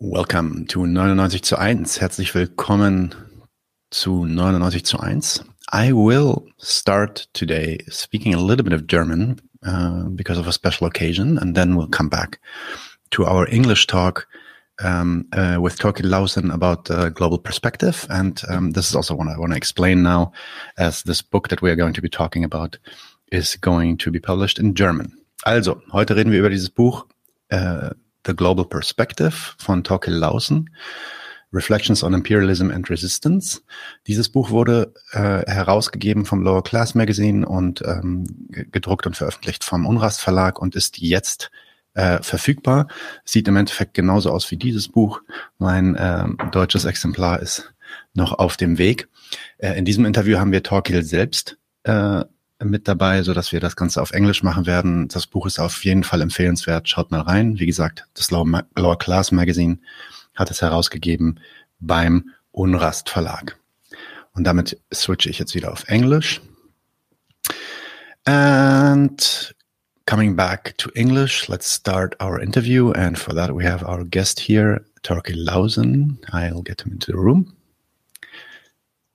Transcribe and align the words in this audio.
Welcome 0.00 0.66
to 0.66 0.86
99 0.86 1.42
zu 1.44 1.56
1. 1.56 2.00
Herzlich 2.00 2.34
willkommen 2.34 3.14
zu 3.90 4.26
99 4.26 4.84
zu 4.84 4.98
1. 4.98 5.44
I 5.72 5.92
will 5.92 6.48
start 6.58 7.28
today 7.32 7.78
speaking 7.88 8.34
a 8.34 8.40
little 8.40 8.64
bit 8.64 8.72
of 8.72 8.88
German 8.88 9.40
uh, 9.64 10.08
because 10.08 10.36
of 10.36 10.48
a 10.48 10.52
special 10.52 10.88
occasion, 10.88 11.38
and 11.38 11.54
then 11.54 11.76
we'll 11.76 11.88
come 11.88 12.08
back 12.08 12.40
to 13.10 13.24
our 13.24 13.46
English 13.48 13.86
talk 13.86 14.26
um, 14.82 15.26
uh, 15.32 15.58
with 15.60 15.78
Torkild 15.78 16.10
Lausen 16.10 16.50
about 16.50 16.90
uh, 16.90 17.08
global 17.10 17.38
perspective. 17.38 18.04
And 18.10 18.42
um, 18.48 18.72
this 18.72 18.90
is 18.90 18.96
also 18.96 19.14
what 19.14 19.28
I 19.28 19.38
want 19.38 19.52
to 19.52 19.56
explain 19.56 20.02
now, 20.02 20.32
as 20.76 21.04
this 21.04 21.22
book 21.22 21.50
that 21.50 21.62
we 21.62 21.70
are 21.70 21.76
going 21.76 21.94
to 21.94 22.02
be 22.02 22.08
talking 22.08 22.42
about 22.42 22.76
is 23.30 23.54
going 23.54 23.98
to 23.98 24.10
be 24.10 24.18
published 24.18 24.58
in 24.58 24.74
German. 24.74 25.12
Also, 25.46 25.80
heute 25.92 26.16
reden 26.16 26.32
wir 26.32 26.40
über 26.40 26.50
dieses 26.50 26.70
Buch 26.70 27.06
uh, 27.52 27.90
The 28.26 28.34
Global 28.34 28.64
Perspective 28.64 29.34
von 29.58 29.84
Torkild 29.84 30.16
Lausen. 30.16 30.70
Reflections 31.54 32.02
on 32.02 32.14
Imperialism 32.14 32.70
and 32.70 32.90
Resistance. 32.90 33.62
Dieses 34.08 34.28
Buch 34.28 34.50
wurde 34.50 34.92
äh, 35.12 35.48
herausgegeben 35.50 36.24
vom 36.24 36.42
Lower 36.42 36.64
Class 36.64 36.96
Magazine 36.96 37.46
und 37.46 37.80
ähm, 37.86 38.26
gedruckt 38.48 39.06
und 39.06 39.16
veröffentlicht 39.16 39.62
vom 39.62 39.86
Unrast 39.86 40.20
Verlag 40.20 40.60
und 40.60 40.74
ist 40.74 40.98
jetzt 40.98 41.52
äh, 41.94 42.20
verfügbar. 42.22 42.88
Sieht 43.24 43.46
im 43.46 43.56
Endeffekt 43.56 43.94
genauso 43.94 44.32
aus 44.32 44.50
wie 44.50 44.56
dieses 44.56 44.88
Buch. 44.88 45.20
Mein 45.58 45.94
äh, 45.94 46.26
deutsches 46.50 46.84
Exemplar 46.84 47.40
ist 47.40 47.72
noch 48.14 48.32
auf 48.32 48.56
dem 48.56 48.78
Weg. 48.78 49.08
Äh, 49.58 49.78
in 49.78 49.84
diesem 49.84 50.04
Interview 50.04 50.38
haben 50.38 50.52
wir 50.52 50.64
Torquil 50.64 51.04
selbst 51.04 51.56
äh, 51.84 52.24
mit 52.64 52.88
dabei, 52.88 53.22
so 53.22 53.34
dass 53.34 53.52
wir 53.52 53.60
das 53.60 53.76
Ganze 53.76 54.00
auf 54.02 54.12
Englisch 54.12 54.42
machen 54.42 54.66
werden. 54.66 55.08
Das 55.08 55.26
Buch 55.26 55.46
ist 55.46 55.58
auf 55.58 55.84
jeden 55.84 56.04
Fall 56.04 56.20
empfehlenswert. 56.20 56.88
Schaut 56.88 57.10
mal 57.10 57.20
rein. 57.20 57.58
Wie 57.58 57.66
gesagt, 57.66 58.06
das 58.14 58.30
Lower, 58.30 58.64
Lower 58.76 58.98
Class 58.98 59.32
Magazine 59.32 59.78
hat 60.34 60.50
es 60.50 60.62
herausgegeben 60.62 61.40
beim 61.80 62.30
Unrast 62.52 63.08
Verlag. 63.08 63.56
Und 64.32 64.44
damit 64.44 64.80
switche 64.92 65.30
ich 65.30 65.38
jetzt 65.38 65.54
wieder 65.54 65.72
auf 65.72 65.88
Englisch. 65.88 66.40
And 68.26 69.54
coming 70.06 70.34
back 70.34 70.76
to 70.78 70.90
English, 70.94 71.48
let's 71.48 71.72
start 71.72 72.20
our 72.20 72.40
interview. 72.40 72.90
And 72.92 73.18
for 73.18 73.34
that, 73.34 73.54
we 73.54 73.64
have 73.64 73.84
our 73.84 74.04
guest 74.04 74.40
here, 74.40 74.84
Torkil 75.02 75.36
Lausen. 75.36 76.18
I'll 76.32 76.62
get 76.62 76.82
him 76.82 76.92
into 76.92 77.12
the 77.12 77.18
room. 77.18 77.54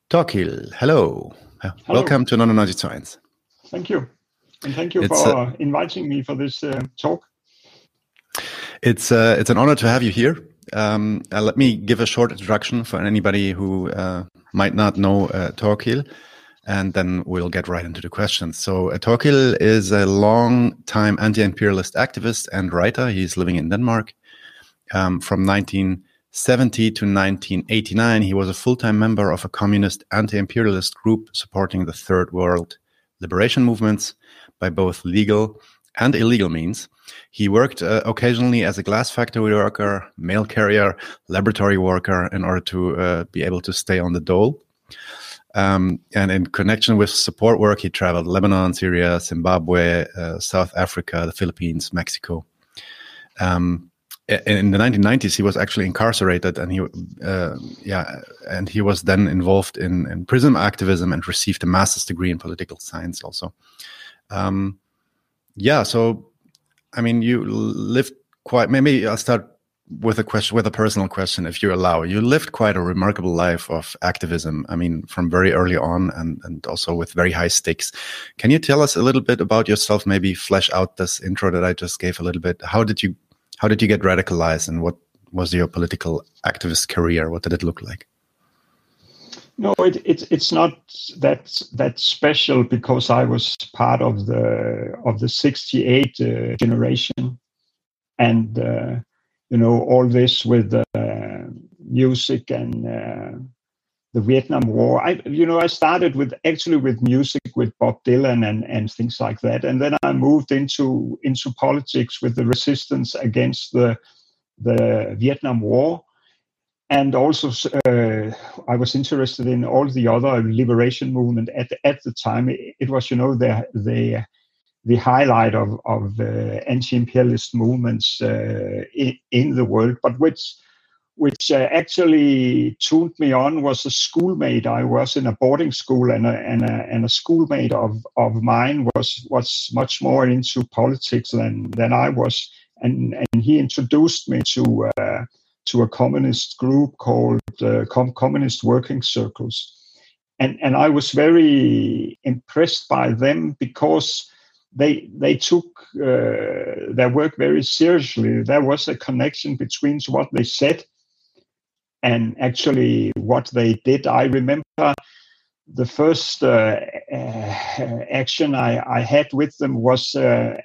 Torkil, 0.09 0.73
hello. 0.75 1.35
hello. 1.61 1.73
Welcome 1.87 2.25
to 2.25 2.37
99 2.37 2.77
zu 2.77 2.89
1. 2.89 3.18
Thank 3.69 3.89
you. 3.89 4.07
And 4.63 4.75
thank 4.75 4.93
you 4.93 5.03
it's, 5.03 5.23
for 5.23 5.37
uh, 5.37 5.53
inviting 5.59 6.09
me 6.09 6.23
for 6.23 6.35
this 6.35 6.63
uh, 6.63 6.81
talk. 6.97 7.23
It's 8.81 9.11
uh, 9.11 9.35
it's 9.39 9.49
an 9.49 9.57
honor 9.57 9.75
to 9.75 9.87
have 9.87 10.03
you 10.03 10.11
here. 10.11 10.37
Um, 10.73 11.23
uh, 11.31 11.41
let 11.41 11.57
me 11.57 11.75
give 11.75 11.99
a 11.99 12.05
short 12.05 12.31
introduction 12.31 12.83
for 12.83 12.99
anybody 12.99 13.51
who 13.51 13.89
uh, 13.91 14.25
might 14.53 14.75
not 14.75 14.97
know 14.97 15.27
uh, 15.27 15.51
Torkil, 15.51 16.07
and 16.65 16.93
then 16.93 17.23
we'll 17.25 17.49
get 17.49 17.67
right 17.67 17.85
into 17.85 18.01
the 18.01 18.09
questions. 18.09 18.57
So, 18.57 18.91
uh, 18.91 18.97
Torkil 18.97 19.57
is 19.59 19.91
a 19.91 20.05
long-time 20.05 21.17
anti-imperialist 21.19 21.95
activist 21.95 22.47
and 22.53 22.71
writer. 22.71 23.09
He's 23.09 23.37
living 23.37 23.55
in 23.55 23.69
Denmark. 23.69 24.13
Um, 24.91 25.19
from 25.21 25.45
1970 25.45 26.91
to 26.91 27.05
1989, 27.05 28.21
he 28.23 28.33
was 28.33 28.49
a 28.49 28.53
full-time 28.53 28.97
member 28.97 29.31
of 29.31 29.45
a 29.45 29.49
communist 29.49 30.03
anti-imperialist 30.11 30.95
group 30.95 31.29
supporting 31.33 31.85
the 31.85 31.93
Third 31.93 32.31
World 32.31 32.77
liberation 33.19 33.63
movements 33.63 34.15
by 34.59 34.69
both 34.69 35.05
legal 35.05 35.59
and 35.99 36.15
illegal 36.15 36.49
means. 36.49 36.89
He 37.31 37.49
worked 37.49 37.81
uh, 37.81 38.01
occasionally 38.05 38.63
as 38.63 38.77
a 38.77 38.83
glass 38.83 39.09
factory 39.09 39.53
worker, 39.53 40.07
mail 40.17 40.45
carrier, 40.45 40.95
laboratory 41.27 41.77
worker 41.77 42.29
in 42.31 42.43
order 42.43 42.61
to 42.61 42.97
uh, 42.97 43.23
be 43.31 43.43
able 43.43 43.61
to 43.61 43.73
stay 43.73 43.99
on 43.99 44.13
the 44.13 44.21
dole. 44.21 44.61
Um, 45.55 45.99
and 46.13 46.31
in 46.31 46.45
connection 46.47 46.97
with 46.97 47.09
support 47.09 47.59
work, 47.59 47.81
he 47.81 47.89
traveled 47.89 48.27
Lebanon, 48.27 48.73
Syria, 48.73 49.19
Zimbabwe, 49.19 50.05
uh, 50.15 50.39
South 50.39 50.71
Africa, 50.77 51.23
the 51.25 51.31
Philippines, 51.31 51.91
Mexico. 51.91 52.45
Um, 53.39 53.88
in 54.45 54.71
the 54.71 54.77
1990s, 54.77 55.35
he 55.35 55.41
was 55.41 55.57
actually 55.57 55.85
incarcerated, 55.85 56.59
and 56.59 56.71
he, 56.71 56.81
uh, 57.23 57.55
yeah, 57.83 58.21
and 58.47 58.69
he 58.69 58.81
was 58.81 59.03
then 59.03 59.27
involved 59.27 59.77
in, 59.77 60.05
in 60.11 60.25
prison 60.25 60.55
activism 60.55 61.11
and 61.11 61.27
received 61.27 61.63
a 61.63 61.65
master's 61.65 62.05
degree 62.05 62.29
in 62.29 62.37
political 62.37 62.77
science 62.79 63.23
also. 63.23 63.53
Um, 64.29 64.79
yeah, 65.55 65.83
so 65.83 66.29
I 66.93 67.01
mean, 67.01 67.21
you 67.21 67.43
lived 67.43 68.13
quite. 68.43 68.69
Maybe 68.69 69.07
I'll 69.07 69.17
start 69.17 69.47
with 70.01 70.19
a 70.19 70.23
question, 70.23 70.55
with 70.55 70.67
a 70.67 70.71
personal 70.71 71.07
question, 71.07 71.47
if 71.47 71.63
you 71.63 71.73
allow. 71.73 72.03
You 72.03 72.21
lived 72.21 72.51
quite 72.51 72.77
a 72.77 72.81
remarkable 72.81 73.33
life 73.33 73.69
of 73.71 73.95
activism. 74.03 74.63
I 74.69 74.75
mean, 74.75 75.03
from 75.07 75.31
very 75.31 75.53
early 75.53 75.77
on, 75.77 76.11
and 76.15 76.39
and 76.43 76.65
also 76.67 76.93
with 76.93 77.13
very 77.13 77.31
high 77.31 77.47
stakes. 77.47 77.91
Can 78.37 78.51
you 78.51 78.59
tell 78.59 78.83
us 78.83 78.95
a 78.95 79.01
little 79.01 79.21
bit 79.21 79.41
about 79.41 79.67
yourself? 79.67 80.05
Maybe 80.05 80.35
flesh 80.35 80.69
out 80.71 80.97
this 80.97 81.19
intro 81.19 81.49
that 81.49 81.63
I 81.63 81.73
just 81.73 81.99
gave 81.99 82.19
a 82.19 82.23
little 82.23 82.41
bit. 82.41 82.61
How 82.63 82.83
did 82.83 83.01
you 83.01 83.15
how 83.59 83.67
did 83.67 83.81
you 83.81 83.87
get 83.87 84.01
radicalized, 84.01 84.69
and 84.69 84.81
what 84.81 84.95
was 85.31 85.53
your 85.53 85.67
political 85.67 86.23
activist 86.45 86.87
career? 86.87 87.29
What 87.29 87.43
did 87.43 87.53
it 87.53 87.61
look 87.61 87.81
like? 87.81 88.07
No, 89.57 89.73
it, 89.79 89.97
it, 90.05 90.31
it's 90.31 90.53
not 90.53 90.79
that 91.17 91.61
that 91.73 91.99
special 91.99 92.63
because 92.63 93.09
I 93.09 93.25
was 93.25 93.57
part 93.73 94.01
of 94.01 94.25
the 94.25 94.95
of 95.05 95.19
the 95.19 95.27
'68 95.27 96.21
uh, 96.21 96.55
generation, 96.55 97.37
and 98.17 98.57
uh, 98.57 98.95
you 99.49 99.57
know 99.57 99.81
all 99.81 100.07
this 100.07 100.45
with 100.45 100.73
uh, 100.73 101.43
music 101.83 102.51
and 102.51 102.87
uh, 102.87 103.31
the 104.13 104.21
Vietnam 104.21 104.61
War. 104.61 105.01
I 105.01 105.21
you 105.25 105.45
know 105.45 105.59
I 105.59 105.67
started 105.67 106.15
with 106.15 106.33
actually 106.45 106.77
with 106.77 107.01
music 107.01 107.41
with 107.55 107.77
Bob 107.79 108.03
Dylan 108.03 108.47
and 108.47 108.65
and 108.65 108.91
things 108.91 109.19
like 109.19 109.41
that, 109.41 109.63
and 109.63 109.81
then 109.81 109.97
I 110.03 110.13
moved 110.13 110.51
into 110.51 111.19
into 111.23 111.51
politics 111.53 112.21
with 112.21 112.35
the 112.35 112.45
resistance 112.45 113.15
against 113.15 113.73
the 113.73 113.97
the 114.57 115.15
Vietnam 115.17 115.61
War 115.61 116.03
and 116.89 117.13
also 117.13 117.49
uh, 117.85 118.31
I 118.67 118.75
was 118.75 118.95
interested 118.95 119.47
in 119.47 119.63
all 119.63 119.87
the 119.87 120.07
other 120.07 120.41
liberation 120.43 121.13
movement 121.13 121.49
at 121.55 121.69
the, 121.69 121.77
at 121.85 122.01
the 122.03 122.11
time. 122.11 122.49
It, 122.49 122.75
it, 122.79 122.89
was, 122.89 123.11
you 123.11 123.17
know, 123.17 123.35
the 123.35 123.67
the 123.73 124.25
the 124.85 124.95
highlight 124.95 125.53
of 125.53 125.79
of 125.85 126.19
uh, 126.19 126.61
anti-imperialist 126.67 127.53
movements 127.53 128.21
uh, 128.21 128.83
in, 128.95 129.17
in, 129.31 129.55
the 129.55 129.65
world, 129.65 129.97
but 130.01 130.19
which 130.19 130.55
which 131.19 131.51
uh, 131.51 131.67
actually 131.71 132.77
tuned 132.79 133.13
me 133.19 133.33
on 133.33 133.61
was 133.61 133.85
a 133.85 133.91
schoolmate. 133.91 134.65
I 134.65 134.85
was 134.85 135.17
in 135.17 135.27
a 135.27 135.33
boarding 135.33 135.73
school, 135.73 136.11
and 136.11 136.25
a, 136.25 136.37
and 136.39 136.63
a, 136.63 136.87
and 136.89 137.03
a 137.03 137.09
schoolmate 137.09 137.73
of, 137.73 138.07
of 138.15 138.41
mine 138.41 138.87
was 138.95 139.27
was 139.29 139.69
much 139.73 140.01
more 140.01 140.25
into 140.25 140.63
politics 140.63 141.31
than 141.31 141.71
than 141.71 141.91
I 141.91 142.07
was, 142.07 142.49
and 142.77 143.13
and 143.13 143.43
he 143.43 143.59
introduced 143.59 144.29
me 144.29 144.41
to 144.53 144.89
uh, 144.97 145.25
to 145.65 145.81
a 145.81 145.89
communist 145.89 146.57
group 146.57 146.97
called 146.97 147.41
uh, 147.61 147.83
Com- 147.89 148.13
Communist 148.13 148.63
Working 148.63 149.01
Circles. 149.01 149.75
And, 150.39 150.57
and 150.63 150.77
I 150.77 150.87
was 150.87 151.11
very 151.11 152.17
impressed 152.23 152.87
by 152.87 153.11
them 153.11 153.57
because 153.59 154.25
they 154.73 155.09
they 155.13 155.35
took 155.35 155.65
uh, 155.95 156.95
their 156.95 157.09
work 157.09 157.35
very 157.37 157.63
seriously. 157.63 158.41
There 158.43 158.63
was 158.63 158.87
a 158.87 158.95
connection 158.95 159.57
between 159.57 159.99
what 160.07 160.29
they 160.31 160.43
said 160.43 160.85
and 162.03 162.35
actually 162.39 163.11
what 163.15 163.49
they 163.53 163.73
did. 163.85 164.07
I 164.07 164.23
remember 164.23 164.63
the 165.73 165.85
first 165.85 166.43
uh, 166.43 166.79
uh, 167.11 167.55
action 168.09 168.55
I, 168.55 168.81
I, 168.87 169.01
had 169.01 169.27
with 169.33 169.55
them 169.57 169.75
was 169.75 170.15
uh, 170.15 170.57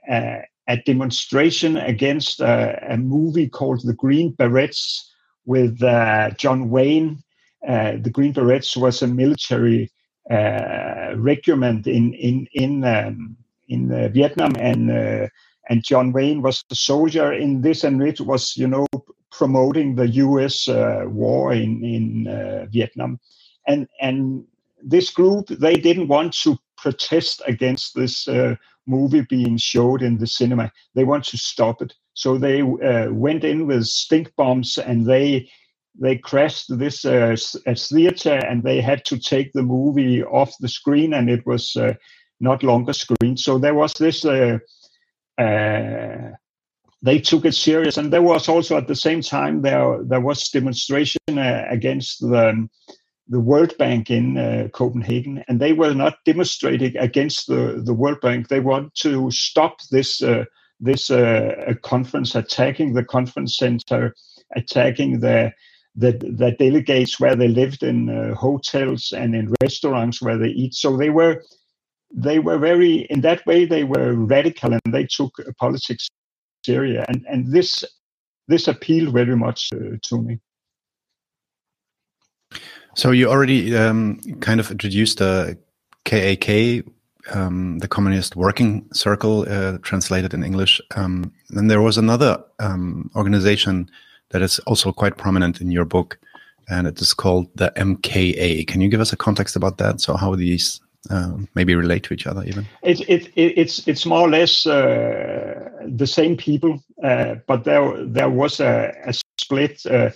a 0.69 0.77
demonstration 0.87 1.77
against 1.77 2.41
uh, 2.41 2.77
a 2.89 2.97
movie 2.97 3.49
called 3.49 3.83
The 3.85 3.95
Green 3.95 4.33
Berets 4.33 5.13
with 5.45 5.83
uh, 5.83 6.31
John 6.31 6.71
Wayne. 6.71 7.23
Uh, 7.67 7.97
the 8.01 8.11
Green 8.11 8.33
Berets 8.33 8.77
was 8.77 9.03
a 9.03 9.07
military 9.07 9.91
regiment 10.31 11.87
in 11.87 12.15
in 12.15 12.47
in 12.53 12.85
um, 12.85 13.37
in 13.69 14.13
Vietnam, 14.13 14.53
and 14.59 15.31
and 15.69 15.83
John 15.83 16.13
Wayne 16.13 16.43
was 16.43 16.63
a 16.71 16.75
soldier 16.75 17.33
in 17.33 17.61
this, 17.61 17.85
and 17.85 18.03
it 18.03 18.21
was 18.21 18.57
you 18.57 18.69
know 18.69 18.87
promoting 19.37 19.95
the 19.95 20.09
U.S. 20.09 20.69
war 20.69 21.53
in 21.53 21.85
in 21.85 22.69
Vietnam, 22.73 23.19
and 23.67 23.89
and 24.01 24.45
this 24.83 25.11
group 25.11 25.49
they 25.49 25.75
didn't 25.75 26.09
want 26.09 26.33
to 26.43 26.59
protest 26.77 27.43
against 27.47 27.95
this 27.95 28.29
movie 28.87 29.23
being 29.23 29.57
showed 29.57 30.03
in 30.03 30.19
the 30.19 30.27
cinema. 30.27 30.71
They 30.95 31.05
want 31.05 31.25
to 31.25 31.39
stop 31.39 31.83
it. 31.83 31.95
So 32.15 32.39
they 32.39 32.63
uh, 32.63 33.11
went 33.13 33.45
in 33.45 33.67
with 33.67 33.87
stink 33.87 34.33
bombs 34.37 34.79
and 34.79 35.07
they 35.07 35.51
they 36.01 36.19
crashed 36.19 36.77
this 36.77 37.05
uh, 37.05 37.37
theater 37.77 38.35
and 38.35 38.63
they 38.63 38.81
had 38.81 39.05
to 39.05 39.19
take 39.19 39.53
the 39.53 39.63
movie 39.63 40.25
off 40.25 40.53
the 40.59 40.69
screen 40.69 41.15
and 41.15 41.31
it 41.31 41.47
was 41.47 41.77
uh, 41.77 41.95
not 42.41 42.65
longer 42.65 42.93
screened. 42.93 43.39
So 43.39 43.59
there 43.59 43.75
was 43.75 43.95
this 43.95 44.25
uh, 44.25 44.59
uh, 45.39 46.31
they 47.05 47.21
took 47.21 47.45
it 47.45 47.55
serious, 47.55 47.99
and 47.99 48.11
there 48.11 48.23
was 48.23 48.49
also 48.49 48.79
at 48.79 48.89
the 48.89 48.97
same 48.97 49.21
time 49.21 49.61
there 49.61 50.03
there 50.05 50.23
was 50.23 50.49
demonstration 50.49 51.21
uh, 51.29 51.67
against 51.71 52.21
the 52.21 52.67
the 53.29 53.41
World 53.41 53.77
Bank 53.79 54.11
in 54.11 54.39
uh, 54.39 54.69
Copenhagen, 54.73 55.45
and 55.47 55.61
they 55.61 55.75
were 55.75 55.95
not 55.95 56.17
demonstrating 56.25 56.97
against 56.97 57.47
the, 57.47 57.83
the 57.85 57.95
World 57.95 58.21
Bank. 58.21 58.49
They 58.49 58.61
want 58.61 58.95
to 58.97 59.31
stop 59.31 59.77
this 59.91 60.23
uh, 60.23 60.45
this 60.81 61.11
uh, 61.11 61.75
conference, 61.83 62.35
attacking 62.35 62.95
the 62.95 63.05
conference 63.05 63.59
center, 63.59 64.15
attacking 64.57 65.21
the 65.21 65.53
the, 65.97 66.13
the 66.13 66.57
delegates 66.59 67.21
where 67.21 67.37
they 67.37 67.49
lived 67.49 67.83
in 67.83 68.09
uh, 68.09 68.35
hotels 68.35 69.13
and 69.17 69.35
in 69.35 69.55
restaurants 69.63 70.21
where 70.23 70.39
they 70.39 70.49
eat. 70.49 70.75
So 70.75 70.97
they 70.97 71.11
were 71.11 71.43
they 72.15 72.39
were 72.39 72.59
very 72.59 73.07
in 73.11 73.21
that 73.21 73.45
way 73.45 73.67
they 73.67 73.85
were 73.85 74.15
radical 74.15 74.73
and 74.73 74.95
they 74.95 75.07
took 75.07 75.33
politics 75.59 76.09
serious, 76.65 77.05
and 77.09 77.25
and 77.29 77.53
this 77.53 77.85
this 78.49 78.69
appealed 78.69 79.13
very 79.13 79.37
much 79.37 79.71
uh, 79.73 79.97
to 80.03 80.23
me. 80.23 80.39
So 82.97 83.11
you 83.11 83.29
already 83.29 83.77
um, 83.77 84.21
kind 84.41 84.61
of 84.61 84.71
introduced 84.71 85.19
the 85.19 85.59
KAK, 86.05 86.85
um, 87.35 87.79
the 87.79 87.89
Communist 87.89 88.37
Working 88.37 88.87
Circle, 88.93 89.47
uh, 89.49 89.79
translated 89.83 90.33
in 90.33 90.45
English. 90.45 90.81
Um, 90.95 91.33
and 91.51 91.69
there 91.71 91.83
was 91.83 91.99
another 91.99 92.43
um, 92.61 93.11
organization 93.17 93.91
that 94.31 94.43
is 94.43 94.61
also 94.61 94.93
quite 94.93 95.17
prominent 95.17 95.61
in 95.61 95.73
your 95.73 95.85
book, 95.85 96.19
and 96.69 96.87
it 96.87 97.01
is 97.01 97.15
called 97.15 97.49
the 97.57 97.73
MKA. 97.77 98.67
Can 98.69 98.81
you 98.81 98.89
give 98.89 99.01
us 99.01 99.13
a 99.13 99.17
context 99.17 99.57
about 99.57 99.79
that? 99.79 100.01
So 100.01 100.17
how 100.17 100.35
these 100.37 100.81
uh, 101.11 101.33
maybe 101.55 101.75
relate 101.75 102.03
to 102.05 102.15
each 102.15 102.27
other 102.27 102.43
even? 102.45 102.67
It, 102.83 103.01
it, 103.09 103.27
it, 103.37 103.59
it's 103.59 103.87
it's 103.87 104.07
more 104.07 104.21
or 104.21 104.31
less 104.31 104.67
uh, 104.67 105.69
the 105.87 106.07
same 106.07 106.37
people, 106.37 106.83
uh, 107.03 107.37
but 107.47 107.65
there 107.65 108.05
there 108.05 108.31
was 108.31 108.61
a, 108.61 108.95
a 109.07 109.15
split 109.39 109.85
uh, 109.87 110.11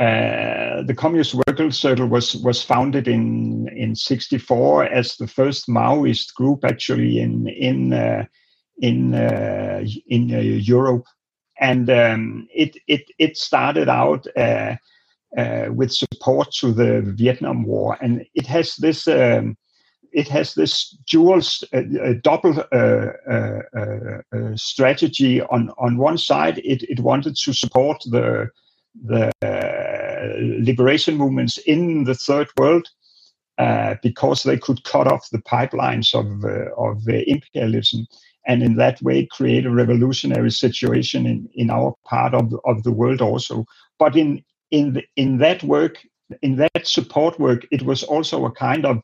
uh, 0.00 0.82
the 0.82 0.94
Communist 0.96 1.34
Worker 1.34 1.70
Circle 1.70 2.08
was 2.08 2.34
was 2.36 2.62
founded 2.62 3.06
in 3.06 3.68
in 3.68 3.94
'64 3.94 4.86
as 4.86 5.16
the 5.16 5.28
first 5.28 5.68
Maoist 5.68 6.34
group 6.34 6.64
actually 6.64 7.20
in 7.20 7.46
in 7.46 7.92
uh, 7.92 8.24
in 8.82 9.14
uh, 9.14 9.84
in 10.08 10.28
Europe, 10.28 11.04
and 11.60 11.88
um, 11.90 12.48
it 12.52 12.76
it 12.88 13.02
it 13.18 13.36
started 13.36 13.88
out 13.88 14.26
with 15.70 15.92
support 15.92 16.50
to 16.54 16.72
the 16.72 17.02
Vietnam 17.16 17.64
War, 17.64 17.96
and 18.00 18.26
it 18.34 18.46
has 18.46 18.74
this. 18.76 19.06
Um, 19.06 19.56
it 20.14 20.28
has 20.28 20.54
this 20.54 20.96
dual, 21.10 21.40
uh, 21.72 21.76
uh, 21.76 22.14
double 22.22 22.64
uh, 22.72 24.56
strategy. 24.56 25.42
On 25.42 25.70
on 25.78 25.98
one 25.98 26.18
side, 26.18 26.58
it, 26.58 26.82
it 26.84 27.00
wanted 27.00 27.36
to 27.36 27.52
support 27.52 28.02
the 28.10 28.48
the 29.04 29.32
liberation 30.62 31.16
movements 31.16 31.58
in 31.58 32.04
the 32.04 32.14
third 32.14 32.48
world 32.56 32.88
uh, 33.58 33.94
because 34.02 34.42
they 34.42 34.56
could 34.56 34.84
cut 34.84 35.06
off 35.06 35.28
the 35.30 35.42
pipelines 35.42 36.14
of, 36.14 36.44
uh, 36.44 36.70
of 36.76 37.06
imperialism 37.08 38.06
and 38.46 38.62
in 38.62 38.76
that 38.76 39.00
way 39.02 39.26
create 39.26 39.66
a 39.66 39.70
revolutionary 39.70 40.50
situation 40.50 41.26
in, 41.26 41.48
in 41.54 41.70
our 41.70 41.94
part 42.04 42.34
of, 42.34 42.52
of 42.64 42.82
the 42.82 42.92
world 42.92 43.20
also. 43.20 43.64
But 43.98 44.16
in, 44.16 44.44
in, 44.70 44.94
the, 44.94 45.04
in 45.16 45.38
that 45.38 45.62
work, 45.62 45.98
in 46.42 46.56
that 46.56 46.86
support 46.86 47.38
work, 47.38 47.66
it 47.70 47.82
was 47.82 48.02
also 48.02 48.44
a 48.44 48.52
kind 48.52 48.84
of 48.84 49.00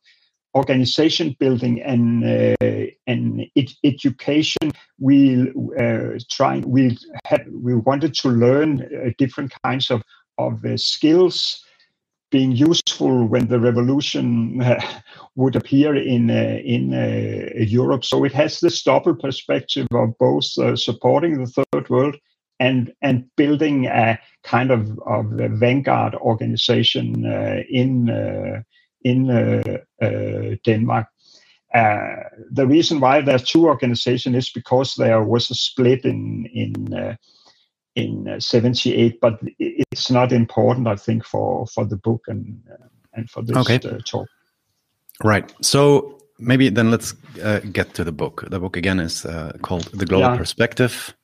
organization 0.54 1.36
building 1.38 1.80
and 1.82 2.24
uh, 2.24 2.86
and 3.06 3.46
ed- 3.56 3.72
education 3.84 4.72
we 4.98 5.50
uh, 5.78 6.18
trying 6.30 6.68
we 6.68 6.98
had 7.24 7.46
we 7.52 7.74
wanted 7.74 8.14
to 8.14 8.28
learn 8.28 8.82
uh, 8.82 9.10
different 9.18 9.52
kinds 9.64 9.90
of 9.90 10.02
of 10.38 10.64
uh, 10.64 10.76
skills 10.76 11.64
being 12.30 12.52
useful 12.52 13.26
when 13.26 13.48
the 13.48 13.58
revolution 13.58 14.62
would 15.36 15.56
appear 15.56 15.96
in 15.96 16.30
uh, 16.30 16.60
in 16.64 16.94
uh, 16.94 17.62
Europe. 17.62 18.04
So 18.04 18.24
it 18.24 18.32
has 18.32 18.60
this 18.60 18.82
double 18.82 19.14
perspective 19.14 19.86
of 19.92 20.16
both 20.18 20.44
supporting 20.78 21.42
the 21.42 21.64
third 21.72 21.90
world 21.90 22.16
and 22.58 22.92
and 23.02 23.24
building 23.36 23.86
a 23.86 24.18
kind 24.44 24.70
of 24.70 24.98
of 25.06 25.26
vanguard 25.58 26.14
organization 26.16 27.24
uh, 27.26 27.62
in 29.02 29.30
in 29.30 30.58
Denmark. 30.64 31.06
the 32.52 32.66
reason 32.66 33.00
why 33.00 33.20
there 33.20 33.36
are 33.36 33.46
two 33.52 33.66
organizations 33.66 34.36
is 34.36 34.50
because 34.50 34.94
there 34.96 35.22
was 35.22 35.50
a 35.50 35.54
split 35.54 36.04
in 36.04 36.46
in 36.52 37.16
in 37.96 38.28
uh, 38.28 38.40
78 38.40 39.20
but 39.20 39.40
it's 39.58 40.10
not 40.10 40.32
important 40.32 40.86
i 40.86 40.96
think 40.96 41.24
for 41.24 41.66
for 41.66 41.84
the 41.84 41.96
book 41.96 42.22
and 42.28 42.60
uh, 42.70 42.86
and 43.14 43.28
for 43.30 43.42
this 43.42 43.56
okay. 43.56 43.80
uh, 43.88 43.98
talk 44.04 44.28
right 45.24 45.52
so 45.60 46.18
maybe 46.38 46.70
then 46.70 46.90
let's 46.90 47.14
uh, 47.42 47.60
get 47.72 47.94
to 47.94 48.04
the 48.04 48.12
book 48.12 48.44
the 48.50 48.60
book 48.60 48.76
again 48.76 49.00
is 49.00 49.24
uh, 49.24 49.52
called 49.62 49.90
the 49.92 50.06
global 50.06 50.30
yeah. 50.30 50.36
perspective 50.36 51.14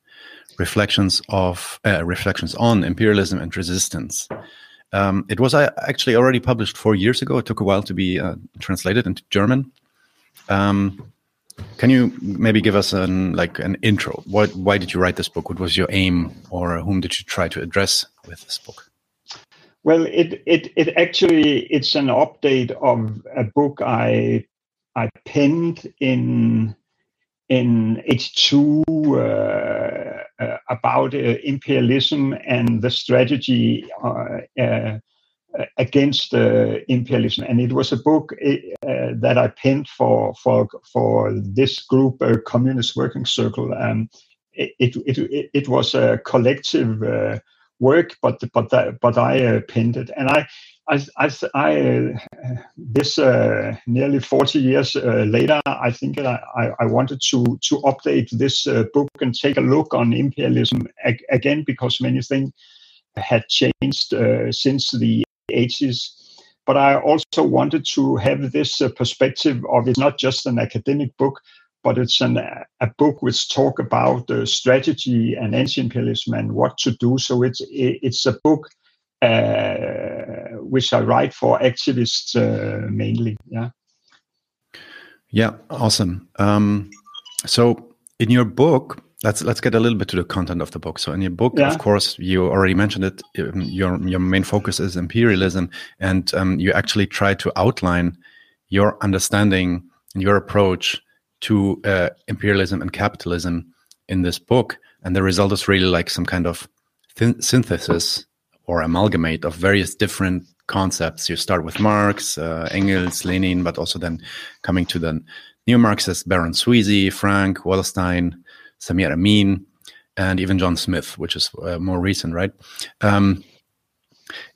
reflections 0.59 1.21
of 1.29 1.79
uh, 1.85 2.03
reflections 2.03 2.55
on 2.55 2.83
imperialism 2.83 3.39
and 3.39 3.55
resistance 3.55 4.27
um, 4.93 5.25
it 5.29 5.39
was 5.39 5.53
actually 5.53 6.15
already 6.15 6.39
published 6.39 6.77
four 6.77 6.95
years 6.95 7.21
ago 7.21 7.37
it 7.37 7.45
took 7.45 7.59
a 7.59 7.63
while 7.63 7.83
to 7.83 7.93
be 7.93 8.19
translated 8.59 9.05
into 9.05 9.23
german 9.29 9.71
um, 10.49 11.11
can 11.77 11.89
you 11.89 12.13
maybe 12.21 12.61
give 12.61 12.75
us 12.75 12.93
an 12.93 13.33
like 13.33 13.59
an 13.59 13.77
intro? 13.81 14.23
What 14.25 14.53
why 14.55 14.77
did 14.77 14.93
you 14.93 14.99
write 14.99 15.15
this 15.15 15.29
book? 15.29 15.49
What 15.49 15.59
was 15.59 15.77
your 15.77 15.87
aim, 15.89 16.31
or 16.49 16.79
whom 16.79 17.01
did 17.01 17.19
you 17.19 17.25
try 17.25 17.47
to 17.49 17.61
address 17.61 18.05
with 18.27 18.41
this 18.41 18.57
book? 18.57 18.89
Well, 19.83 20.05
it 20.05 20.41
it 20.45 20.71
it 20.75 20.89
actually 20.97 21.65
it's 21.67 21.95
an 21.95 22.07
update 22.07 22.71
of 22.71 23.25
a 23.35 23.43
book 23.43 23.81
I 23.81 24.45
I 24.95 25.09
penned 25.25 25.91
in 25.99 26.75
in 27.49 28.03
'82 28.05 28.83
uh, 29.17 30.23
uh, 30.39 30.57
about 30.69 31.13
uh, 31.13 31.35
imperialism 31.43 32.33
and 32.45 32.81
the 32.81 32.91
strategy 32.91 33.85
uh, 34.03 34.39
uh, 34.59 34.99
against 35.77 36.33
uh, 36.33 36.77
imperialism, 36.87 37.45
and 37.49 37.59
it 37.59 37.73
was 37.73 37.91
a 37.91 37.97
book 37.97 38.33
uh, 38.45 38.55
that 39.15 39.37
I 39.37 39.47
penned 39.47 39.89
for 39.89 40.33
for 40.35 40.67
for 40.91 41.33
this 41.33 41.81
group, 41.83 42.21
Communist 42.45 42.95
Working 42.95 43.25
Circle. 43.25 43.73
Um, 43.73 44.09
it, 44.53 44.71
it, 44.79 45.17
it 45.17 45.49
it 45.53 45.67
was 45.67 45.95
a 45.95 46.19
collective 46.25 47.01
work, 47.79 48.15
but 48.21 48.41
but 48.53 48.69
that, 48.69 48.99
but 48.99 49.17
I 49.17 49.61
penned 49.61 49.97
it, 49.97 50.11
and 50.15 50.29
I. 50.29 50.47
I, 50.89 51.05
I, 51.17 51.29
I 51.53 52.13
this 52.77 53.17
nearly 53.87 54.19
40 54.19 54.59
years 54.59 54.95
later, 54.95 55.59
I 55.65 55.91
think 55.91 56.17
I, 56.19 56.71
I 56.79 56.85
wanted 56.85 57.21
to 57.29 57.59
to 57.61 57.75
update 57.81 58.29
this 58.31 58.63
book 58.93 59.09
and 59.19 59.35
take 59.35 59.57
a 59.57 59.61
look 59.61 59.93
on 59.93 60.13
imperialism 60.13 60.87
ag- 61.03 61.25
again 61.29 61.63
because 61.65 61.99
many 61.99 62.21
things 62.21 62.51
had 63.17 63.47
changed 63.47 64.13
uh, 64.13 64.51
since 64.51 64.91
the 64.91 65.23
80s. 65.51 66.13
But 66.65 66.77
I 66.77 66.95
also 66.95 67.43
wanted 67.43 67.85
to 67.93 68.17
have 68.17 68.51
this 68.51 68.81
uh, 68.81 68.89
perspective 68.89 69.63
of 69.71 69.87
it's 69.87 69.99
not 69.99 70.19
just 70.19 70.45
an 70.45 70.59
academic 70.59 71.15
book, 71.17 71.39
but 71.83 71.97
it's 71.97 72.19
an, 72.19 72.37
a 72.37 72.87
book 72.97 73.21
which 73.21 73.49
talk 73.49 73.79
about 73.79 74.29
uh, 74.29 74.45
strategy 74.45 75.33
and 75.33 75.55
anti-imperialism 75.55 76.33
and 76.33 76.51
what 76.53 76.77
to 76.79 76.91
do. 76.91 77.17
So 77.17 77.43
it's 77.43 77.61
it's 77.69 78.25
a 78.25 78.37
book 78.43 78.69
uh, 79.21 80.46
which 80.69 80.93
I 80.93 81.01
write 81.01 81.33
for 81.33 81.59
activists 81.59 82.35
uh, 82.35 82.87
mainly. 82.89 83.37
Yeah. 83.47 83.69
Yeah. 85.29 85.51
Awesome. 85.69 86.27
Um, 86.37 86.89
so 87.45 87.93
in 88.19 88.29
your 88.29 88.45
book, 88.45 89.03
let's 89.23 89.43
let's 89.43 89.61
get 89.61 89.75
a 89.75 89.79
little 89.79 89.97
bit 89.97 90.07
to 90.09 90.15
the 90.15 90.23
content 90.23 90.61
of 90.61 90.71
the 90.71 90.79
book. 90.79 90.99
So 90.99 91.11
in 91.11 91.21
your 91.21 91.31
book, 91.31 91.53
yeah. 91.57 91.71
of 91.71 91.79
course, 91.79 92.17
you 92.19 92.45
already 92.45 92.73
mentioned 92.73 93.05
it. 93.05 93.21
Um, 93.39 93.61
your 93.61 93.97
your 94.07 94.19
main 94.19 94.43
focus 94.43 94.79
is 94.79 94.95
imperialism, 94.95 95.69
and 95.99 96.33
um, 96.33 96.59
you 96.59 96.71
actually 96.73 97.07
try 97.07 97.33
to 97.35 97.51
outline 97.55 98.17
your 98.69 98.97
understanding 99.01 99.83
and 100.13 100.23
your 100.23 100.35
approach 100.35 101.01
to 101.39 101.79
uh, 101.85 102.09
imperialism 102.27 102.81
and 102.81 102.91
capitalism 102.91 103.73
in 104.07 104.21
this 104.23 104.39
book. 104.39 104.77
And 105.03 105.15
the 105.15 105.23
result 105.23 105.51
is 105.51 105.67
really 105.67 105.85
like 105.85 106.09
some 106.09 106.25
kind 106.25 106.47
of 106.47 106.67
synthesis 107.39 108.25
or 108.65 108.81
amalgamate 108.81 109.45
of 109.45 109.55
various 109.55 109.95
different 109.95 110.45
concepts. 110.67 111.29
You 111.29 111.35
start 111.35 111.63
with 111.63 111.79
Marx, 111.79 112.37
uh, 112.37 112.67
Engels, 112.71 113.25
Lenin, 113.25 113.63
but 113.63 113.77
also 113.77 113.97
then 113.97 114.21
coming 114.61 114.85
to 114.87 114.99
the 114.99 115.21
neo 115.65 115.77
Marxists, 115.77 116.23
Baran 116.23 116.51
Sweezy, 116.51 117.11
Frank, 117.11 117.59
Wallerstein, 117.59 118.33
Samir 118.79 119.11
Amin, 119.11 119.65
and 120.15 120.39
even 120.39 120.59
John 120.59 120.77
Smith, 120.77 121.17
which 121.17 121.35
is 121.35 121.49
uh, 121.63 121.79
more 121.79 121.99
recent, 121.99 122.33
right? 122.33 122.51
Um, 123.01 123.43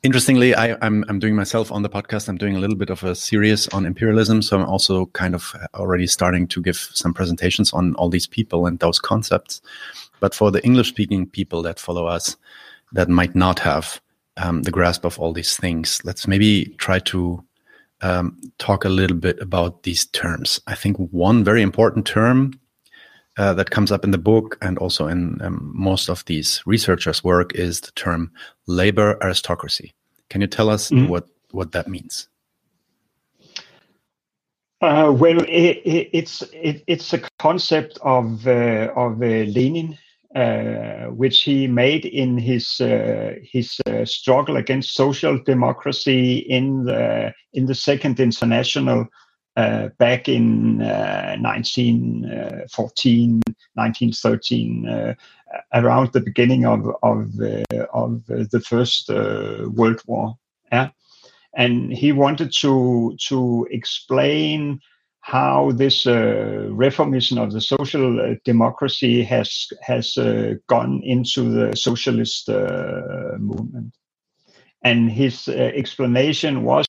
interestingly, 0.03 0.55
I, 0.55 0.77
I'm, 0.81 1.05
I'm 1.07 1.19
doing 1.19 1.35
myself 1.35 1.71
on 1.71 1.83
the 1.83 1.89
podcast. 1.89 2.27
I'm 2.27 2.37
doing 2.37 2.55
a 2.55 2.59
little 2.59 2.75
bit 2.75 2.89
of 2.89 3.03
a 3.03 3.15
series 3.15 3.67
on 3.69 3.85
imperialism, 3.85 4.41
so 4.41 4.59
I'm 4.59 4.67
also 4.67 5.07
kind 5.07 5.35
of 5.35 5.53
already 5.75 6.07
starting 6.07 6.47
to 6.47 6.61
give 6.61 6.77
some 6.77 7.13
presentations 7.13 7.73
on 7.73 7.95
all 7.95 8.09
these 8.09 8.27
people 8.27 8.65
and 8.65 8.79
those 8.79 8.99
concepts. 8.99 9.61
But 10.19 10.35
for 10.35 10.51
the 10.51 10.63
English 10.63 10.89
speaking 10.89 11.27
people 11.27 11.61
that 11.63 11.79
follow 11.79 12.05
us 12.05 12.37
that 12.93 13.09
might 13.09 13.35
not 13.35 13.59
have 13.59 14.01
um, 14.37 14.63
the 14.63 14.71
grasp 14.71 15.05
of 15.05 15.19
all 15.19 15.33
these 15.33 15.55
things, 15.57 16.01
let's 16.03 16.27
maybe 16.27 16.65
try 16.77 16.99
to 16.99 17.43
um, 18.01 18.39
talk 18.57 18.85
a 18.85 18.89
little 18.89 19.17
bit 19.17 19.39
about 19.39 19.83
these 19.83 20.05
terms. 20.05 20.59
I 20.67 20.75
think 20.75 20.97
one 20.97 21.43
very 21.43 21.61
important 21.61 22.05
term 22.05 22.59
uh, 23.37 23.53
that 23.53 23.69
comes 23.69 23.91
up 23.91 24.03
in 24.03 24.11
the 24.11 24.17
book 24.17 24.57
and 24.61 24.77
also 24.77 25.07
in 25.07 25.41
um, 25.41 25.71
most 25.73 26.09
of 26.09 26.25
these 26.25 26.61
researchers' 26.65 27.23
work 27.23 27.55
is 27.55 27.81
the 27.81 27.91
term 27.91 28.31
labor 28.67 29.17
aristocracy. 29.21 29.93
Can 30.29 30.41
you 30.41 30.47
tell 30.47 30.69
us 30.69 30.91
mm 30.91 31.07
what 31.07 31.27
what 31.51 31.73
that 31.73 31.87
means? 31.87 32.29
Uh, 34.81 35.13
well, 35.15 35.41
it, 35.41 35.77
it, 35.85 36.09
it's 36.13 36.41
it, 36.53 36.83
it's 36.87 37.13
a 37.13 37.19
concept 37.39 37.99
of 38.01 38.47
uh, 38.47 38.91
of 38.95 39.21
uh, 39.21 39.45
Lenin, 39.55 39.97
Uh, 40.33 41.07
which 41.07 41.41
he 41.41 41.67
made 41.67 42.05
in 42.05 42.37
his 42.37 42.79
uh, 42.79 43.33
his 43.43 43.81
uh, 43.85 44.05
struggle 44.05 44.55
against 44.55 44.93
social 44.93 45.37
democracy 45.43 46.37
in 46.37 46.85
the 46.85 47.33
in 47.51 47.65
the 47.65 47.75
Second 47.75 48.17
International 48.17 49.05
uh, 49.57 49.89
back 49.97 50.29
in 50.29 50.81
uh, 50.81 51.35
1914, 51.37 53.41
1913, 53.73 55.15
around 55.73 56.13
the 56.13 56.21
beginning 56.21 56.65
of 56.65 56.87
of 57.03 57.29
of 57.93 58.25
the 58.25 58.63
First 58.65 59.09
World 59.09 60.01
War. 60.07 60.37
Yeah 60.71 60.91
and 61.53 61.91
he 61.91 62.13
wanted 62.13 62.53
to 62.53 63.17
to 63.19 63.67
explain 63.71 64.79
how 65.21 65.71
this 65.71 66.07
uh, 66.07 66.67
reformation 66.71 67.37
of 67.37 67.51
the 67.51 67.61
social 67.61 68.19
uh, 68.19 68.35
democracy 68.43 69.23
has 69.23 69.67
has 69.81 70.17
uh, 70.17 70.55
gone 70.67 71.01
into 71.03 71.43
the 71.43 71.75
socialist 71.75 72.49
uh, 72.49 73.37
movement, 73.37 73.93
and 74.83 75.11
his 75.11 75.47
uh, 75.47 75.51
explanation 75.51 76.63
was 76.63 76.87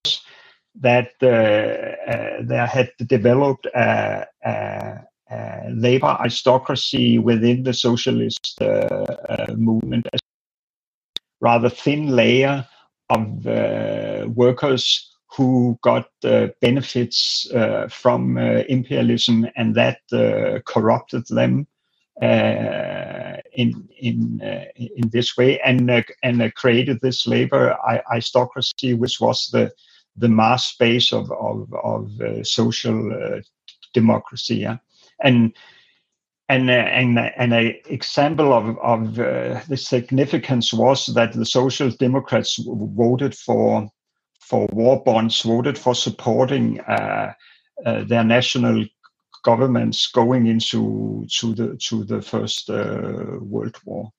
that 0.80 1.10
uh, 1.22 2.40
there 2.42 2.66
had 2.66 2.90
developed 3.06 3.66
a, 3.66 4.26
a, 4.42 5.00
a, 5.30 5.70
labor 5.70 6.16
aristocracy 6.18 7.18
within 7.18 7.62
the 7.62 7.74
socialist 7.74 8.58
movement, 9.54 10.06
a 10.14 10.18
rather 11.42 11.68
thin 11.68 12.16
layer 12.16 12.66
of 13.10 13.44
workers 14.34 15.11
who 15.34 15.78
got 15.82 16.08
uh, 16.24 16.48
benefits 16.60 17.50
uh, 17.54 17.88
from 17.88 18.36
uh, 18.36 18.62
imperialism 18.68 19.46
and 19.56 19.74
that 19.74 19.98
uh, 20.12 20.60
corrupted 20.66 21.26
them 21.28 21.66
uh, 22.20 23.36
in 23.54 23.88
in 23.98 24.40
in 24.76 25.08
this 25.10 25.36
way 25.36 25.58
and 25.60 25.90
and 26.22 26.54
created 26.54 27.00
this 27.00 27.26
labor 27.26 27.76
aristocracy, 28.12 28.94
which 28.94 29.20
was 29.20 29.48
the 29.52 29.70
the 30.16 30.28
mass 30.28 30.76
base 30.76 31.12
of 31.12 31.30
of, 31.32 31.72
of 31.82 32.10
social 32.46 33.40
democracy. 33.94 34.56
Yeah? 34.56 34.76
and 35.22 35.54
and 36.48 36.68
uh, 36.68 36.72
and 36.72 37.18
and 37.18 37.54
an 37.54 37.74
example 37.86 38.52
of 38.52 38.78
of 38.78 39.18
uh, 39.18 39.60
the 39.68 39.76
significance 39.76 40.72
was 40.72 41.06
that 41.06 41.32
the 41.32 41.46
Social 41.46 41.90
Democrats 41.90 42.60
voted 42.66 43.34
for 43.34 43.88
for 44.52 44.68
war 44.74 45.02
bonds, 45.02 45.40
voted 45.40 45.78
for 45.78 45.94
supporting 45.94 46.78
uh, 46.80 47.32
uh, 47.86 48.04
their 48.04 48.22
national 48.22 48.84
governments 49.44 50.10
going 50.12 50.46
into 50.46 51.26
to 51.40 51.54
the 51.54 51.76
to 51.88 52.04
the 52.04 52.20
First 52.20 52.68
uh, 52.68 53.38
World 53.40 53.78
War. 53.86 54.12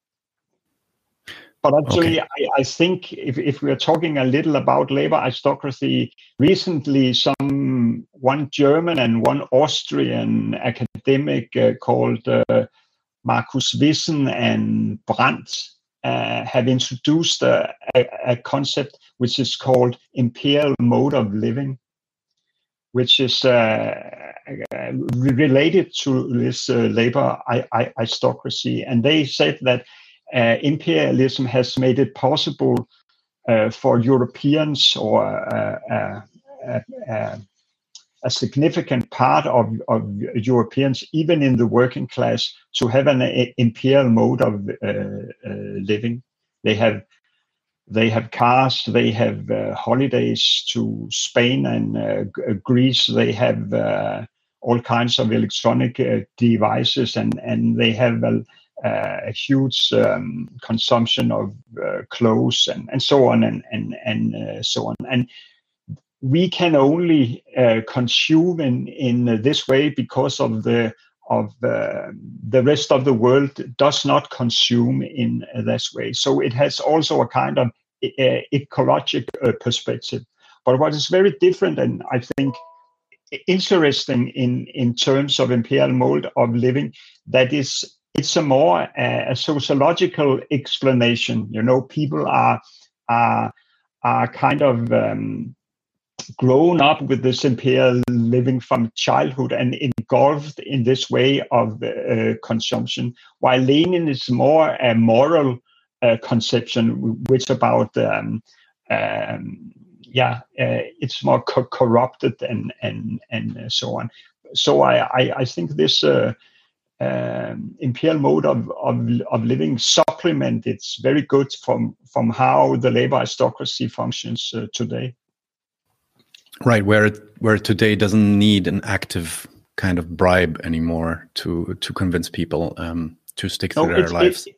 But 1.61 1.75
actually, 1.77 2.19
okay. 2.19 2.27
I, 2.57 2.61
I, 2.61 2.63
think 2.63 3.13
if, 3.13 3.37
if 3.37 3.61
we 3.61 3.69
are 3.69 3.75
talking 3.77 4.17
a 4.17 4.25
little 4.25 4.55
about 4.55 4.89
labor 4.89 5.17
aristocracy, 5.17 6.11
recently 6.39 7.13
some 7.13 8.07
one 8.13 8.49
German 8.49 8.97
and 8.97 9.25
one 9.25 9.43
Austrian 9.51 10.55
academic 10.55 11.55
uh, 11.55 11.73
called 11.75 12.27
uh, 12.27 12.65
Markus 13.23 13.75
Wissen 13.75 14.27
and 14.33 14.97
Brand 15.05 15.47
uh, 16.03 16.43
have 16.45 16.67
introduced 16.67 17.41
a, 17.41 17.73
a, 17.95 18.05
a, 18.27 18.35
concept 18.37 18.97
which 19.19 19.39
is 19.39 19.55
called 19.55 19.97
imperial 20.13 20.75
mode 20.79 21.13
of 21.13 21.33
living, 21.33 21.79
which 22.91 23.19
is 23.19 23.45
uh, 23.45 23.93
uh, 24.75 24.91
related 25.15 25.93
to 26.01 26.27
this 26.27 26.69
uh, 26.69 26.89
labor 26.91 27.37
aristocracy. 27.97 28.83
And 28.83 29.03
they 29.03 29.23
said 29.23 29.57
that 29.61 29.85
uh, 30.33 30.57
imperialism 30.61 31.45
has 31.45 31.77
made 31.77 31.99
it 31.99 32.15
possible 32.15 32.87
for 33.71 33.99
Europeans 33.99 34.95
or 34.95 35.81
a 38.23 38.29
significant 38.29 39.09
part 39.11 39.45
of, 39.45 39.67
of 39.87 40.03
Europeans, 40.35 41.03
even 41.11 41.41
in 41.41 41.57
the 41.57 41.67
working 41.67 42.07
class, 42.07 42.53
to 42.73 42.87
have 42.87 43.07
an 43.07 43.21
imperial 43.57 44.09
mode 44.09 44.41
of 44.41 44.69
living. 45.43 46.23
They 46.63 46.75
have 46.75 47.03
they 47.87 48.09
have 48.09 48.31
cars, 48.31 48.85
they 48.85 49.11
have 49.11 49.51
uh, 49.51 49.75
holidays 49.75 50.63
to 50.69 51.05
Spain 51.11 51.65
and 51.65 51.97
uh, 51.97 52.23
Greece, 52.63 53.07
they 53.07 53.33
have 53.33 53.73
uh, 53.73 54.25
all 54.61 54.79
kinds 54.79 55.19
of 55.19 55.33
electronic 55.33 55.99
devices, 56.37 57.17
and, 57.17 57.37
and 57.43 57.77
they 57.77 57.91
have 57.91 58.23
a, 58.23 58.43
uh, 58.83 59.19
a 59.27 59.31
huge 59.31 59.91
um, 59.93 60.49
consumption 60.61 61.31
of 61.31 61.53
uh, 61.83 62.01
clothes 62.09 62.67
and, 62.71 62.89
and 62.91 63.01
so 63.01 63.27
on 63.27 63.43
and 63.43 63.63
and 63.71 63.95
and 64.05 64.35
uh, 64.35 64.61
so 64.61 64.87
on 64.87 64.95
and 65.09 65.29
we 66.23 66.49
can 66.49 66.75
only 66.75 67.43
uh, 67.57 67.81
consume 67.87 68.59
in 68.59 68.87
in 68.87 69.41
this 69.41 69.67
way 69.67 69.89
because 69.89 70.39
of 70.39 70.63
the 70.63 70.93
of 71.29 71.53
uh, 71.63 72.11
the 72.49 72.63
rest 72.63 72.91
of 72.91 73.05
the 73.05 73.13
world 73.13 73.51
does 73.77 74.05
not 74.05 74.29
consume 74.29 75.01
in 75.01 75.45
this 75.65 75.93
way 75.93 76.13
so 76.13 76.39
it 76.39 76.53
has 76.53 76.79
also 76.79 77.21
a 77.21 77.27
kind 77.27 77.59
of 77.59 77.69
ecological 78.53 79.53
perspective 79.61 80.23
but 80.65 80.79
what 80.79 80.93
is 80.93 81.07
very 81.07 81.35
different 81.39 81.79
and 81.79 82.03
i 82.11 82.19
think 82.19 82.55
interesting 83.47 84.29
in 84.29 84.67
in 84.67 84.93
terms 84.93 85.39
of 85.39 85.51
imperial 85.51 85.93
mode 85.93 86.29
of 86.35 86.55
living 86.55 86.93
that 87.27 87.53
is 87.53 87.97
it's 88.15 88.35
a 88.35 88.41
more 88.41 88.81
uh, 88.97 89.25
a 89.29 89.35
sociological 89.35 90.39
explanation. 90.51 91.47
You 91.51 91.63
know, 91.63 91.81
people 91.81 92.27
are 92.27 92.61
are 93.09 93.51
are 94.03 94.27
kind 94.27 94.61
of 94.61 94.91
um, 94.91 95.55
grown 96.37 96.81
up 96.81 97.01
with 97.01 97.23
this 97.23 97.45
imperial 97.45 98.01
living 98.09 98.59
from 98.59 98.91
childhood 98.95 99.51
and 99.51 99.75
engulfed 99.75 100.59
in 100.59 100.83
this 100.83 101.09
way 101.09 101.41
of 101.51 101.81
uh, 101.83 102.33
consumption, 102.43 103.13
while 103.39 103.59
Lenin 103.59 104.07
is 104.07 104.29
more 104.29 104.75
a 104.75 104.95
moral 104.95 105.59
uh, 106.01 106.17
conception, 106.23 107.23
which 107.29 107.49
about 107.49 107.95
um, 107.97 108.41
um, 108.89 109.71
yeah, 110.01 110.41
uh, 110.59 110.83
it's 110.99 111.23
more 111.23 111.41
co- 111.41 111.65
corrupted 111.65 112.41
and 112.41 112.73
and 112.81 113.19
and 113.31 113.71
so 113.71 113.99
on. 113.99 114.09
So 114.53 114.81
I 114.81 114.99
I, 114.99 115.33
I 115.37 115.45
think 115.45 115.71
this 115.71 116.03
uh, 116.03 116.33
um, 116.99 117.75
imperial 117.79 118.19
mode 118.19 118.45
of, 118.45 118.71
of, 118.81 119.09
of 119.31 119.43
living 119.43 119.77
supplement 119.77 120.65
it's 120.65 120.99
very 121.01 121.21
good 121.21 121.51
from 121.61 121.97
from 122.05 122.29
how 122.29 122.75
the 122.77 122.91
labor 122.91 123.17
aristocracy 123.17 123.87
functions 123.87 124.53
uh, 124.55 124.67
today 124.73 125.13
right 126.65 126.85
where 126.85 127.05
it, 127.05 127.19
where 127.39 127.57
today 127.57 127.95
doesn't 127.95 128.37
need 128.37 128.67
an 128.67 128.81
active 128.83 129.47
kind 129.75 129.97
of 129.97 130.15
bribe 130.15 130.59
anymore 130.63 131.27
to 131.33 131.75
to 131.81 131.93
convince 131.93 132.29
people 132.29 132.73
um, 132.77 133.17
to 133.35 133.49
stick 133.49 133.73
to 133.73 133.85
no, 133.85 133.93
their 133.93 134.07
lives 134.09 134.47
it's, 134.47 134.57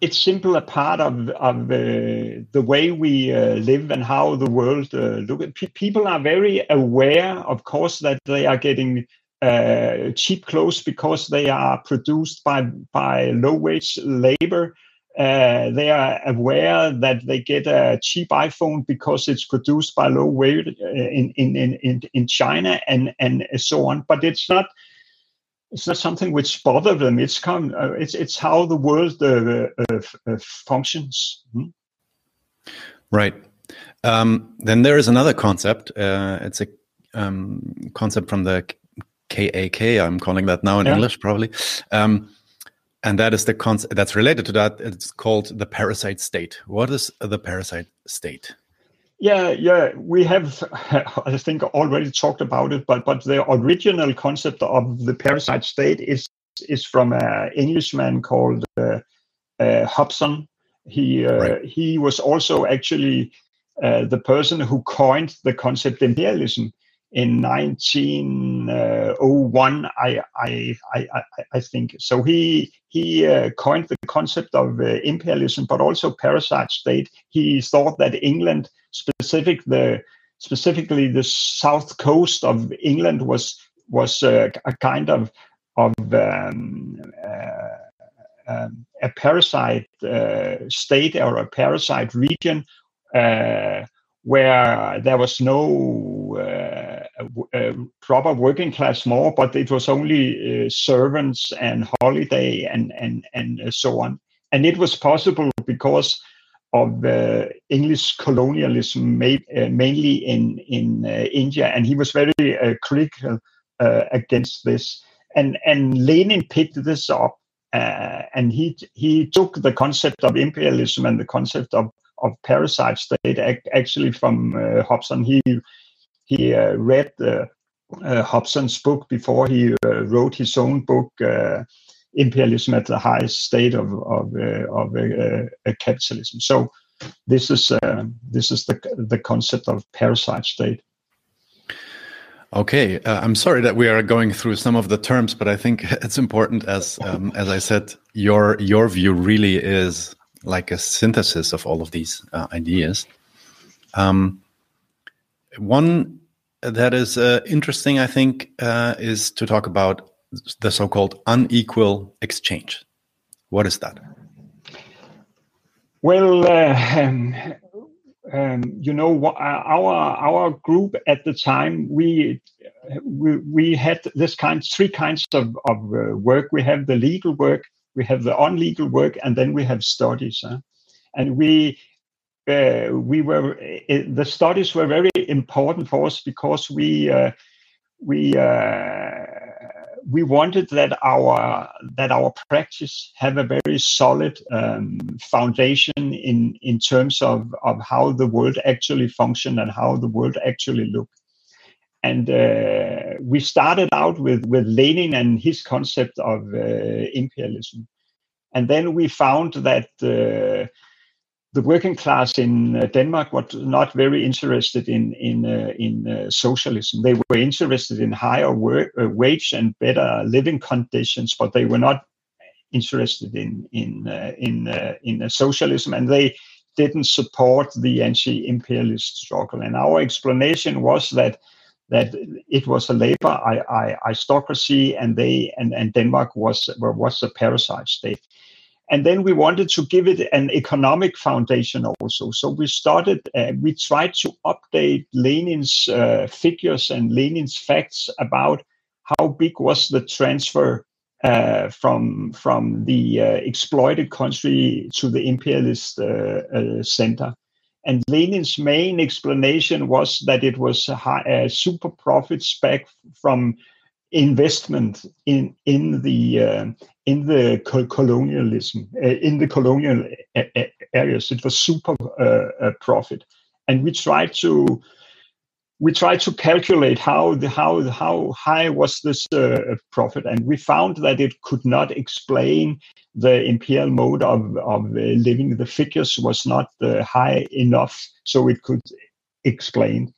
it's 0.00 0.18
simply 0.18 0.56
a 0.56 0.60
part 0.60 1.00
of 1.00 1.28
of 1.30 1.70
uh, 1.70 2.44
the 2.52 2.62
way 2.64 2.90
we 2.90 3.32
uh, 3.32 3.54
live 3.54 3.90
and 3.90 4.04
how 4.04 4.36
the 4.36 4.50
world 4.50 4.88
uh, 4.94 5.22
look 5.28 5.40
at 5.40 5.54
people 5.74 6.06
are 6.06 6.20
very 6.20 6.64
aware 6.70 7.36
of 7.38 7.64
course 7.64 8.00
that 8.00 8.18
they 8.26 8.46
are 8.46 8.58
getting 8.58 9.06
uh, 9.42 10.10
cheap 10.16 10.46
clothes 10.46 10.82
because 10.82 11.28
they 11.28 11.48
are 11.48 11.78
produced 11.84 12.44
by 12.44 12.62
by 12.92 13.30
low 13.30 13.54
wage 13.54 13.98
labor. 14.04 14.74
Uh, 15.18 15.70
they 15.70 15.90
are 15.90 16.20
aware 16.24 16.92
that 16.92 17.26
they 17.26 17.40
get 17.40 17.66
a 17.66 17.98
cheap 18.00 18.28
iPhone 18.28 18.86
because 18.86 19.28
it's 19.28 19.44
produced 19.44 19.94
by 19.94 20.06
low 20.06 20.24
wage 20.24 20.68
uh, 20.80 20.88
in, 20.88 21.32
in, 21.36 21.56
in, 21.56 22.00
in 22.14 22.26
China 22.26 22.80
and, 22.86 23.12
and 23.18 23.46
so 23.56 23.88
on. 23.88 24.04
But 24.06 24.22
it's 24.24 24.48
not 24.48 24.66
it's 25.72 25.86
not 25.86 25.96
something 25.96 26.32
which 26.32 26.64
bothers 26.64 26.98
them. 26.98 27.18
It's 27.18 27.38
come. 27.38 27.74
Uh, 27.78 27.92
it's 27.92 28.14
it's 28.14 28.36
how 28.36 28.66
the 28.66 28.76
world 28.76 29.22
uh, 29.22 29.68
uh, 29.88 30.00
uh 30.26 30.38
functions. 30.40 31.44
Hmm? 31.52 31.66
Right. 33.12 33.34
Um, 34.02 34.54
then 34.58 34.82
there 34.82 34.98
is 34.98 35.06
another 35.06 35.32
concept. 35.32 35.92
it's 35.96 36.60
a 36.60 36.66
um, 37.14 37.74
concept 37.94 38.28
from 38.28 38.44
the 38.44 38.64
KAK, 39.30 39.80
I'm 40.00 40.18
calling 40.18 40.46
that 40.46 40.62
now 40.64 40.80
in 40.80 40.86
yeah. 40.86 40.94
English, 40.94 41.20
probably. 41.20 41.50
Um, 41.92 42.28
and 43.02 43.18
that 43.18 43.34
is 43.34 43.44
the 43.44 43.54
concept 43.54 43.94
that's 43.94 44.16
related 44.16 44.46
to 44.46 44.52
that. 44.52 44.80
It's 44.80 45.10
called 45.10 45.58
the 45.58 45.66
parasite 45.66 46.20
state. 46.20 46.60
What 46.66 46.90
is 46.90 47.10
the 47.20 47.38
parasite 47.38 47.86
state? 48.06 48.54
Yeah, 49.18 49.50
yeah, 49.50 49.92
we 49.96 50.24
have, 50.24 50.62
I 51.26 51.36
think, 51.36 51.62
already 51.62 52.10
talked 52.10 52.40
about 52.40 52.72
it, 52.72 52.86
but 52.86 53.04
but 53.04 53.24
the 53.24 53.44
original 53.50 54.14
concept 54.14 54.62
of 54.62 55.04
the 55.04 55.14
parasite 55.14 55.64
state 55.64 56.00
is 56.00 56.26
is 56.68 56.84
from 56.84 57.12
an 57.12 57.50
Englishman 57.54 58.22
called 58.22 58.64
uh, 58.76 59.00
uh, 59.58 59.86
Hobson. 59.86 60.48
He 60.86 61.26
uh, 61.26 61.36
right. 61.36 61.64
he 61.64 61.98
was 61.98 62.18
also 62.18 62.64
actually 62.66 63.32
uh, 63.82 64.04
the 64.06 64.18
person 64.18 64.60
who 64.60 64.82
coined 64.82 65.36
the 65.44 65.54
concept 65.54 66.02
of 66.02 66.10
imperialism 66.10 66.72
in 67.12 67.42
1901 67.42 69.86
I, 69.98 70.22
I 70.36 70.76
i 70.94 71.06
i 71.52 71.60
think. 71.60 71.96
So 71.98 72.22
he 72.22 72.72
he 72.88 73.26
uh, 73.26 73.50
coined 73.50 73.88
the 73.88 73.96
concept 74.06 74.54
of 74.54 74.80
uh, 74.80 75.00
imperialism 75.02 75.66
but 75.66 75.80
also 75.80 76.12
parasite 76.12 76.70
state. 76.70 77.10
He 77.30 77.60
thought 77.60 77.98
that 77.98 78.22
england 78.22 78.70
specific 78.92 79.64
the 79.64 80.04
specifically 80.38 81.08
the 81.08 81.24
south 81.24 81.96
coast 81.98 82.44
of 82.44 82.72
england 82.80 83.22
was 83.22 83.58
was 83.88 84.22
uh, 84.22 84.50
a 84.64 84.76
kind 84.76 85.10
of 85.10 85.32
of 85.76 85.92
um, 86.14 87.00
uh, 87.24 87.78
um, 88.48 88.86
a 89.02 89.10
parasite 89.10 89.88
uh, 90.02 90.56
state 90.68 91.16
or 91.16 91.36
a 91.36 91.46
parasite 91.46 92.14
region 92.14 92.64
uh, 93.14 93.84
where 94.22 95.00
there 95.00 95.16
was 95.16 95.40
no 95.40 96.36
uh, 97.20 97.56
uh, 97.56 97.72
proper 98.00 98.32
working 98.32 98.72
class 98.72 99.06
more, 99.06 99.32
but 99.36 99.54
it 99.56 99.70
was 99.70 99.88
only 99.88 100.66
uh, 100.66 100.70
servants 100.70 101.52
and 101.60 101.88
holiday 102.00 102.64
and 102.64 102.92
and 102.98 103.26
and 103.34 103.74
so 103.74 104.00
on. 104.00 104.20
And 104.52 104.66
it 104.66 104.78
was 104.78 104.96
possible 104.96 105.50
because 105.66 106.20
of 106.72 107.04
uh, 107.04 107.46
English 107.68 108.16
colonialism, 108.16 109.18
made, 109.18 109.44
uh, 109.56 109.68
mainly 109.68 110.14
in 110.14 110.58
in 110.68 111.04
uh, 111.04 111.26
India, 111.32 111.66
and 111.66 111.86
he 111.86 111.94
was 111.94 112.12
very 112.12 112.32
critical 112.82 113.38
against 114.12 114.64
this. 114.64 115.02
And 115.36 115.58
and 115.64 116.06
Lenin 116.06 116.44
picked 116.48 116.82
this 116.84 117.08
up, 117.10 117.36
and 117.72 118.52
he 118.52 118.76
he 118.94 119.26
took 119.26 119.62
the 119.62 119.72
concept 119.72 120.24
of 120.24 120.36
imperialism 120.36 121.06
and 121.06 121.18
the 121.18 121.24
concept 121.24 121.74
of 121.74 121.90
of 122.22 122.32
parasite 122.42 122.98
state 122.98 123.38
actually 123.72 124.12
from 124.12 124.54
uh, 124.54 124.82
Hobson. 124.82 125.24
He 125.24 125.40
he 126.30 126.54
uh, 126.54 126.74
read 126.74 127.10
uh, 127.20 127.46
Hobson's 128.22 128.80
book 128.80 129.08
before 129.08 129.48
he 129.48 129.74
wrote 129.84 130.34
his 130.34 130.56
own 130.56 130.84
book. 130.84 131.12
imperialism 132.14 132.74
at 132.74 132.86
the 132.86 132.98
highest 132.98 133.44
state 133.48 133.74
of 133.74 133.88
of, 134.16 134.34
of 134.78 135.74
capitalism. 135.78 136.40
So 136.40 136.68
this 137.26 137.50
is 137.50 137.72
this 138.36 138.50
is 138.50 138.64
the 138.66 138.76
the 139.10 139.18
concept 139.18 139.68
of 139.68 139.84
parasite 139.92 140.46
state. 140.46 140.80
Okay, 142.52 142.98
uh, 143.04 143.20
I'm 143.24 143.36
sorry 143.36 143.60
that 143.60 143.76
we 143.76 143.88
are 143.88 144.02
going 144.02 144.32
through 144.32 144.56
some 144.56 144.74
of 144.74 144.88
the 144.88 144.98
terms, 144.98 145.34
but 145.34 145.46
I 145.46 145.56
think 145.56 145.84
it's 146.04 146.18
important 146.18 146.64
as 146.64 146.98
um, 147.04 147.32
as 147.34 147.48
I 147.48 147.58
said, 147.60 147.94
your 148.12 148.56
your 148.60 148.88
view 148.88 149.12
really 149.12 149.56
is 149.56 150.16
like 150.44 150.74
a 150.74 150.78
synthesis 150.78 151.52
of 151.52 151.66
all 151.66 151.82
of 151.82 151.90
these 151.90 152.24
uh, 152.32 152.46
ideas. 152.52 153.06
Um, 153.94 154.40
one 155.58 156.19
that 156.62 156.94
is 156.94 157.16
uh, 157.16 157.40
interesting, 157.46 157.98
I 157.98 158.06
think, 158.06 158.50
uh, 158.60 158.94
is 158.98 159.30
to 159.32 159.46
talk 159.46 159.66
about 159.66 160.10
the 160.60 160.70
so-called 160.70 161.20
unequal 161.26 162.14
exchange. 162.22 162.84
What 163.48 163.66
is 163.66 163.78
that? 163.78 163.98
Well, 166.02 166.46
uh, 166.46 167.00
um, 167.00 167.34
um, 168.32 168.62
you 168.80 168.92
know, 168.92 169.26
our 169.26 169.94
our 169.94 170.50
group 170.50 170.94
at 171.06 171.24
the 171.24 171.34
time 171.34 171.88
we 171.90 172.40
we, 173.02 173.38
we 173.38 173.74
had 173.74 174.00
this 174.14 174.34
kind 174.34 174.64
three 174.64 174.88
kinds 174.88 175.26
of 175.32 175.56
of 175.68 175.76
uh, 175.92 176.16
work. 176.16 176.48
We 176.52 176.62
have 176.62 176.86
the 176.86 176.96
legal 176.96 177.34
work, 177.34 177.64
we 177.94 178.04
have 178.04 178.22
the 178.22 178.34
unlegal 178.34 178.90
work, 178.90 179.18
and 179.22 179.36
then 179.36 179.52
we 179.52 179.64
have 179.64 179.82
studies. 179.82 180.40
Huh? 180.42 180.58
And 181.14 181.36
we 181.36 181.78
uh, 182.48 182.90
we 182.92 183.20
were 183.20 183.58
uh, 183.88 184.02
the 184.08 184.24
studies 184.24 184.74
were 184.74 184.86
very 184.86 185.10
important 185.40 185.88
for 185.88 186.06
us 186.06 186.22
because 186.30 186.70
we 186.70 187.10
uh, 187.10 187.30
we 188.10 188.36
uh, 188.36 189.26
we 190.14 190.22
wanted 190.22 190.68
that 190.70 190.98
our 191.02 191.68
that 191.96 192.10
our 192.10 192.32
practice 192.48 193.12
have 193.16 193.36
a 193.38 193.44
very 193.44 193.78
solid 193.78 194.38
um, 194.50 194.98
foundation 195.20 196.14
in 196.30 196.38
in 196.62 196.78
terms 196.78 197.22
of 197.22 197.54
of 197.62 197.76
how 197.92 198.12
the 198.12 198.26
world 198.26 198.58
actually 198.64 199.08
function 199.08 199.58
and 199.58 199.70
how 199.70 199.96
the 199.96 200.12
world 200.18 200.36
actually 200.50 200.86
look. 200.96 201.10
And 202.02 202.30
uh, 202.30 203.20
we 203.20 203.40
started 203.40 203.88
out 203.92 204.18
with 204.18 204.42
with 204.46 204.66
Lenin 204.66 205.14
and 205.14 205.40
his 205.40 205.62
concept 205.62 206.18
of 206.18 206.40
uh, 206.54 207.04
imperialism, 207.22 207.86
and 208.54 208.68
then 208.68 208.94
we 208.94 209.08
found 209.08 209.52
that 209.68 209.90
uh, 210.02 210.66
the 211.52 211.62
working 211.62 211.96
class 211.96 212.38
in 212.38 212.76
uh, 212.76 212.86
Denmark 212.86 213.32
was 213.32 213.54
not 213.54 213.92
very 213.92 214.24
interested 214.24 214.88
in 214.88 215.14
in 215.14 215.44
uh, 215.44 215.72
in 215.78 216.06
uh, 216.06 216.30
socialism. 216.30 217.02
They 217.02 217.14
were 217.14 217.36
interested 217.36 218.00
in 218.00 218.12
higher 218.12 218.54
work, 218.54 218.92
wage 218.96 219.52
and 219.52 219.74
better 219.80 220.22
living 220.26 220.60
conditions, 220.60 221.34
but 221.38 221.52
they 221.52 221.64
were 221.64 221.78
not 221.78 222.04
interested 222.72 223.34
in 223.34 223.66
in 223.72 224.06
in 224.38 224.68
in 225.02 225.28
socialism, 225.30 225.94
and 225.94 226.08
they 226.08 226.36
didn't 226.76 227.06
support 227.06 227.68
the 227.74 228.02
anti-imperialist 228.02 229.16
struggle. 229.16 229.60
And 229.60 229.74
our 229.74 230.00
explanation 230.00 230.82
was 230.82 231.10
that 231.10 231.38
that 231.88 232.14
it 232.48 232.66
was 232.66 232.88
a 232.88 232.94
labor 232.94 233.40
aristocracy 234.06 234.96
and 234.96 235.16
they 235.16 235.52
and, 235.56 235.74
and 235.74 235.92
Denmark 235.92 236.36
was 236.36 236.70
was 236.78 237.22
a 237.22 237.30
parasite 237.30 237.88
state. 237.88 238.20
And 238.90 239.06
then 239.06 239.22
we 239.22 239.32
wanted 239.32 239.68
to 239.70 239.86
give 239.86 240.08
it 240.08 240.28
an 240.32 240.50
economic 240.50 241.16
foundation 241.16 241.86
also. 242.00 242.32
So 242.32 242.50
we 242.50 242.66
started, 242.66 243.20
uh, 243.36 243.52
we 243.60 243.72
tried 243.74 244.14
to 244.14 244.32
update 244.44 245.06
Lenin's 245.14 245.88
uh, 245.88 246.26
figures 246.26 246.90
and 246.90 247.12
Lenin's 247.12 247.56
facts 247.56 248.10
about 248.18 248.64
how 249.04 249.28
big 249.28 249.60
was 249.60 249.88
the 249.88 250.04
transfer 250.04 250.84
uh, 251.22 251.68
from 251.68 252.32
from 252.32 252.84
the 252.86 253.20
uh, 253.20 253.24
exploited 253.24 254.10
country 254.10 254.88
to 254.94 255.10
the 255.10 255.28
imperialist 255.28 255.98
uh, 255.98 256.42
uh, 256.54 256.82
center. 256.82 257.34
And 257.84 258.02
Lenin's 258.08 258.58
main 258.58 259.00
explanation 259.00 259.86
was 259.86 260.22
that 260.26 260.42
it 260.42 260.58
was 260.58 260.86
high, 260.86 261.46
super 261.48 261.90
profits 261.90 262.58
back 262.58 262.86
from 263.20 263.56
investment 264.12 265.04
in 265.26 265.54
in 265.66 266.02
the 266.02 266.42
uh, 266.42 266.66
in 267.06 267.26
the 267.26 267.60
colonialism 267.90 268.88
uh, 269.02 269.08
in 269.08 269.38
the 269.38 269.46
colonial 269.46 270.04
areas. 270.94 271.30
It 271.30 271.44
was 271.44 271.58
super 271.58 271.94
uh, 272.18 272.72
profit, 272.80 273.24
and 273.68 273.82
we 273.84 273.92
tried 273.92 274.34
to 274.34 274.80
we 275.80 275.92
tried 275.92 276.20
to 276.20 276.32
calculate 276.32 276.98
how 276.98 277.34
the 277.34 277.48
how 277.48 277.82
how 277.90 278.32
high 278.32 278.68
was 278.68 279.00
this 279.00 279.26
uh, 279.32 279.76
profit, 279.90 280.26
and 280.26 280.46
we 280.46 280.56
found 280.56 280.98
that 280.98 281.20
it 281.20 281.40
could 281.42 281.64
not 281.64 281.90
explain 281.90 282.78
the 283.14 283.42
imperial 283.42 283.90
mode 283.90 284.22
of 284.22 284.56
of 284.58 284.84
uh, 284.84 285.00
living. 285.24 285.56
The 285.56 285.66
figures 285.66 286.18
was 286.18 286.46
not 286.46 286.68
uh, 286.82 287.02
high 287.02 287.46
enough, 287.50 288.06
so 288.24 288.48
it 288.48 288.62
could 288.62 288.82
explain. 289.44 290.12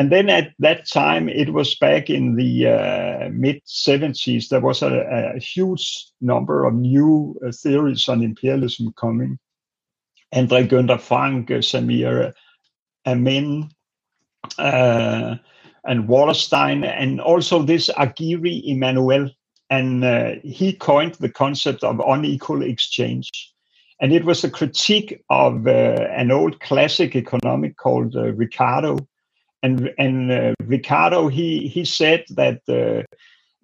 And 0.00 0.10
then 0.10 0.30
at 0.30 0.54
that 0.60 0.88
time, 0.88 1.28
it 1.28 1.52
was 1.52 1.74
back 1.74 2.08
in 2.08 2.34
the 2.34 2.68
uh, 2.68 3.28
mid 3.34 3.60
70s. 3.66 4.48
There 4.48 4.62
was 4.62 4.80
a, 4.80 5.34
a, 5.34 5.38
huge 5.38 6.06
number 6.22 6.64
of 6.64 6.72
new 6.72 7.38
uh, 7.46 7.52
theories 7.52 8.08
on 8.08 8.22
imperialism 8.22 8.94
coming. 8.96 9.38
Andre 10.32 10.66
Gunder 10.66 10.96
Frank, 10.96 11.50
Samir 11.50 12.32
Amin, 13.06 13.68
uh, 14.56 15.34
and 15.84 16.08
Wallerstein, 16.08 16.82
and 16.82 17.20
also 17.20 17.62
this 17.62 17.90
Arghiri 17.90 18.62
Emmanuel. 18.64 19.28
And 19.68 20.02
uh, 20.02 20.36
he 20.42 20.72
coined 20.72 21.16
the 21.16 21.28
concept 21.28 21.84
of 21.84 22.00
unequal 22.06 22.62
exchange. 22.62 23.52
And 24.00 24.14
it 24.14 24.24
was 24.24 24.44
a 24.44 24.50
critique 24.50 25.22
of 25.28 25.66
uh, 25.66 26.06
an 26.16 26.30
old 26.30 26.58
classic 26.60 27.14
economic 27.14 27.76
called 27.76 28.16
uh, 28.16 28.32
Ricardo. 28.32 29.06
And, 29.62 29.92
and 29.98 30.32
uh, 30.32 30.54
Ricardo, 30.64 31.28
he, 31.28 31.68
he 31.68 31.84
said 31.84 32.24
that, 32.30 32.60
uh, 32.68 33.02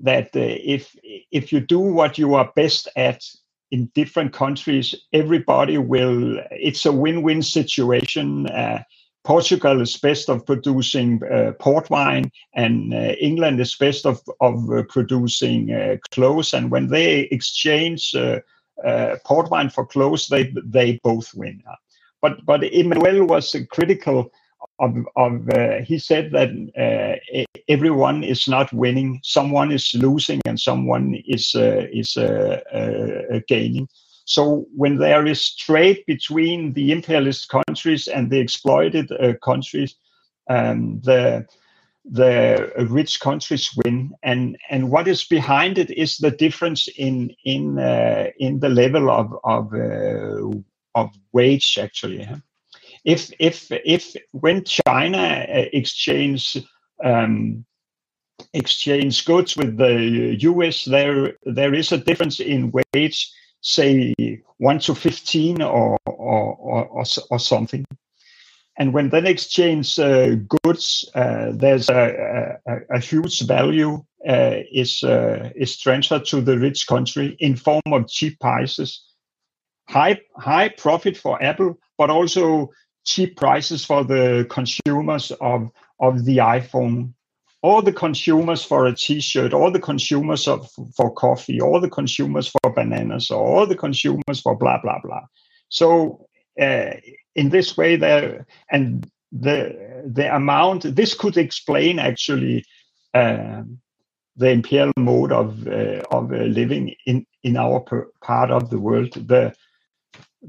that 0.00 0.30
if, 0.34 0.94
if 1.32 1.52
you 1.52 1.60
do 1.60 1.80
what 1.80 2.18
you 2.18 2.34
are 2.34 2.52
best 2.54 2.88
at 2.96 3.24
in 3.70 3.90
different 3.94 4.32
countries, 4.32 4.94
everybody 5.12 5.78
will, 5.78 6.38
it's 6.50 6.86
a 6.86 6.92
win 6.92 7.22
win 7.22 7.42
situation 7.42 8.46
Portugal 9.26 9.80
is 9.80 9.96
best 9.96 10.28
of 10.30 10.46
producing 10.46 11.20
uh, 11.24 11.50
port 11.58 11.90
wine, 11.90 12.30
and 12.54 12.94
uh, 12.94 13.14
England 13.20 13.60
is 13.60 13.74
best 13.74 14.06
of 14.06 14.20
of 14.40 14.70
uh, 14.70 14.84
producing 14.88 15.72
uh, 15.72 15.96
clothes. 16.12 16.54
And 16.54 16.70
when 16.70 16.86
they 16.86 17.22
exchange 17.32 18.14
uh, 18.14 18.38
uh, 18.84 19.16
port 19.24 19.50
wine 19.50 19.68
for 19.68 19.84
clothes, 19.84 20.28
they 20.28 20.54
they 20.64 21.00
both 21.02 21.34
win. 21.34 21.60
But 22.22 22.46
but 22.46 22.62
Emmanuel 22.62 23.26
was 23.26 23.56
critical 23.72 24.30
of, 24.78 24.96
of 25.16 25.48
uh, 25.50 25.78
he 25.82 25.98
said 25.98 26.32
that 26.32 26.50
uh, 26.76 27.44
everyone 27.68 28.24
is 28.24 28.46
not 28.46 28.72
winning. 28.72 29.20
Someone 29.22 29.72
is 29.72 29.94
losing 29.94 30.40
and 30.46 30.60
someone 30.60 31.22
is 31.26 31.54
uh, 31.54 31.86
is 31.92 32.16
uh, 32.16 32.60
uh, 32.72 33.40
gaining. 33.48 33.88
So 34.24 34.66
when 34.74 34.98
there 34.98 35.26
is 35.26 35.54
trade 35.54 36.02
between 36.06 36.72
the 36.72 36.92
imperialist 36.92 37.48
countries 37.48 38.08
and 38.08 38.30
the 38.30 38.40
exploited 38.40 39.10
uh, 39.12 39.34
countries 39.44 39.94
um, 40.48 41.00
the 41.02 41.46
the 42.04 42.72
rich 42.88 43.18
countries 43.20 43.70
win. 43.84 44.12
And 44.22 44.56
and 44.70 44.90
what 44.90 45.08
is 45.08 45.24
behind 45.24 45.78
it 45.78 45.90
is 45.90 46.18
the 46.18 46.30
difference 46.30 46.88
in 46.96 47.34
in 47.44 47.78
in 48.38 48.60
the 48.60 48.68
level 48.68 49.10
of 49.10 49.34
of 49.44 49.72
of 50.94 51.10
wage 51.32 51.78
actually 51.80 52.26
if 53.06 53.30
if 53.38 53.68
if 53.70 54.16
when 54.32 54.64
China 54.64 55.46
uh, 55.48 55.64
exchange 55.72 56.58
um, 57.02 57.64
exchange 58.52 59.24
goods 59.24 59.56
with 59.56 59.78
the 59.78 60.36
U.S., 60.40 60.84
there 60.84 61.36
there 61.44 61.72
is 61.72 61.92
a 61.92 61.98
difference 61.98 62.40
in 62.40 62.72
wage, 62.72 63.30
say 63.60 64.12
one 64.58 64.80
to 64.80 64.94
fifteen 64.94 65.62
or 65.62 65.96
or 66.04 66.56
or, 66.56 67.04
or 67.30 67.38
something. 67.38 67.84
And 68.78 68.92
when 68.92 69.08
they 69.08 69.24
exchange 69.30 69.98
uh, 69.98 70.34
goods, 70.62 71.08
uh, 71.14 71.52
there's 71.54 71.88
a, 71.88 72.58
a, 72.66 72.96
a, 72.96 72.98
huge 72.98 73.40
value 73.46 74.04
uh, 74.28 74.56
is 74.70 75.02
uh, 75.02 75.50
is 75.56 75.78
transferred 75.78 76.26
to 76.26 76.42
the 76.42 76.58
rich 76.58 76.86
country 76.86 77.36
in 77.38 77.56
form 77.56 77.92
of 77.92 78.08
cheap 78.08 78.38
prices, 78.38 79.02
high 79.88 80.20
high 80.36 80.68
profit 80.68 81.16
for 81.16 81.42
Apple, 81.42 81.78
but 81.96 82.10
also 82.10 82.70
cheap 83.06 83.36
prices 83.36 83.84
for 83.84 84.04
the 84.04 84.46
consumers 84.50 85.30
of, 85.40 85.70
of 86.00 86.24
the 86.24 86.38
iPhone, 86.38 87.12
all 87.62 87.80
the 87.80 87.92
consumers 87.92 88.64
for 88.64 88.86
a 88.86 88.94
T-shirt, 88.94 89.54
all 89.54 89.70
the 89.70 89.80
consumers 89.80 90.46
of, 90.46 90.70
for 90.94 91.12
coffee, 91.14 91.60
all 91.60 91.80
the 91.80 91.90
consumers 91.90 92.48
for 92.48 92.72
bananas, 92.72 93.30
all 93.30 93.66
the 93.66 93.76
consumers 93.76 94.40
for 94.42 94.56
blah 94.56 94.78
blah 94.80 95.00
blah. 95.02 95.22
So 95.68 96.26
uh, 96.60 96.90
in 97.34 97.48
this 97.48 97.76
way, 97.76 97.96
there 97.96 98.46
and 98.70 99.10
the 99.32 100.02
the 100.06 100.34
amount 100.34 100.94
this 100.94 101.14
could 101.14 101.36
explain 101.36 101.98
actually 101.98 102.64
uh, 103.14 103.62
the 104.36 104.50
imperial 104.50 104.92
mode 104.96 105.32
of 105.32 105.66
uh, 105.66 106.02
of 106.10 106.32
uh, 106.32 106.36
living 106.36 106.94
in 107.06 107.26
in 107.42 107.56
our 107.56 107.80
part 108.22 108.50
of 108.50 108.70
the 108.70 108.78
world. 108.78 109.12
The 109.12 109.54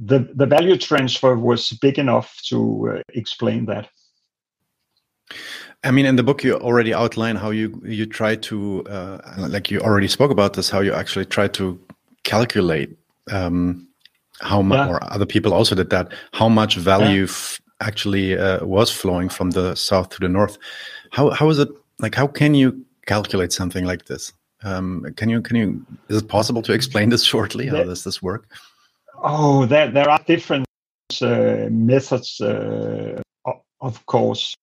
the 0.06 0.30
the 0.36 0.46
value 0.46 0.78
transfer 0.78 1.36
was 1.36 1.70
big 1.82 1.98
enough 1.98 2.40
to 2.50 2.98
uh, 2.98 3.02
explain 3.10 3.66
that. 3.66 3.90
I 5.84 5.92
mean, 5.92 6.06
in 6.06 6.16
the 6.16 6.24
book, 6.24 6.44
you 6.44 6.56
already 6.56 6.94
outline 6.94 7.36
how 7.36 7.52
you 7.52 7.82
you 7.86 8.06
try 8.06 8.36
to, 8.36 8.84
uh, 8.88 9.20
like 9.38 9.72
you 9.72 9.80
already 9.80 10.08
spoke 10.08 10.32
about 10.32 10.54
this, 10.54 10.70
how 10.70 10.80
you 10.80 10.94
actually 10.94 11.26
try 11.26 11.48
to 11.50 11.80
calculate 12.24 12.98
um, 13.32 13.88
how 14.42 14.62
much, 14.62 14.88
yeah. 14.88 14.94
or 14.94 15.14
other 15.14 15.26
people 15.26 15.54
also 15.54 15.76
did 15.76 15.90
that, 15.90 16.14
how 16.34 16.50
much 16.50 16.76
value 16.76 17.26
yeah. 17.26 17.88
actually 17.88 18.38
uh, 18.38 18.66
was 18.66 18.92
flowing 18.92 19.30
from 19.30 19.52
the 19.52 19.76
south 19.76 20.10
to 20.10 20.20
the 20.20 20.30
north. 20.30 20.58
How 21.12 21.30
how 21.32 21.50
is 21.50 21.60
it 21.60 21.70
like? 22.00 22.16
How 22.16 22.28
can 22.28 22.54
you 22.54 22.86
calculate 23.06 23.54
something 23.54 23.86
like 23.86 24.06
this? 24.06 24.34
Um, 24.64 25.06
can 25.16 25.30
you 25.30 25.42
can 25.42 25.56
you? 25.56 25.86
Is 26.10 26.18
it 26.18 26.28
possible 26.28 26.62
to 26.64 26.74
explain 26.74 27.10
this 27.10 27.24
shortly? 27.24 27.68
How 27.68 27.84
does 27.84 28.04
this 28.04 28.22
work? 28.22 28.48
Oh, 29.20 29.66
there 29.66 29.90
there 29.90 30.10
are 30.10 30.20
different 30.28 30.66
uh, 31.22 31.68
methods, 31.72 32.40
uh, 32.40 33.22
of 33.82 34.06
course, 34.06 34.56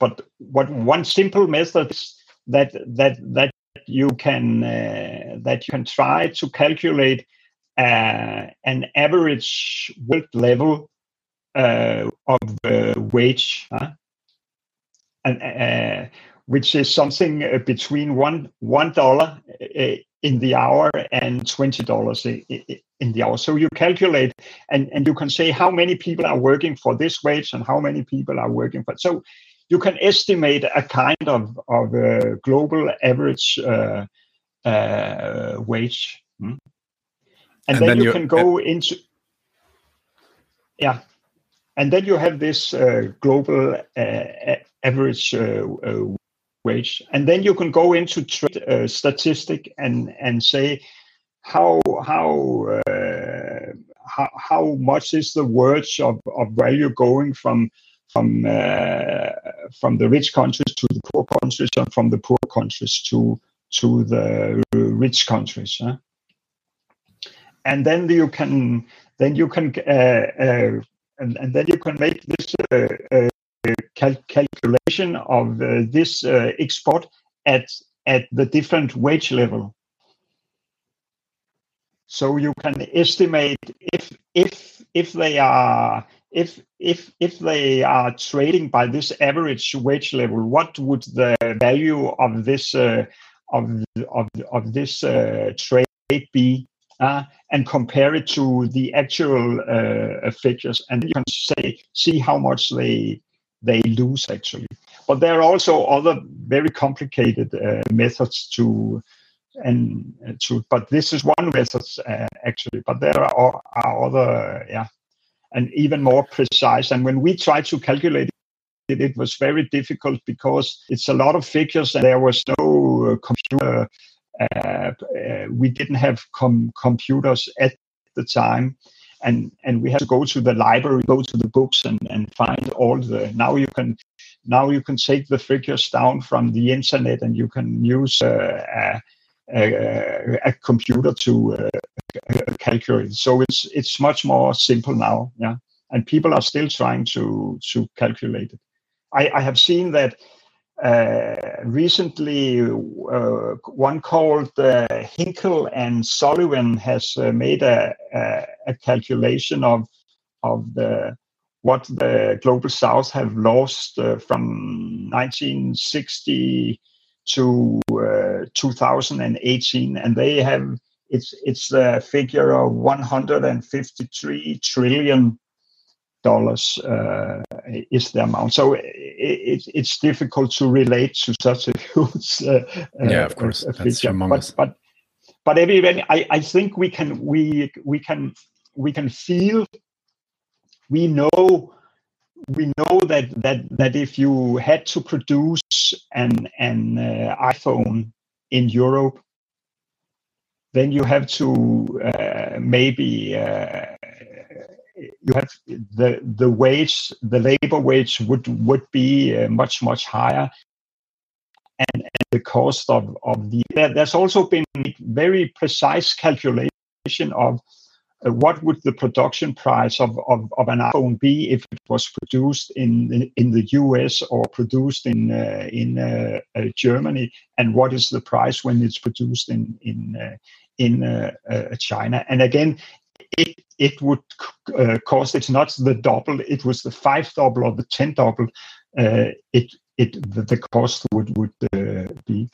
but 0.00 0.22
what 0.38 0.70
one 0.70 1.04
simple 1.04 1.46
method 1.46 1.90
is 1.90 2.16
that 2.46 2.72
that 2.86 3.18
that 3.34 3.50
you 3.86 4.08
can 4.10 4.64
uh, 4.64 5.36
that 5.42 5.66
you 5.66 5.72
can 5.72 5.84
try 5.84 6.28
to 6.28 6.48
calculate 6.50 7.26
uh, 7.76 8.46
an 8.64 8.86
average 8.96 9.92
world 10.06 10.28
level 10.32 10.88
uh, 11.54 12.08
of 12.26 12.58
uh, 12.64 12.94
wage, 13.12 13.66
huh? 13.72 13.90
and 15.24 16.10
which 16.46 16.74
is 16.74 16.92
something 16.92 17.40
between 17.66 18.16
one 18.16 18.50
one 18.60 18.92
dollar 18.92 19.38
in 20.22 20.38
the 20.38 20.54
hour 20.54 20.90
and 21.10 21.46
twenty 21.46 21.82
dollars 21.82 22.24
in 22.26 23.12
the 23.12 23.22
hour. 23.22 23.36
So 23.36 23.56
you 23.56 23.68
calculate 23.74 24.32
and, 24.70 24.88
and 24.92 25.06
you 25.06 25.14
can 25.14 25.28
say 25.28 25.50
how 25.50 25.70
many 25.70 25.96
people 25.96 26.26
are 26.26 26.38
working 26.38 26.76
for 26.76 26.96
this 26.96 27.22
wage 27.22 27.52
and 27.52 27.64
how 27.64 27.80
many 27.80 28.04
people 28.04 28.38
are 28.38 28.50
working 28.50 28.84
for. 28.84 28.94
So 28.96 29.22
you 29.68 29.78
can 29.78 29.98
estimate 30.00 30.64
a 30.74 30.82
kind 30.82 31.26
of, 31.26 31.58
of 31.68 31.94
a 31.94 32.36
global 32.42 32.92
average 33.02 33.58
uh, 33.58 34.06
uh, 34.64 35.56
wage. 35.66 36.22
Hmm? 36.38 36.52
And, 36.52 36.60
and, 37.68 37.78
then, 37.78 37.88
then 37.88 38.02
you 38.02 38.12
can 38.12 38.26
go 38.26 38.58
into, 38.58 38.96
yeah. 40.78 41.00
And 41.76 41.92
then 41.92 42.04
you 42.04 42.16
have 42.16 42.38
this 42.38 42.74
uh, 42.74 43.12
global 43.20 43.76
uh, 43.96 44.56
average 44.82 45.34
uh, 45.34 45.66
uh, 45.82 46.16
wage. 46.64 47.02
And 47.12 47.28
then 47.28 47.42
you 47.42 47.54
can 47.54 47.70
go 47.70 47.92
into 47.92 48.24
trade 48.24 48.90
statistic 48.90 49.72
and, 49.78 50.14
and 50.20 50.42
say, 50.42 50.80
how 51.42 51.80
how 52.06 52.80
uh, 52.86 53.72
how, 54.06 54.30
how 54.36 54.76
much 54.76 55.12
is 55.12 55.32
the 55.32 55.44
words 55.44 56.00
of, 56.00 56.20
of 56.26 56.52
value 56.52 56.90
going 56.90 57.34
from 57.34 57.70
from 58.08 58.44
uh, 58.46 59.30
from 59.80 59.98
the 59.98 60.08
rich 60.08 60.32
countries 60.32 60.74
to 60.76 60.86
the 60.90 61.00
poor 61.12 61.24
countries 61.40 61.70
and 61.76 61.92
from 61.92 62.10
the 62.10 62.18
poor 62.18 62.38
countries 62.50 63.02
to 63.02 63.40
to 63.70 64.04
the 64.04 64.62
rich 64.72 65.26
countries 65.26 65.76
huh? 65.80 65.96
and 67.64 67.84
then 67.84 68.08
you 68.08 68.28
can 68.28 68.86
then 69.18 69.34
you 69.34 69.48
can 69.48 69.74
uh, 69.86 70.26
uh 70.38 70.80
and, 71.18 71.36
and 71.36 71.54
then 71.54 71.66
you 71.68 71.78
can 71.78 71.98
make 71.98 72.22
this 72.24 72.54
uh, 72.72 72.88
uh, 73.10 73.28
cal 74.02 74.16
calculation 74.28 75.16
of 75.16 75.58
this 75.96 76.24
export 76.64 77.06
at 77.46 77.66
at 78.06 78.22
the 78.32 78.46
different 78.46 78.96
wage 78.96 79.30
level 79.32 79.74
so 82.12 82.36
you 82.36 82.52
can 82.60 82.86
estimate 82.92 83.58
if 83.92 84.12
if 84.34 84.82
if 84.92 85.12
they 85.14 85.38
are 85.38 86.06
if 86.30 86.60
if 86.78 87.10
if 87.20 87.38
they 87.38 87.82
are 87.82 88.14
trading 88.14 88.68
by 88.68 88.86
this 88.86 89.12
average 89.20 89.74
wage 89.74 90.12
level, 90.12 90.46
what 90.46 90.78
would 90.78 91.02
the 91.14 91.34
value 91.60 92.08
of 92.18 92.44
this 92.44 92.74
uh, 92.74 93.06
of 93.50 93.84
of 94.10 94.28
of 94.50 94.72
this 94.74 95.02
uh, 95.02 95.52
trade 95.56 95.86
be? 96.32 96.68
Uh, 97.00 97.24
and 97.50 97.66
compare 97.66 98.14
it 98.14 98.28
to 98.28 98.68
the 98.68 98.94
actual 98.94 99.58
uh, 99.60 100.30
figures, 100.30 100.84
and 100.88 101.02
you 101.02 101.12
can 101.14 101.24
say 101.26 101.80
see 101.94 102.18
how 102.18 102.38
much 102.38 102.68
they 102.68 103.20
they 103.62 103.80
lose 103.82 104.28
actually. 104.30 104.66
But 105.06 105.20
there 105.20 105.34
are 105.38 105.42
also 105.42 105.84
other 105.84 106.20
very 106.46 106.70
complicated 106.70 107.54
uh, 107.54 107.82
methods 107.90 108.48
to 108.54 109.02
and 109.56 110.14
uh, 110.26 110.32
to 110.40 110.64
but 110.70 110.88
this 110.88 111.12
is 111.12 111.24
one 111.24 111.50
method 111.52 111.82
uh, 112.06 112.26
actually 112.44 112.82
but 112.86 113.00
there 113.00 113.18
are, 113.22 113.62
are 113.84 114.04
other 114.04 114.66
yeah 114.68 114.86
and 115.52 115.70
even 115.74 116.02
more 116.02 116.24
precise 116.24 116.90
and 116.90 117.04
when 117.04 117.20
we 117.20 117.36
tried 117.36 117.64
to 117.66 117.78
calculate 117.78 118.30
it 118.88 119.00
it 119.00 119.16
was 119.16 119.36
very 119.36 119.68
difficult 119.70 120.18
because 120.26 120.82
it's 120.88 121.08
a 121.08 121.14
lot 121.14 121.36
of 121.36 121.44
figures 121.44 121.94
and 121.94 122.04
there 122.04 122.18
was 122.18 122.42
no 122.58 123.12
uh, 123.12 123.16
computer 123.26 123.88
uh, 124.40 124.56
uh, 124.56 125.46
we 125.50 125.68
didn't 125.68 125.96
have 125.96 126.24
com- 126.32 126.72
computers 126.80 127.48
at 127.60 127.74
the 128.16 128.24
time 128.24 128.76
and 129.22 129.52
and 129.64 129.82
we 129.82 129.90
had 129.90 130.00
to 130.00 130.06
go 130.06 130.24
to 130.24 130.40
the 130.40 130.54
library 130.54 131.02
go 131.06 131.22
to 131.22 131.36
the 131.36 131.48
books 131.48 131.84
and 131.84 131.98
and 132.10 132.34
find 132.34 132.70
all 132.70 132.98
the 132.98 133.32
now 133.34 133.56
you 133.56 133.66
can 133.68 133.96
now 134.44 134.70
you 134.70 134.82
can 134.82 134.96
take 134.96 135.28
the 135.28 135.38
figures 135.38 135.88
down 135.90 136.20
from 136.20 136.52
the 136.52 136.72
internet 136.72 137.22
and 137.22 137.36
you 137.36 137.48
can 137.48 137.84
use 137.84 138.20
uh, 138.22 138.98
a, 139.54 140.38
a 140.44 140.52
computer 140.52 141.12
to 141.12 141.54
uh, 141.54 141.70
calculate. 142.58 143.12
So 143.12 143.40
it's 143.42 143.66
it's 143.74 144.00
much 144.00 144.24
more 144.24 144.54
simple 144.54 144.94
now. 144.94 145.32
Yeah, 145.38 145.56
and 145.90 146.06
people 146.06 146.34
are 146.34 146.42
still 146.42 146.68
trying 146.68 147.04
to 147.06 147.58
to 147.72 147.86
calculate 147.96 148.52
it. 148.52 148.60
I, 149.12 149.30
I 149.34 149.40
have 149.40 149.58
seen 149.58 149.92
that 149.92 150.16
recently 151.64 152.60
uh, 152.60 153.54
one 153.66 154.00
called 154.00 154.50
uh, 154.58 154.88
Hickel 154.88 155.70
and 155.74 156.04
Sullivan 156.04 156.76
has 156.76 157.14
uh, 157.16 157.32
made 157.32 157.62
a, 157.62 157.94
a, 158.12 158.46
a, 158.66 158.74
calculation 158.74 159.62
of 159.62 159.86
of 160.42 160.74
the 160.74 161.16
what 161.60 161.84
the 161.84 162.40
global 162.42 162.68
south 162.68 163.10
have 163.12 163.36
lost 163.36 163.98
uh, 163.98 164.18
from 164.18 165.08
1960 165.10 166.80
to 167.24 167.80
uh, 167.92 168.46
2018 168.54 169.96
and 169.96 170.16
they 170.16 170.42
have 170.42 170.76
it's 171.10 171.32
it's 171.44 171.68
the 171.68 172.04
figure 172.10 172.52
of 172.52 172.72
153 172.72 174.58
trillion 174.58 175.38
dollars 176.22 176.78
uh, 176.78 177.42
is 177.90 178.12
the 178.12 178.22
amount. 178.22 178.54
So 178.54 178.74
it, 178.74 178.82
it, 178.84 179.62
it's 179.74 179.98
difficult 179.98 180.52
to 180.52 180.68
relate 180.68 181.14
to 181.24 181.34
such 181.40 181.68
a 181.68 181.72
huge 181.94 182.42
uh, 182.42 182.60
yeah, 183.02 183.24
of 183.24 183.36
course, 183.36 183.64
uh, 183.66 183.72
that's 183.72 184.00
humongous. 184.00 184.54
But 184.56 184.68
but 184.68 184.76
but 185.44 185.58
everybody, 185.58 186.04
I, 186.08 186.26
I 186.30 186.40
think 186.40 186.76
we 186.76 186.88
can 186.90 187.24
we 187.24 187.72
we 187.84 187.98
can 187.98 188.34
we 188.74 188.92
can 188.92 189.08
feel 189.08 189.66
we 190.88 191.06
know 191.06 191.74
we 192.48 192.72
know 192.76 193.00
that 193.06 193.30
that 193.42 193.64
that 193.70 193.96
if 193.96 194.18
you 194.18 194.56
had 194.56 194.86
to 194.86 195.00
produce 195.00 195.60
an 196.12 196.48
an 196.58 196.98
uh, 196.98 197.36
iPhone 197.40 198.12
in 198.50 198.68
Europe, 198.68 199.18
then 200.72 200.92
you 200.92 201.04
have 201.04 201.26
to 201.26 202.00
uh, 202.04 202.58
maybe 202.60 203.36
uh, 203.36 203.86
you 204.96 205.34
have 205.34 205.48
the 205.66 206.20
the 206.22 206.50
wage 206.50 207.12
the 207.22 207.38
labor 207.38 207.80
wage 207.80 208.20
would 208.20 208.46
would 208.66 208.82
be 208.92 209.36
uh, 209.36 209.48
much 209.48 209.82
much 209.82 210.06
higher 210.06 210.50
and, 211.78 212.02
and, 212.02 212.08
the 212.30 212.40
cost 212.40 212.88
of 212.88 213.16
of 213.24 213.50
the 213.50 213.62
there's 213.74 214.14
also 214.14 214.44
been 214.44 214.64
very 215.00 215.52
precise 215.56 216.14
calculation 216.14 216.70
of 217.34 217.60
uh, 218.24 218.32
what 218.32 218.62
would 218.62 218.80
the 218.84 218.92
production 218.92 219.54
price 219.54 220.00
of, 220.00 220.18
of, 220.28 220.52
of 220.56 220.68
an 220.68 220.78
iPhone 220.78 221.18
be 221.18 221.50
if 221.50 221.64
it 221.72 221.80
was 221.88 222.10
produced 222.20 222.70
in 222.76 223.30
in 223.36 223.50
the 223.50 223.66
US 223.72 224.22
or 224.22 224.44
produced 224.52 225.06
in 225.06 225.30
uh, 225.30 225.68
in 225.72 225.98
uh, 225.98 226.40
uh, 226.54 226.64
Germany, 226.76 227.32
and 227.58 227.74
what 227.74 227.92
is 227.92 228.08
the 228.08 228.20
price 228.20 228.64
when 228.64 228.82
it's 228.82 228.98
produced 228.98 229.48
in 229.48 229.78
in 229.82 230.16
uh, 230.16 230.36
in 230.78 231.02
uh, 231.02 231.32
China? 231.78 232.24
And 232.28 232.42
again, 232.42 232.78
it 233.38 233.54
it 233.78 234.00
would 234.02 234.22
uh, 234.78 234.98
cost 235.06 235.34
it's 235.34 235.50
not 235.50 235.74
the 235.78 235.94
double 235.94 236.40
it 236.40 236.64
was 236.64 236.82
the 236.82 236.90
five 236.90 237.32
double 237.34 237.64
or 237.64 237.72
the 237.72 237.86
ten 237.90 238.12
double 238.14 238.46
uh, 238.98 239.28
it 239.52 239.72
it 239.98 240.34
the, 240.34 240.42
the, 240.42 240.58
cost 240.58 241.06
would 241.12 241.36
would 241.36 241.52
uh, 241.72 242.12
be. 242.26 242.48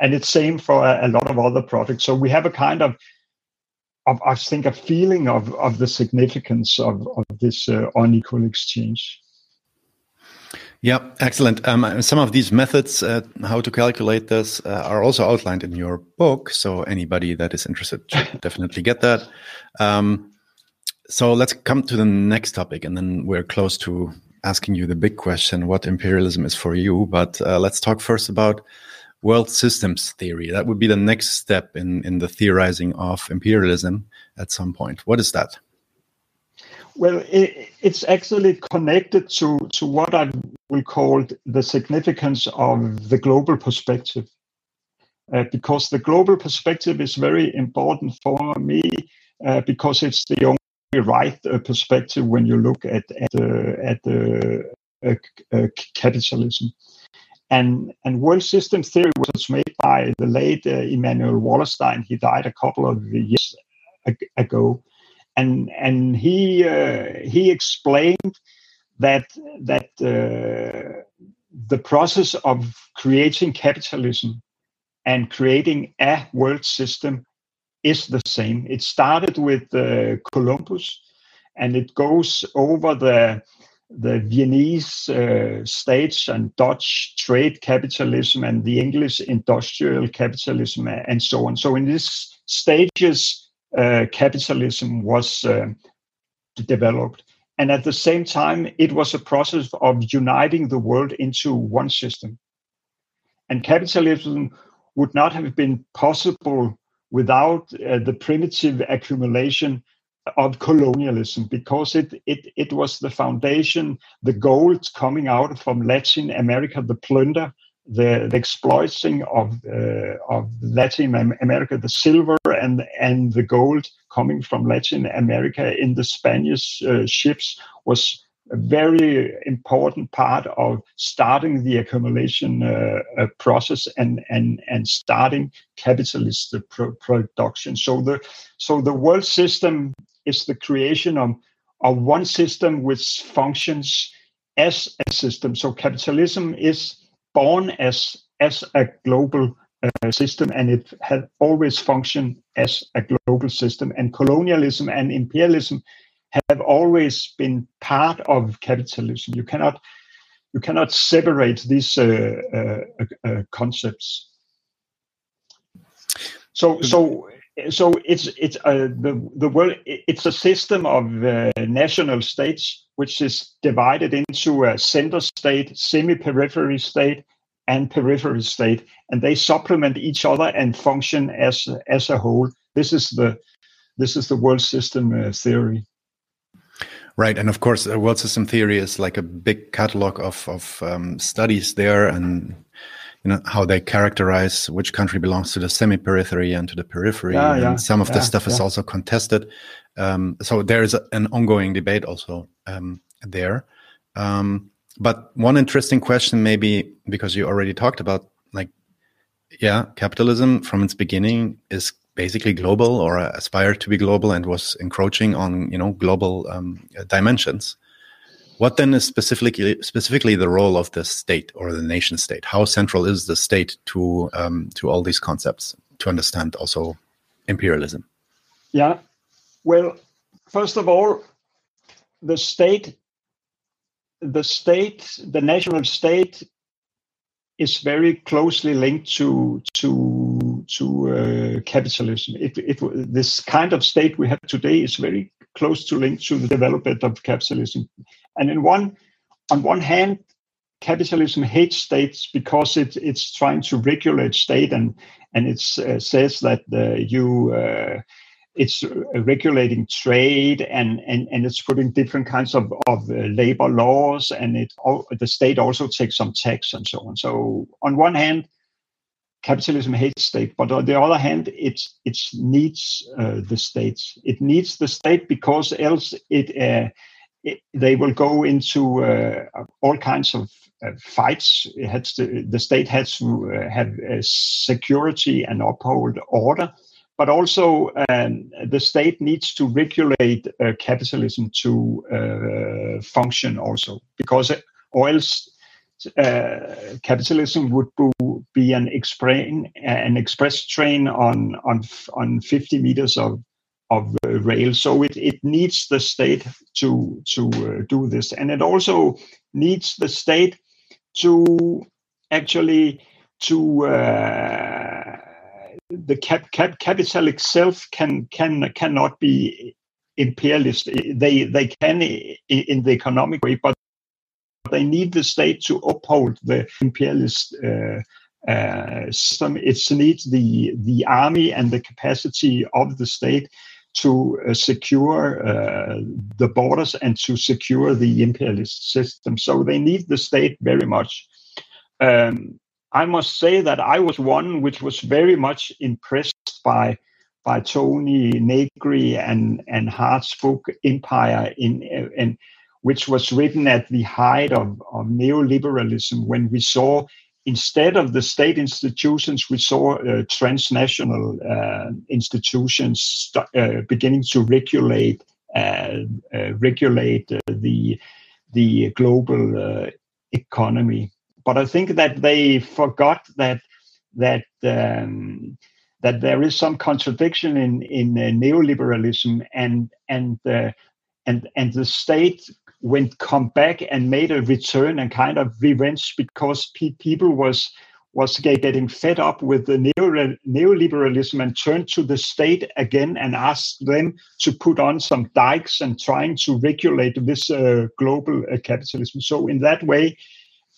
And 0.00 0.14
it's 0.14 0.28
same 0.28 0.58
for 0.58 0.86
a, 0.86 1.06
a, 1.06 1.08
lot 1.08 1.28
of 1.30 1.38
other 1.38 1.62
products. 1.62 2.04
So 2.04 2.14
we 2.14 2.30
have 2.30 2.46
a 2.46 2.50
kind 2.50 2.82
of 2.82 2.96
of 4.06 4.20
I 4.26 4.34
think 4.34 4.66
a 4.66 4.72
feeling 4.72 5.28
of 5.28 5.54
of 5.54 5.78
the 5.78 5.86
significance 5.86 6.78
of 6.78 7.06
of 7.16 7.24
this 7.40 7.68
uh, 7.68 7.90
unequal 7.94 8.44
exchange 8.44 9.20
yeah, 10.84 10.98
excellent. 11.18 11.66
Um, 11.66 12.02
some 12.02 12.18
of 12.18 12.32
these 12.32 12.52
methods, 12.52 13.02
uh, 13.02 13.22
how 13.42 13.62
to 13.62 13.70
calculate 13.70 14.28
this, 14.28 14.60
uh, 14.66 14.82
are 14.84 15.02
also 15.02 15.24
outlined 15.24 15.64
in 15.64 15.72
your 15.74 15.96
book. 16.18 16.50
So 16.50 16.82
anybody 16.82 17.34
that 17.36 17.54
is 17.54 17.64
interested 17.64 18.02
should 18.08 18.42
definitely 18.42 18.82
get 18.82 19.00
that. 19.00 19.26
Um, 19.80 20.30
so 21.08 21.32
let's 21.32 21.54
come 21.54 21.84
to 21.84 21.96
the 21.96 22.04
next 22.04 22.52
topic, 22.52 22.84
and 22.84 22.98
then 22.98 23.24
we're 23.24 23.42
close 23.42 23.78
to 23.78 24.12
asking 24.44 24.74
you 24.74 24.86
the 24.86 24.94
big 24.94 25.16
question: 25.16 25.68
what 25.68 25.86
imperialism 25.86 26.44
is 26.44 26.54
for 26.54 26.74
you. 26.74 27.06
But 27.08 27.40
uh, 27.40 27.58
let's 27.58 27.80
talk 27.80 28.02
first 28.02 28.28
about 28.28 28.60
world 29.22 29.48
systems 29.48 30.12
theory. 30.12 30.50
That 30.50 30.66
would 30.66 30.78
be 30.78 30.86
the 30.86 30.96
next 30.96 31.30
step 31.30 31.76
in 31.76 32.04
in 32.04 32.18
the 32.18 32.28
theorizing 32.28 32.92
of 32.96 33.26
imperialism 33.30 34.04
at 34.36 34.52
some 34.52 34.74
point. 34.74 35.06
What 35.06 35.18
is 35.18 35.32
that? 35.32 35.58
Well, 36.96 37.24
it, 37.28 37.70
it's 37.80 38.04
actually 38.04 38.54
connected 38.70 39.28
to, 39.30 39.58
to 39.72 39.86
what 39.86 40.14
I 40.14 40.30
will 40.70 40.82
call 40.82 41.26
the 41.44 41.62
significance 41.62 42.46
of 42.54 43.08
the 43.08 43.18
global 43.18 43.56
perspective. 43.56 44.28
Uh, 45.32 45.44
because 45.50 45.88
the 45.88 45.98
global 45.98 46.36
perspective 46.36 47.00
is 47.00 47.16
very 47.16 47.54
important 47.56 48.12
for 48.22 48.54
me 48.56 48.82
uh, 49.46 49.62
because 49.62 50.02
it's 50.02 50.22
the 50.28 50.44
only 50.44 51.08
right 51.08 51.38
uh, 51.46 51.58
perspective 51.58 52.26
when 52.26 52.46
you 52.46 52.58
look 52.58 52.84
at 52.84 53.04
at, 53.18 53.34
at 53.34 54.00
uh, 54.06 54.58
uh, 55.52 55.66
capitalism. 55.94 56.72
And, 57.50 57.92
and 58.04 58.20
world 58.20 58.42
system 58.42 58.82
theory 58.82 59.12
was 59.16 59.48
made 59.48 59.74
by 59.82 60.12
the 60.18 60.26
late 60.26 60.66
uh, 60.66 60.80
Immanuel 60.80 61.40
Wallerstein. 61.40 62.04
He 62.04 62.16
died 62.16 62.46
a 62.46 62.52
couple 62.52 62.88
of 62.88 63.04
years 63.06 63.54
ago 64.36 64.82
and 65.36 65.70
and 65.78 66.16
he 66.16 66.64
uh, 66.66 67.20
he 67.22 67.50
explained 67.50 68.38
that 68.98 69.26
that 69.62 69.90
uh, 70.00 71.02
the 71.66 71.78
process 71.78 72.34
of 72.34 72.74
creating 72.96 73.52
capitalism 73.52 74.42
and 75.06 75.30
creating 75.30 75.94
a 76.00 76.26
world 76.32 76.64
system 76.64 77.24
is 77.82 78.06
the 78.06 78.22
same. 78.26 78.66
It 78.68 78.82
started 78.82 79.38
with 79.38 79.74
uh, 79.74 80.16
Columbus, 80.32 81.00
and 81.56 81.76
it 81.76 81.94
goes 81.94 82.44
over 82.54 82.94
the 82.94 83.42
the 83.90 84.20
Venetian 84.20 85.62
uh, 85.62 85.64
states 85.64 86.28
and 86.28 86.54
Dutch 86.56 87.14
trade 87.16 87.60
capitalism 87.60 88.42
and 88.42 88.64
the 88.64 88.80
English 88.80 89.20
industrial 89.20 90.08
capitalism 90.08 90.88
and 90.88 91.22
so 91.22 91.46
on. 91.46 91.56
So 91.56 91.76
in 91.76 91.84
these 91.84 92.34
stages, 92.46 93.43
uh, 93.76 94.06
capitalism 94.12 95.02
was 95.02 95.44
uh, 95.44 95.66
developed. 96.56 97.24
And 97.58 97.70
at 97.70 97.84
the 97.84 97.92
same 97.92 98.24
time, 98.24 98.68
it 98.78 98.92
was 98.92 99.14
a 99.14 99.18
process 99.18 99.70
of 99.80 100.12
uniting 100.12 100.68
the 100.68 100.78
world 100.78 101.12
into 101.12 101.54
one 101.54 101.88
system. 101.88 102.38
And 103.48 103.62
capitalism 103.62 104.50
would 104.96 105.14
not 105.14 105.32
have 105.32 105.54
been 105.54 105.84
possible 105.94 106.78
without 107.10 107.68
uh, 107.74 107.98
the 107.98 108.12
primitive 108.12 108.82
accumulation 108.88 109.82
of 110.36 110.58
colonialism 110.58 111.44
because 111.44 111.94
it, 111.94 112.14
it, 112.26 112.52
it 112.56 112.72
was 112.72 112.98
the 112.98 113.10
foundation, 113.10 113.98
the 114.22 114.32
gold 114.32 114.88
coming 114.96 115.28
out 115.28 115.58
from 115.58 115.82
Latin 115.82 116.30
America, 116.30 116.82
the 116.82 116.94
plunder 116.94 117.52
the, 117.86 118.28
the 118.30 118.36
exploiting 118.36 119.22
of 119.24 119.60
uh, 119.66 120.16
of 120.28 120.50
Latin 120.62 121.14
America, 121.40 121.76
the 121.76 121.88
silver 121.88 122.38
and 122.46 122.86
and 122.98 123.32
the 123.34 123.42
gold 123.42 123.88
coming 124.10 124.42
from 124.42 124.66
Latin 124.66 125.06
America 125.06 125.76
in 125.76 125.94
the 125.94 126.04
Spanish 126.04 126.82
uh, 126.82 127.06
ships 127.06 127.60
was 127.84 128.22
a 128.50 128.56
very 128.56 129.34
important 129.46 130.10
part 130.12 130.46
of 130.46 130.82
starting 130.96 131.64
the 131.64 131.78
accumulation 131.78 132.62
uh, 132.62 133.00
uh 133.18 133.26
process 133.38 133.86
and 133.98 134.24
and 134.28 134.62
and 134.68 134.86
starting 134.88 135.52
capitalist 135.76 136.54
pro 136.70 136.92
production. 136.92 137.76
So 137.76 138.00
the 138.00 138.18
so 138.56 138.80
the 138.80 138.94
world 138.94 139.26
system 139.26 139.94
is 140.24 140.46
the 140.46 140.54
creation 140.54 141.18
of 141.18 141.34
of 141.80 141.98
one 141.98 142.24
system 142.24 142.82
which 142.82 143.22
functions 143.22 144.10
as 144.56 144.96
a 145.06 145.12
system. 145.12 145.54
So 145.54 145.72
capitalism 145.72 146.54
is 146.54 147.03
born 147.34 147.70
as 147.70 148.16
as 148.40 148.64
a 148.74 148.86
global 149.04 149.54
uh, 149.82 150.10
system 150.10 150.50
and 150.54 150.70
it 150.70 150.92
had 151.00 151.28
always 151.40 151.78
functioned 151.78 152.36
as 152.56 152.82
a 152.94 153.02
global 153.02 153.48
system. 153.48 153.92
And 153.96 154.12
colonialism 154.12 154.88
and 154.88 155.12
imperialism 155.12 155.82
have 156.48 156.60
always 156.60 157.34
been 157.38 157.68
part 157.80 158.20
of 158.20 158.60
capitalism. 158.60 159.34
You 159.34 159.44
cannot 159.44 159.80
you 160.52 160.60
cannot 160.60 160.92
separate 160.92 161.64
these 161.68 161.98
uh, 161.98 162.40
uh, 162.52 163.04
uh 163.28 163.42
concepts. 163.50 164.30
So 166.52 166.80
so 166.80 167.28
so 167.70 167.92
it's 168.04 168.26
it's 168.38 168.56
uh, 168.64 168.88
the 169.00 169.30
the 169.36 169.48
world 169.48 169.74
it's 169.86 170.26
a 170.26 170.32
system 170.32 170.86
of 170.86 171.24
uh, 171.24 171.52
national 171.68 172.20
states 172.20 172.86
which 172.96 173.20
is 173.20 173.52
divided 173.62 174.12
into 174.12 174.64
a 174.64 174.78
center 174.78 175.20
state 175.20 175.76
semi-periphery 175.76 176.78
state 176.78 177.24
and 177.66 177.90
periphery 177.90 178.42
state 178.42 178.86
and 179.10 179.22
they 179.22 179.34
supplement 179.34 179.96
each 179.96 180.24
other 180.24 180.48
and 180.56 180.76
function 180.76 181.30
as 181.30 181.68
as 181.88 182.10
a 182.10 182.18
whole. 182.18 182.50
This 182.74 182.92
is 182.92 183.10
the 183.10 183.38
this 183.96 184.16
is 184.16 184.28
the 184.28 184.36
world 184.36 184.60
system 184.60 185.12
uh, 185.12 185.32
theory. 185.32 185.84
Right 187.16 187.38
and 187.38 187.48
of 187.48 187.60
course 187.60 187.84
the 187.84 187.98
world 187.98 188.18
system 188.18 188.46
theory 188.46 188.78
is 188.78 188.98
like 188.98 189.16
a 189.16 189.22
big 189.22 189.72
catalog 189.72 190.20
of 190.20 190.48
of 190.48 190.82
um, 190.82 191.18
studies 191.18 191.74
there 191.74 192.08
and 192.08 192.54
you 193.24 193.30
know 193.30 193.40
how 193.46 193.64
they 193.64 193.80
characterize 193.80 194.68
which 194.68 194.92
country 194.92 195.18
belongs 195.18 195.52
to 195.52 195.58
the 195.58 195.68
semi-periphery 195.68 196.52
and 196.52 196.68
to 196.68 196.76
the 196.76 196.84
periphery 196.84 197.34
yeah, 197.34 197.52
and 197.52 197.62
yeah, 197.62 197.76
some 197.76 198.00
of 198.00 198.08
yeah, 198.08 198.16
the 198.16 198.20
stuff 198.20 198.46
is 198.46 198.60
also 198.60 198.82
contested. 198.82 199.48
Um, 199.96 200.36
so 200.42 200.62
there 200.62 200.82
is 200.82 200.92
a, 200.94 201.02
an 201.12 201.28
ongoing 201.32 201.72
debate 201.72 202.04
also 202.04 202.48
um, 202.66 203.00
there. 203.22 203.64
Um, 204.14 204.70
but 204.98 205.36
one 205.36 205.56
interesting 205.56 206.00
question 206.00 206.42
maybe 206.42 206.94
because 207.08 207.34
you 207.34 207.46
already 207.46 207.74
talked 207.74 207.98
about 207.98 208.28
like 208.52 208.68
yeah 209.60 209.86
capitalism 209.96 210.62
from 210.62 210.84
its 210.84 210.94
beginning 210.94 211.58
is 211.70 211.92
basically 212.14 212.52
global 212.52 213.00
or 213.00 213.18
aspired 213.18 213.80
to 213.80 213.88
be 213.90 213.96
global 213.96 214.32
and 214.32 214.46
was 214.46 214.76
encroaching 214.80 215.34
on 215.34 215.70
you 215.72 215.78
know 215.78 215.92
global 215.92 216.46
um, 216.50 216.86
dimensions 217.08 217.76
What 218.58 218.76
then 218.76 218.94
is 218.94 219.04
specifically 219.04 219.82
specifically 219.82 220.36
the 220.36 220.48
role 220.48 220.76
of 220.76 220.90
the 220.92 221.04
state 221.04 221.50
or 221.54 221.72
the 221.72 221.82
nation 221.82 222.18
state? 222.18 222.44
How 222.44 222.64
central 222.64 223.04
is 223.04 223.26
the 223.26 223.36
state 223.36 223.76
to 223.86 224.30
um, 224.32 224.70
to 224.74 224.90
all 224.90 225.02
these 225.02 225.18
concepts 225.18 225.74
to 225.98 226.08
understand 226.08 226.54
also 226.56 226.96
imperialism? 227.48 228.04
Yeah, 228.72 228.98
well, 229.64 229.96
first 230.48 230.76
of 230.76 230.88
all, 230.88 231.24
the 232.22 232.36
state, 232.36 232.96
the 234.20 234.44
state, 234.44 235.18
the 235.26 235.40
national 235.40 235.84
state 235.84 236.42
is 237.58 237.78
very 237.78 238.16
closely 238.16 238.74
linked 238.74 239.12
to 239.16 239.62
to 239.74 240.64
to 240.76 240.86
uh, 241.16 241.60
capitalism. 241.66 242.34
It, 242.40 242.58
it, 242.58 242.78
this 243.12 243.40
kind 243.40 243.72
of 243.72 243.84
state 243.84 244.18
we 244.18 244.28
have 244.28 244.42
today 244.42 244.80
is 244.80 244.96
very 244.96 245.32
close 245.54 245.86
to 245.86 245.98
linked 245.98 246.24
to 246.26 246.38
the 246.38 246.48
development 246.48 247.02
of 247.04 247.22
capitalism. 247.22 247.88
And 248.36 248.50
in 248.50 248.62
one, 248.62 248.96
on 249.50 249.62
one 249.62 249.80
hand, 249.80 250.18
capitalism 250.80 251.42
hates 251.42 251.76
states 251.76 252.28
because 252.32 252.76
it, 252.76 252.96
it's 252.96 253.32
trying 253.32 253.62
to 253.62 253.78
regulate 253.78 254.34
state 254.34 254.72
and 254.72 254.94
and 255.32 255.48
it 255.48 255.60
uh, 255.78 255.98
says 255.98 256.40
that 256.40 256.60
you 257.08 257.52
uh, 257.52 258.00
it's 258.54 258.84
regulating 259.14 259.86
trade 259.86 260.62
and, 260.62 261.00
and, 261.06 261.26
and 261.32 261.44
it's 261.44 261.60
putting 261.60 261.90
different 261.90 262.26
kinds 262.26 262.54
of, 262.54 262.72
of 262.86 263.10
uh, 263.10 263.14
labor 263.34 263.68
laws 263.68 264.30
and 264.30 264.56
it 264.56 264.72
the 265.18 265.26
state 265.26 265.58
also 265.58 265.88
takes 265.88 266.16
some 266.16 266.32
tax 266.32 266.72
and 266.72 266.86
so 266.86 267.00
on. 267.00 267.16
So 267.16 267.66
on 267.82 267.96
one 267.96 268.14
hand, 268.14 268.48
capitalism 269.44 269.92
hates 269.92 270.24
state, 270.24 270.54
but 270.56 270.72
on 270.72 270.86
the 270.86 270.98
other 270.98 271.18
hand, 271.18 271.48
it 271.48 271.80
it 272.04 272.18
needs 272.32 273.06
uh, 273.18 273.40
the 273.48 273.56
state. 273.56 274.00
It 274.24 274.40
needs 274.40 274.78
the 274.78 274.88
state 274.88 275.28
because 275.28 275.74
else 275.78 276.14
it, 276.30 276.48
uh, 276.56 276.88
it 277.44 277.60
they 277.74 277.94
will 277.94 278.12
go 278.12 278.44
into 278.44 279.04
uh, 279.04 279.44
all 279.82 279.98
kinds 279.98 280.34
of 280.34 280.50
uh, 280.82 280.92
fights. 280.98 281.66
It 281.76 281.88
has 281.88 282.14
to, 282.14 282.42
the 282.48 282.58
state 282.58 282.88
has 282.88 283.18
to 283.18 283.52
uh, 283.52 283.70
have 283.70 283.92
security 284.22 285.44
and 285.44 285.62
uphold 285.62 286.18
order 286.28 286.72
but 287.16 287.28
also 287.28 287.92
um, 288.08 288.50
the 288.66 288.80
state 288.80 289.20
needs 289.20 289.54
to 289.54 289.68
regulate 289.68 290.48
uh, 290.48 290.72
capitalism 290.80 291.48
to 291.62 292.02
function 293.04 293.56
also 293.56 294.00
because 294.16 294.50
or 294.90 295.08
else 295.08 295.48
uh, 296.18 296.96
capitalism 297.02 297.70
would 297.70 297.88
be 298.52 298.72
an 298.72 298.88
express 298.88 299.46
an 299.84 300.16
express 300.16 300.66
train 300.66 301.08
on 301.08 301.56
on 301.64 301.82
on 302.14 302.40
50 302.40 302.78
meters 302.80 303.16
of 303.16 303.42
of 303.90 304.16
uh, 304.24 304.40
rail 304.40 304.72
so 304.72 305.02
it, 305.02 305.16
it 305.16 305.38
needs 305.42 305.86
the 305.88 306.00
state 306.00 306.46
to 306.74 307.22
to 307.26 307.48
uh, 307.48 307.82
do 307.88 308.08
this 308.08 308.32
and 308.32 308.50
it 308.50 308.62
also 308.62 309.14
needs 309.52 309.96
the 309.96 310.08
state 310.08 310.58
to 311.14 311.84
actually 312.30 313.00
to 313.40 313.86
uh, 313.86 315.16
the 315.90 316.16
cap, 316.16 316.50
cap, 316.50 316.78
capital 316.78 317.28
itself 317.28 317.86
can 317.92 318.26
can 318.30 318.72
cannot 318.74 319.18
be 319.20 319.76
imperialist. 320.16 320.86
They 320.86 321.44
they 321.44 321.68
can 321.80 322.02
in 322.02 322.82
the 322.82 322.90
economic 322.90 323.44
way, 323.44 323.56
but 323.56 323.74
they 324.70 324.84
need 324.84 325.12
the 325.12 325.24
state 325.24 325.62
to 325.62 325.76
uphold 325.78 326.38
the 326.42 326.66
imperialist 326.80 327.56
uh, 327.62 328.00
uh, 328.50 329.10
system. 329.10 329.56
It 329.56 329.78
needs 329.90 330.24
the 330.30 330.74
the 330.78 331.04
army 331.06 331.52
and 331.52 331.70
the 331.70 331.80
capacity 331.80 332.66
of 332.74 332.98
the 332.98 333.06
state 333.06 333.48
to 333.94 334.38
uh, 334.48 334.54
secure 334.54 335.46
uh, 335.46 336.00
the 336.38 336.48
borders 336.48 336.94
and 336.96 337.16
to 337.20 337.36
secure 337.36 337.94
the 337.94 338.22
imperialist 338.22 338.92
system. 338.92 339.38
So 339.38 339.62
they 339.62 339.78
need 339.78 340.08
the 340.08 340.18
state 340.18 340.58
very 340.60 340.86
much. 340.86 341.26
Um, 342.00 342.58
I 342.92 343.06
must 343.06 343.38
say 343.38 343.60
that 343.60 343.80
I 343.80 343.98
was 343.98 344.18
one 344.18 344.62
which 344.62 344.82
was 344.82 345.00
very 345.00 345.36
much 345.36 345.72
impressed 345.80 346.60
by 346.64 346.98
by 347.44 347.60
Toni 347.60 348.30
Negri 348.40 349.16
and 349.16 349.62
and 349.68 349.88
Hardt's 349.88 350.34
book 350.40 350.66
Empire 350.84 351.54
in 351.56 351.82
and 352.16 352.36
which 352.84 353.08
was 353.08 353.32
written 353.32 353.66
at 353.66 353.88
the 353.88 354.02
height 354.02 354.52
of, 354.52 354.80
of 354.92 355.06
neoliberalism 355.06 356.26
when 356.26 356.50
we 356.50 356.60
saw 356.60 357.02
instead 357.46 357.96
of 357.96 358.12
the 358.12 358.22
state 358.22 358.58
institutions 358.58 359.48
we 359.50 359.58
saw 359.58 359.96
uh, 359.96 360.22
transnational 360.28 361.38
uh, 361.48 361.90
institutions 362.08 363.32
uh, 363.54 363.80
beginning 363.88 364.22
to 364.22 364.40
regulate 364.42 365.22
uh, 365.54 365.98
uh, 366.34 366.52
regulate 366.54 367.30
uh, 367.30 367.38
the 367.46 367.98
the 368.52 368.90
global 368.90 369.88
economy. 370.32 371.12
But 371.44 371.56
I 371.56 371.64
think 371.64 371.90
that 371.90 372.20
they 372.20 372.58
forgot 372.58 373.28
that 373.36 373.60
that 374.14 374.44
um, 374.64 375.56
that 376.02 376.20
there 376.20 376.42
is 376.42 376.56
some 376.56 376.76
contradiction 376.76 377.56
in 377.56 377.82
in 377.82 378.14
neoliberalism 378.14 379.46
and 379.54 379.92
and 380.08 380.40
and 380.44 381.48
and 381.56 381.72
the 381.72 381.84
state 381.84 382.42
went 382.84 383.18
come 383.18 383.48
back 383.48 383.82
and 383.90 384.10
made 384.10 384.30
a 384.30 384.42
return 384.42 384.98
and 384.98 385.10
kind 385.10 385.38
of 385.38 385.54
revenge 385.60 386.14
because 386.18 386.70
pe- 386.76 386.94
people 386.98 387.34
was 387.34 387.70
was 388.12 388.38
getting 388.38 388.86
fed 388.86 389.18
up 389.18 389.42
with 389.42 389.66
the 389.66 389.78
neo- 389.78 390.36
neoliberalism 390.46 391.42
and 391.42 391.56
turned 391.58 391.88
to 391.88 392.02
the 392.02 392.16
state 392.16 392.70
again 392.76 393.16
and 393.16 393.34
asked 393.34 393.84
them 393.86 394.14
to 394.38 394.52
put 394.52 394.78
on 394.78 395.00
some 395.00 395.28
dikes 395.34 395.80
and 395.80 395.98
trying 395.98 396.36
to 396.36 396.60
regulate 396.60 397.16
this 397.26 397.50
uh, 397.50 397.86
global 397.98 398.44
uh, 398.52 398.58
capitalism. 398.58 399.20
So 399.20 399.48
in 399.48 399.58
that 399.60 399.82
way, 399.82 400.16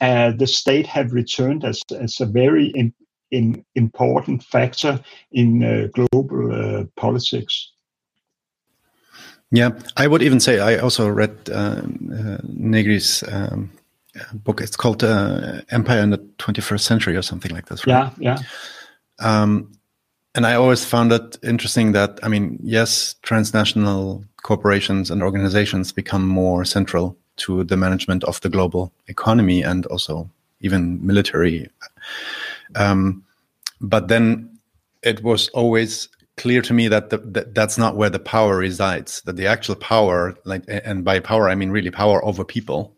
uh, 0.00 0.32
the 0.38 0.46
state 0.46 0.86
have 0.86 1.12
returned 1.12 1.64
as, 1.64 1.82
as 2.00 2.20
a 2.20 2.26
very 2.26 2.68
in, 2.68 2.94
in 3.32 3.64
important 3.74 4.42
factor 4.42 4.98
in 5.32 5.62
uh, 5.62 5.88
global 5.92 6.52
uh, 6.52 6.84
politics. 6.96 7.72
Yeah, 9.50 9.70
I 9.96 10.06
would 10.06 10.22
even 10.22 10.40
say 10.40 10.58
I 10.58 10.78
also 10.78 11.08
read 11.08 11.36
uh, 11.50 11.82
uh, 11.82 12.38
Negri's 12.42 13.22
um, 13.28 13.70
book. 14.34 14.60
It's 14.60 14.76
called 14.76 15.04
uh, 15.04 15.62
Empire 15.70 16.00
in 16.00 16.10
the 16.10 16.18
21st 16.38 16.80
Century 16.80 17.16
or 17.16 17.22
something 17.22 17.52
like 17.52 17.66
this. 17.66 17.86
Right? 17.86 18.10
Yeah, 18.18 18.38
yeah. 18.38 18.38
Um, 19.18 19.72
and 20.34 20.46
I 20.46 20.54
always 20.54 20.84
found 20.84 21.12
it 21.12 21.38
interesting 21.42 21.92
that, 21.92 22.18
I 22.22 22.28
mean, 22.28 22.58
yes, 22.62 23.14
transnational 23.22 24.24
corporations 24.42 25.10
and 25.10 25.22
organizations 25.22 25.92
become 25.92 26.26
more 26.26 26.64
central 26.64 27.16
to 27.36 27.64
the 27.64 27.76
management 27.76 28.24
of 28.24 28.40
the 28.40 28.48
global 28.48 28.92
economy 29.08 29.62
and 29.62 29.86
also 29.86 30.28
even 30.60 31.04
military. 31.04 31.70
Um, 32.74 33.24
but 33.80 34.08
then 34.08 34.58
it 35.02 35.22
was 35.22 35.48
always 35.50 36.08
clear 36.36 36.62
to 36.62 36.74
me 36.74 36.88
that, 36.88 37.10
the, 37.10 37.18
that 37.18 37.54
that's 37.54 37.78
not 37.78 37.96
where 37.96 38.10
the 38.10 38.18
power 38.18 38.56
resides. 38.56 39.22
That 39.22 39.36
the 39.36 39.46
actual 39.46 39.74
power, 39.74 40.36
like, 40.44 40.64
and 40.68 41.04
by 41.04 41.20
power 41.20 41.48
I 41.48 41.54
mean 41.54 41.70
really 41.70 41.90
power 41.90 42.24
over 42.24 42.44
people, 42.44 42.94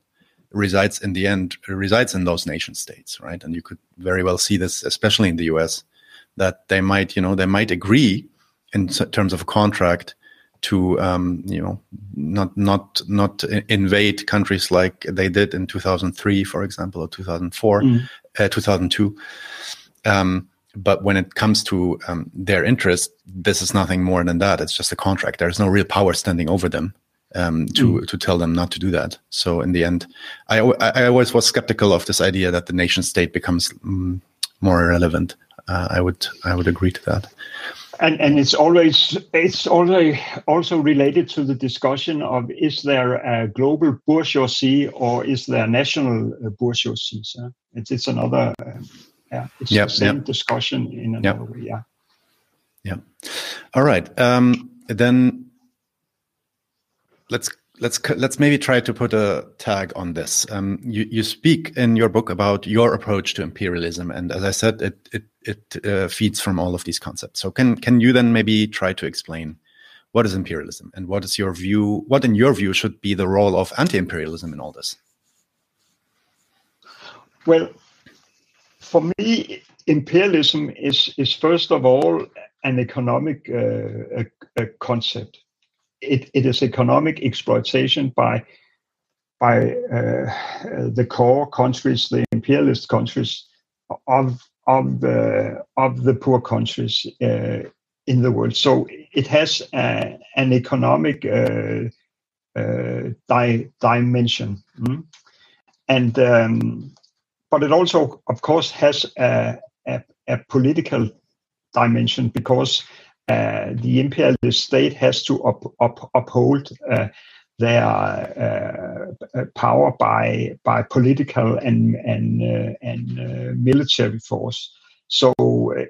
resides 0.50 1.00
in 1.00 1.12
the 1.12 1.26
end 1.26 1.56
resides 1.68 2.14
in 2.14 2.24
those 2.24 2.46
nation 2.46 2.74
states, 2.74 3.20
right? 3.20 3.42
And 3.42 3.54
you 3.54 3.62
could 3.62 3.78
very 3.98 4.22
well 4.22 4.38
see 4.38 4.56
this, 4.56 4.82
especially 4.82 5.28
in 5.28 5.36
the 5.36 5.44
U.S., 5.44 5.84
that 6.36 6.68
they 6.68 6.80
might, 6.80 7.16
you 7.16 7.22
know, 7.22 7.34
they 7.34 7.46
might 7.46 7.70
agree 7.70 8.26
in 8.72 8.88
terms 8.88 9.32
of 9.32 9.42
a 9.42 9.46
contract 9.46 10.14
to 10.60 11.00
um, 11.00 11.42
you 11.46 11.62
know 11.62 11.80
not 12.14 12.56
not 12.56 13.00
not 13.08 13.44
invade 13.68 14.26
countries 14.26 14.70
like 14.70 15.06
they 15.08 15.28
did 15.28 15.54
in 15.54 15.66
2003 15.66 16.44
for 16.44 16.64
example 16.64 17.02
or 17.02 17.08
2004 17.08 17.82
mm. 17.82 18.08
uh, 18.38 18.48
2002 18.48 19.16
um, 20.04 20.48
but 20.82 21.02
when 21.02 21.16
it 21.16 21.34
comes 21.34 21.62
to 21.64 21.98
um, 22.08 22.30
their 22.34 22.64
interest 22.64 23.10
this 23.26 23.62
is 23.62 23.74
nothing 23.74 24.02
more 24.02 24.24
than 24.24 24.38
that. 24.38 24.60
It's 24.60 24.76
just 24.76 24.92
a 24.92 24.96
contract. 24.96 25.38
There's 25.38 25.58
no 25.58 25.68
real 25.68 25.84
power 25.84 26.12
standing 26.14 26.48
over 26.48 26.68
them 26.68 26.94
um, 27.34 27.66
to 27.68 28.00
mm. 28.00 28.06
to 28.06 28.18
tell 28.18 28.38
them 28.38 28.52
not 28.54 28.70
to 28.72 28.78
do 28.78 28.90
that. 28.90 29.18
So 29.30 29.60
in 29.60 29.72
the 29.72 29.84
end 29.84 30.06
I, 30.48 30.58
I 30.58 31.06
always 31.06 31.34
was 31.34 31.46
skeptical 31.46 31.92
of 31.92 32.06
this 32.06 32.20
idea 32.20 32.50
that 32.50 32.66
the 32.66 32.72
nation 32.72 33.02
state 33.02 33.32
becomes 33.32 33.70
mm, 33.84 34.20
more 34.60 34.82
irrelevant. 34.84 35.36
Uh, 35.68 35.88
I 35.90 36.00
would 36.00 36.26
I 36.44 36.54
would 36.54 36.68
agree 36.68 36.92
to 36.92 37.04
that. 37.04 37.32
And 38.00 38.20
and 38.20 38.38
it's 38.38 38.54
always 38.54 39.18
it's 39.34 39.66
always 39.66 40.16
also 40.46 40.78
related 40.78 41.28
to 41.30 41.44
the 41.44 41.54
discussion 41.54 42.22
of 42.22 42.50
is 42.50 42.82
there 42.82 43.16
a 43.16 43.48
global 43.48 43.98
bourgeoisie 44.06 44.88
or 44.88 45.24
is 45.24 45.46
there 45.46 45.66
national 45.66 46.32
uh, 46.32 46.50
bourgeoisie 46.50 47.20
so 47.24 47.50
it's 47.74 47.90
it's 47.90 48.06
another 48.06 48.54
uh, 48.64 48.78
yeah 49.32 49.46
it's 49.60 49.70
yep, 49.70 49.88
the 49.88 49.94
same 49.94 50.16
yep. 50.16 50.24
discussion 50.24 50.92
in 50.92 51.14
another 51.16 51.40
yep. 51.40 51.48
way 51.50 51.60
yeah 51.60 51.82
yeah 52.84 52.96
all 53.74 53.82
right 53.82 54.18
um, 54.18 54.70
then 54.88 55.46
let's 57.30 57.50
let's 57.80 58.00
let's 58.10 58.38
maybe 58.38 58.58
try 58.58 58.80
to 58.80 58.94
put 58.94 59.12
a 59.12 59.46
tag 59.58 59.92
on 59.94 60.14
this. 60.14 60.46
Um, 60.50 60.80
you 60.82 61.06
you 61.10 61.22
speak 61.22 61.76
in 61.76 61.96
your 61.96 62.08
book 62.08 62.30
about 62.30 62.66
your 62.66 62.94
approach 62.94 63.34
to 63.34 63.42
imperialism, 63.42 64.10
and 64.10 64.32
as 64.32 64.44
I 64.44 64.50
said, 64.50 64.82
it 64.82 65.08
it 65.12 65.24
it 65.42 65.86
uh, 65.86 66.08
feeds 66.08 66.40
from 66.40 66.58
all 66.58 66.74
of 66.74 66.84
these 66.84 66.98
concepts. 66.98 67.40
So 67.40 67.50
can 67.50 67.76
can 67.76 68.00
you 68.00 68.12
then 68.12 68.32
maybe 68.32 68.66
try 68.66 68.92
to 68.94 69.06
explain 69.06 69.58
what 70.12 70.26
is 70.26 70.34
imperialism 70.34 70.90
and 70.94 71.06
what 71.06 71.24
is 71.24 71.38
your 71.38 71.52
view 71.52 72.04
what 72.08 72.24
in 72.24 72.34
your 72.34 72.52
view 72.54 72.72
should 72.72 73.00
be 73.00 73.14
the 73.14 73.28
role 73.28 73.56
of 73.56 73.72
anti-imperialism 73.78 74.52
in 74.52 74.60
all 74.60 74.72
this 74.72 74.96
well 77.46 77.68
for 78.88 79.02
me 79.18 79.62
imperialism 79.86 80.70
is 80.70 81.14
is 81.18 81.34
first 81.34 81.70
of 81.70 81.84
all 81.84 82.26
an 82.64 82.78
economic 82.78 83.48
uh, 83.50 84.20
a, 84.20 84.26
a 84.56 84.66
concept 84.80 85.38
it, 86.00 86.30
it 86.34 86.46
is 86.46 86.62
economic 86.62 87.22
exploitation 87.22 88.12
by 88.16 88.44
by 89.40 89.72
uh, 89.92 90.30
the 90.94 91.06
core 91.08 91.48
countries 91.48 92.08
the 92.08 92.24
imperialist 92.32 92.88
countries 92.88 93.44
of 94.06 94.48
of 94.66 95.00
the 95.00 95.64
of 95.76 96.02
the 96.02 96.14
poor 96.14 96.40
countries 96.40 97.06
uh, 97.22 97.62
in 98.06 98.22
the 98.22 98.32
world. 98.32 98.56
So 98.56 98.86
it 99.12 99.26
has 99.26 99.62
a, 99.74 100.18
an 100.36 100.52
economic 100.52 101.24
uh, 101.24 101.88
uh, 102.56 103.10
di- 103.28 103.68
dimension, 103.80 104.62
mm? 104.78 105.04
and 105.88 106.18
um, 106.18 106.94
but 107.50 107.62
it 107.62 107.72
also, 107.72 108.22
of 108.28 108.42
course, 108.42 108.70
has 108.70 109.06
a, 109.18 109.58
a, 109.86 110.02
a 110.28 110.38
political 110.48 111.10
dimension 111.74 112.28
because 112.28 112.82
uh, 113.28 113.70
the 113.74 114.00
imperialist 114.00 114.64
state 114.64 114.94
has 114.94 115.22
to 115.24 115.42
up, 115.44 115.62
up, 115.80 116.10
uphold 116.14 116.70
uh, 116.90 117.08
their 117.58 117.84
uh, 119.34 119.44
power 119.54 119.92
by 119.98 120.56
by 120.64 120.80
political 120.80 121.58
and 121.58 121.96
and 121.96 122.40
and 122.80 123.62
military 123.64 124.18
force. 124.20 124.72
So 125.08 125.34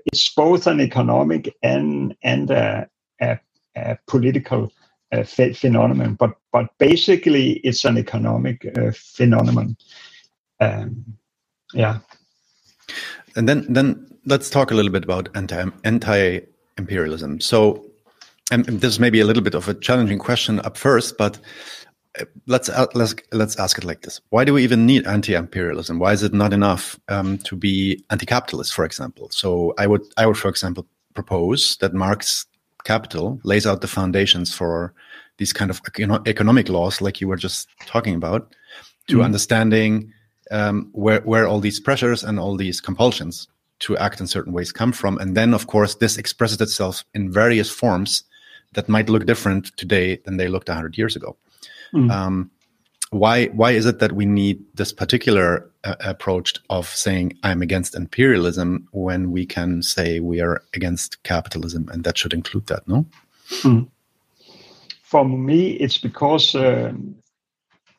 it's 0.06 0.32
both 0.34 0.66
an 0.66 0.80
economic 0.80 1.54
and 1.62 2.16
and 2.22 2.50
a, 2.50 2.88
a, 3.20 3.38
a 3.76 3.98
political 4.06 4.72
uh, 5.12 5.24
phenomenon, 5.24 6.14
but 6.14 6.34
but 6.52 6.66
basically 6.78 7.52
it's 7.64 7.84
an 7.84 7.98
economic 7.98 8.64
uh, 8.76 8.92
phenomenon. 8.94 9.76
Um, 10.61 11.18
yeah. 11.75 11.99
And 13.37 13.49
then 13.49 13.66
then 13.73 14.07
let's 14.25 14.51
talk 14.51 14.71
a 14.71 14.75
little 14.75 14.93
bit 14.93 15.05
about 15.05 15.29
anti 15.35 15.64
anti 15.85 16.41
imperialism. 16.77 17.41
So, 17.41 17.85
and 18.51 18.64
this 18.66 18.99
may 18.99 19.11
be 19.11 19.21
a 19.21 19.25
little 19.25 19.43
bit 19.43 19.55
of 19.55 19.69
a 19.69 19.75
challenging 19.75 20.19
question 20.19 20.61
up 20.61 20.77
first, 20.77 21.19
but 21.19 21.39
let's 22.47 22.69
uh, 22.69 22.87
let's 22.95 23.14
let's 23.33 23.59
ask 23.59 23.79
it 23.79 23.85
like 23.85 24.03
this: 24.03 24.21
Why 24.31 24.45
do 24.45 24.55
we 24.55 24.64
even 24.64 24.87
need 24.87 25.07
anti-imperialism? 25.07 25.99
Why 25.99 26.12
is 26.12 26.23
it 26.23 26.33
not 26.33 26.53
enough 26.53 26.99
um, 27.09 27.39
to 27.39 27.57
be 27.57 28.05
anti-capitalist, 28.11 28.75
for 28.75 28.85
example? 28.85 29.29
So 29.31 29.75
I 29.79 29.87
would 29.87 30.03
I 30.16 30.27
would, 30.27 30.39
for 30.39 30.49
example, 30.49 30.87
propose 31.14 31.77
that 31.79 31.95
Marx 31.95 32.47
Capital 32.85 33.41
lays 33.45 33.66
out 33.66 33.81
the 33.81 33.89
foundations 33.89 34.55
for 34.55 34.95
these 35.37 35.53
kind 35.53 35.71
of 35.71 35.81
economic 36.27 36.69
laws, 36.69 37.01
like 37.01 37.21
you 37.21 37.29
were 37.29 37.37
just 37.37 37.69
talking 37.87 38.14
about, 38.14 38.55
to 39.07 39.19
mm. 39.19 39.25
understanding 39.25 40.12
um, 40.51 40.88
where 40.92 41.20
where 41.20 41.46
all 41.46 41.61
these 41.61 41.80
pressures 41.80 42.24
and 42.24 42.38
all 42.38 42.57
these 42.57 42.80
compulsions 42.80 43.49
to 43.80 43.96
act 43.99 44.20
in 44.20 44.26
certain 44.26 44.53
ways 44.53 44.72
come 44.72 44.92
from, 44.92 45.18
and 45.18 45.36
then 45.36 45.55
of 45.55 45.66
course 45.66 45.96
this 45.96 46.18
expresses 46.18 46.61
itself 46.61 47.05
in 47.14 47.32
various 47.32 47.70
forms 47.70 48.24
that 48.72 48.88
might 48.88 49.09
look 49.09 49.26
different 49.26 49.76
today 49.76 50.16
than 50.24 50.36
they 50.36 50.49
looked 50.49 50.68
100 50.68 50.99
years 50.99 51.16
ago. 51.16 51.36
Mm. 51.94 52.11
Um, 52.11 52.51
why 53.11 53.46
why 53.46 53.70
is 53.72 53.86
it 53.86 54.01
that 54.01 54.12
we 54.12 54.26
need 54.26 54.62
this 54.74 54.92
particular 54.92 55.70
uh, 55.84 55.96
approach 56.01 56.55
of 56.68 56.86
saying 56.88 57.32
I'm 57.42 57.62
against 57.62 57.94
imperialism 57.94 58.86
when 58.92 59.30
we 59.30 59.46
can 59.46 59.82
say 59.82 60.20
we 60.20 60.40
are 60.40 60.62
against 60.74 61.22
capitalism, 61.22 61.88
and 61.90 62.05
that 62.05 62.18
should 62.18 62.34
include 62.34 62.66
that, 62.66 62.86
no? 62.86 63.07
Mm. 63.62 63.88
For 65.03 65.24
me, 65.24 65.70
it's 65.70 65.96
because 65.96 66.55
um, 66.55 67.14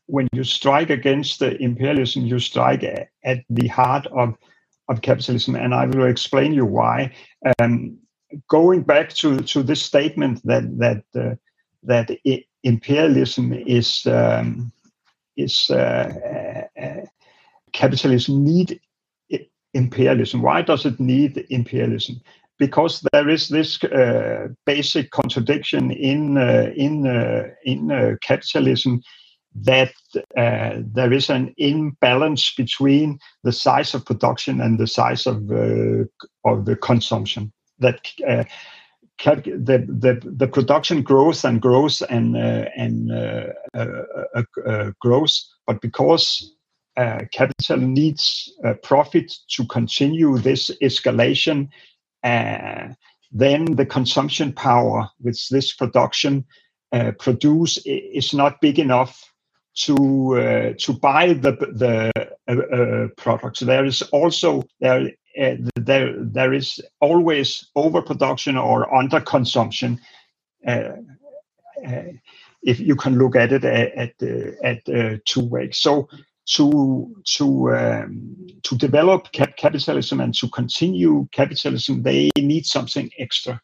when 0.10 0.28
you 0.34 0.44
strike 0.44 0.90
against 0.90 1.40
the 1.40 1.56
imperialism, 1.62 2.26
you 2.26 2.40
strike 2.40 2.84
at 2.84 3.44
the 3.50 3.68
heart 3.68 4.08
of 4.08 4.36
of 4.90 5.02
capitalism, 5.02 5.56
and 5.56 5.74
I 5.74 5.86
will 5.86 6.08
explain 6.08 6.52
you 6.52 6.66
why. 6.66 7.14
Um, 7.60 7.98
going 8.50 8.82
back 8.82 9.10
to 9.22 9.40
to 9.40 9.64
this 9.64 9.84
statement 9.84 10.42
that 10.46 10.64
that 10.80 11.04
uh, 11.16 11.36
that 11.84 12.10
imperialism 12.64 13.54
is 13.54 14.06
um, 14.06 14.72
is 15.38 15.70
uh, 15.70 16.66
uh, 16.76 16.82
uh, 16.82 17.06
capitalism 17.72 18.44
need 18.44 18.80
imperialism? 19.74 20.42
Why 20.42 20.64
does 20.64 20.86
it 20.86 21.00
need 21.00 21.46
imperialism? 21.50 22.20
Because 22.58 23.06
there 23.14 23.30
is 23.30 23.48
this 23.48 23.82
uh, 23.84 24.48
basic 24.66 25.12
contradiction 25.12 25.92
in 25.92 26.38
uh, 26.38 26.72
in 26.76 27.06
in 27.64 28.18
capitalism 28.22 29.02
that 29.64 29.94
there 30.36 31.14
is 31.14 31.30
an 31.30 31.54
imbalance 31.58 32.54
between 32.56 33.20
the 33.44 33.52
size 33.52 33.94
of 33.94 34.06
production 34.06 34.62
and 34.62 34.80
the 34.80 34.88
size 34.88 35.28
of 35.28 35.50
of 36.46 36.66
the 36.66 36.76
consumption. 36.76 37.52
That 37.80 38.00
the, 39.24 39.86
the, 39.88 40.22
the 40.24 40.48
production 40.48 41.02
grows 41.04 41.44
and 41.44 41.62
grows 41.62 42.02
and 42.04 42.38
uh, 42.38 42.66
and 42.76 43.12
uh, 43.12 43.48
uh, 43.74 44.44
uh 44.66 44.92
grows, 45.02 45.54
but 45.68 45.82
because 45.82 46.54
uh, 46.98 47.20
capital 47.32 47.78
needs 47.78 48.52
uh, 48.66 48.74
profit 48.84 49.32
to 49.50 49.66
continue 49.68 50.38
this 50.38 50.72
escalation, 50.82 51.70
then 53.32 53.66
the 53.76 53.86
consumption 53.86 54.54
power 54.54 55.10
which 55.20 55.50
this 55.50 55.74
production 55.74 56.46
produce 57.20 57.78
is 57.86 58.34
not 58.34 58.60
big 58.62 58.80
enough 58.80 59.29
to 59.86 60.76
to 60.78 60.94
buy 60.94 61.34
the 61.34 61.52
the 62.46 63.12
products. 63.18 63.60
There 63.60 63.86
is 63.86 64.02
also 64.12 64.64
there 64.80 65.12
uh, 65.40 65.56
there 65.76 66.14
there 66.18 66.54
is 66.54 66.82
always 67.00 67.70
overproduction 67.76 68.58
or 68.58 68.90
underconsumption. 68.92 70.00
Uh, 70.68 70.92
uh, 71.88 72.04
if 72.64 72.80
you 72.80 72.96
can 72.96 73.18
look 73.18 73.36
at 73.36 73.52
it 73.52 73.64
at 73.64 74.22
at, 74.24 74.90
at 74.90 75.26
two 75.26 75.46
ways. 75.46 75.78
So 75.78 76.10
to 76.56 77.16
to 77.38 77.76
um, 77.76 78.36
to 78.64 78.76
develop 78.76 79.32
cap- 79.32 79.56
capitalism 79.56 80.20
and 80.20 80.34
to 80.36 80.50
continue 80.50 81.28
capitalism, 81.32 82.02
they 82.02 82.30
need 82.36 82.66
something 82.66 83.10
extra. 83.18 83.62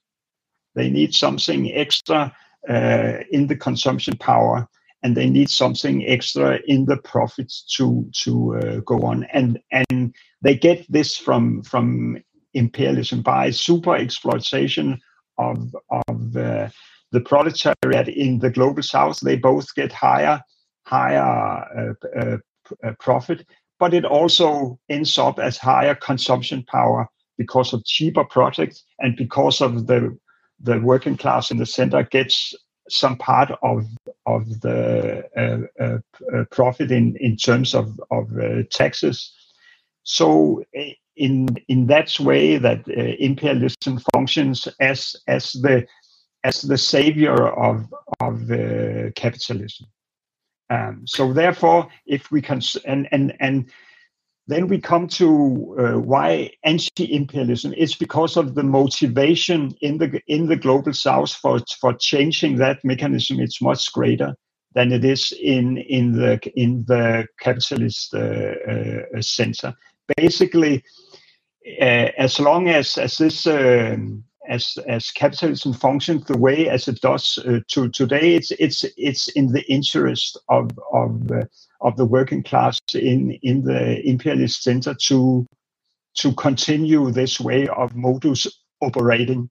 They 0.76 0.90
need 0.90 1.14
something 1.14 1.74
extra 1.74 2.34
uh, 2.70 3.14
in 3.32 3.48
the 3.48 3.56
consumption 3.56 4.18
power 4.18 4.68
and 5.06 5.16
they 5.16 5.30
need 5.30 5.52
something 5.52 6.04
extra 6.08 6.60
in 6.66 6.86
the 6.86 6.98
profits 6.98 7.64
to 7.78 8.10
to 8.24 8.58
uh, 8.58 8.80
go 8.80 9.04
on. 9.04 9.24
And 9.32 9.60
and 9.70 10.16
they 10.42 10.56
get 10.56 10.92
this 10.92 11.16
from 11.16 11.62
from 11.62 12.18
imperialism 12.56 13.22
by 13.22 13.52
super 13.52 13.96
exploitation 13.96 15.00
of 15.38 15.76
of 16.10 16.36
uh, 16.36 16.70
the 17.12 17.22
proletariat 17.22 18.08
in 18.08 18.40
the 18.40 18.50
global 18.50 18.82
south. 18.82 19.20
They 19.20 19.38
both 19.38 19.76
get 19.76 19.92
higher 19.92 20.42
higher 20.88 21.66
uh, 21.80 22.20
uh, 22.20 22.38
uh 22.84 22.94
profit 23.00 23.46
but 23.80 23.94
it 23.94 24.06
also 24.06 24.80
ends 24.90 25.18
up 25.18 25.40
as 25.40 25.58
higher 25.58 25.96
consumption 25.96 26.64
power 26.64 27.08
because 27.38 27.74
of 27.74 27.84
cheaper 27.86 28.24
products 28.24 28.84
and 29.00 29.16
because 29.16 29.62
of 29.62 29.88
the 29.88 30.18
the 30.62 30.80
working 30.80 31.18
class 31.18 31.52
in 31.52 31.58
the 31.58 31.66
center 31.66 32.04
gets 32.04 32.54
some 32.90 33.18
part 33.18 33.52
of 33.62 33.86
of 34.26 34.62
the 34.62 35.24
uh, 35.38 35.84
uh, 35.84 35.98
uh, 36.34 36.44
profit 36.52 36.92
in 36.92 37.16
in 37.18 37.36
terms 37.36 37.74
of 37.74 38.00
of 38.12 38.30
taxes. 38.70 39.34
So 40.04 40.64
in 41.16 41.48
in 41.68 41.88
that 41.88 42.20
way 42.20 42.58
that 42.58 42.88
imperialism 42.88 44.00
functions 44.14 44.68
as 44.80 45.16
as 45.28 45.54
the 45.54 45.88
as 46.44 46.62
the 46.62 46.78
savior 46.78 47.48
of 47.48 47.94
of 48.20 48.48
capitalism. 49.16 49.88
Um, 50.70 51.04
so 51.06 51.32
therefore, 51.32 51.88
if 52.06 52.32
we 52.32 52.42
can 52.42 52.62
and 52.86 53.08
and 53.12 53.36
and 53.40 53.72
then 54.48 54.68
we 54.68 54.80
come 54.80 55.08
to 55.08 55.76
uh, 55.80 56.00
why 56.00 56.52
anti-imperialism. 56.64 57.74
It's 57.76 57.96
because 57.96 58.38
of 58.38 58.54
the 58.54 58.64
motivation 58.64 59.76
in 59.82 59.98
the 59.98 60.22
in 60.28 60.48
the 60.48 60.56
global 60.56 60.94
south 60.94 61.34
for 61.34 61.60
for 61.82 61.94
changing 61.94 62.58
that 62.58 62.84
mechanism. 62.84 63.40
It's 63.40 63.62
much 63.62 63.92
greater 63.92 64.36
than 64.76 64.92
it 64.92 65.04
is 65.04 65.34
in 65.42 65.78
in 65.78 66.12
the 66.12 66.40
in 66.56 66.86
the 66.88 67.28
capitalist 67.40 68.14
uh, 68.14 68.20
uh, 68.20 69.22
center. 69.22 69.74
Basically, 70.16 70.84
uh, 71.82 72.10
as 72.18 72.40
long 72.40 72.70
as 72.70 72.98
as 72.98 73.18
this 73.18 73.48
um, 73.48 74.24
as 74.48 74.78
as 74.88 75.10
capitalism 75.12 75.74
functions 75.74 76.26
the 76.26 76.38
way 76.38 76.70
as 76.70 76.88
it 76.88 77.02
does 77.02 77.40
uh, 77.48 77.60
to 77.70 77.90
today, 77.90 78.36
it's 78.36 78.52
it's 78.52 78.86
it's 78.98 79.28
in 79.30 79.48
the 79.48 79.64
interest 79.72 80.38
of 80.50 80.70
of 80.94 81.32
uh, 81.32 81.46
of 81.86 81.96
the 81.98 82.06
working 82.06 82.44
class 82.44 82.80
in 82.94 83.20
in 83.50 83.64
the 83.64 83.82
imperialist 84.08 84.64
center 84.64 84.94
to 85.08 85.46
to 86.16 86.34
continue 86.34 87.12
this 87.12 87.40
way 87.40 87.68
of 87.68 87.96
modus 87.96 88.48
operating. 88.82 89.50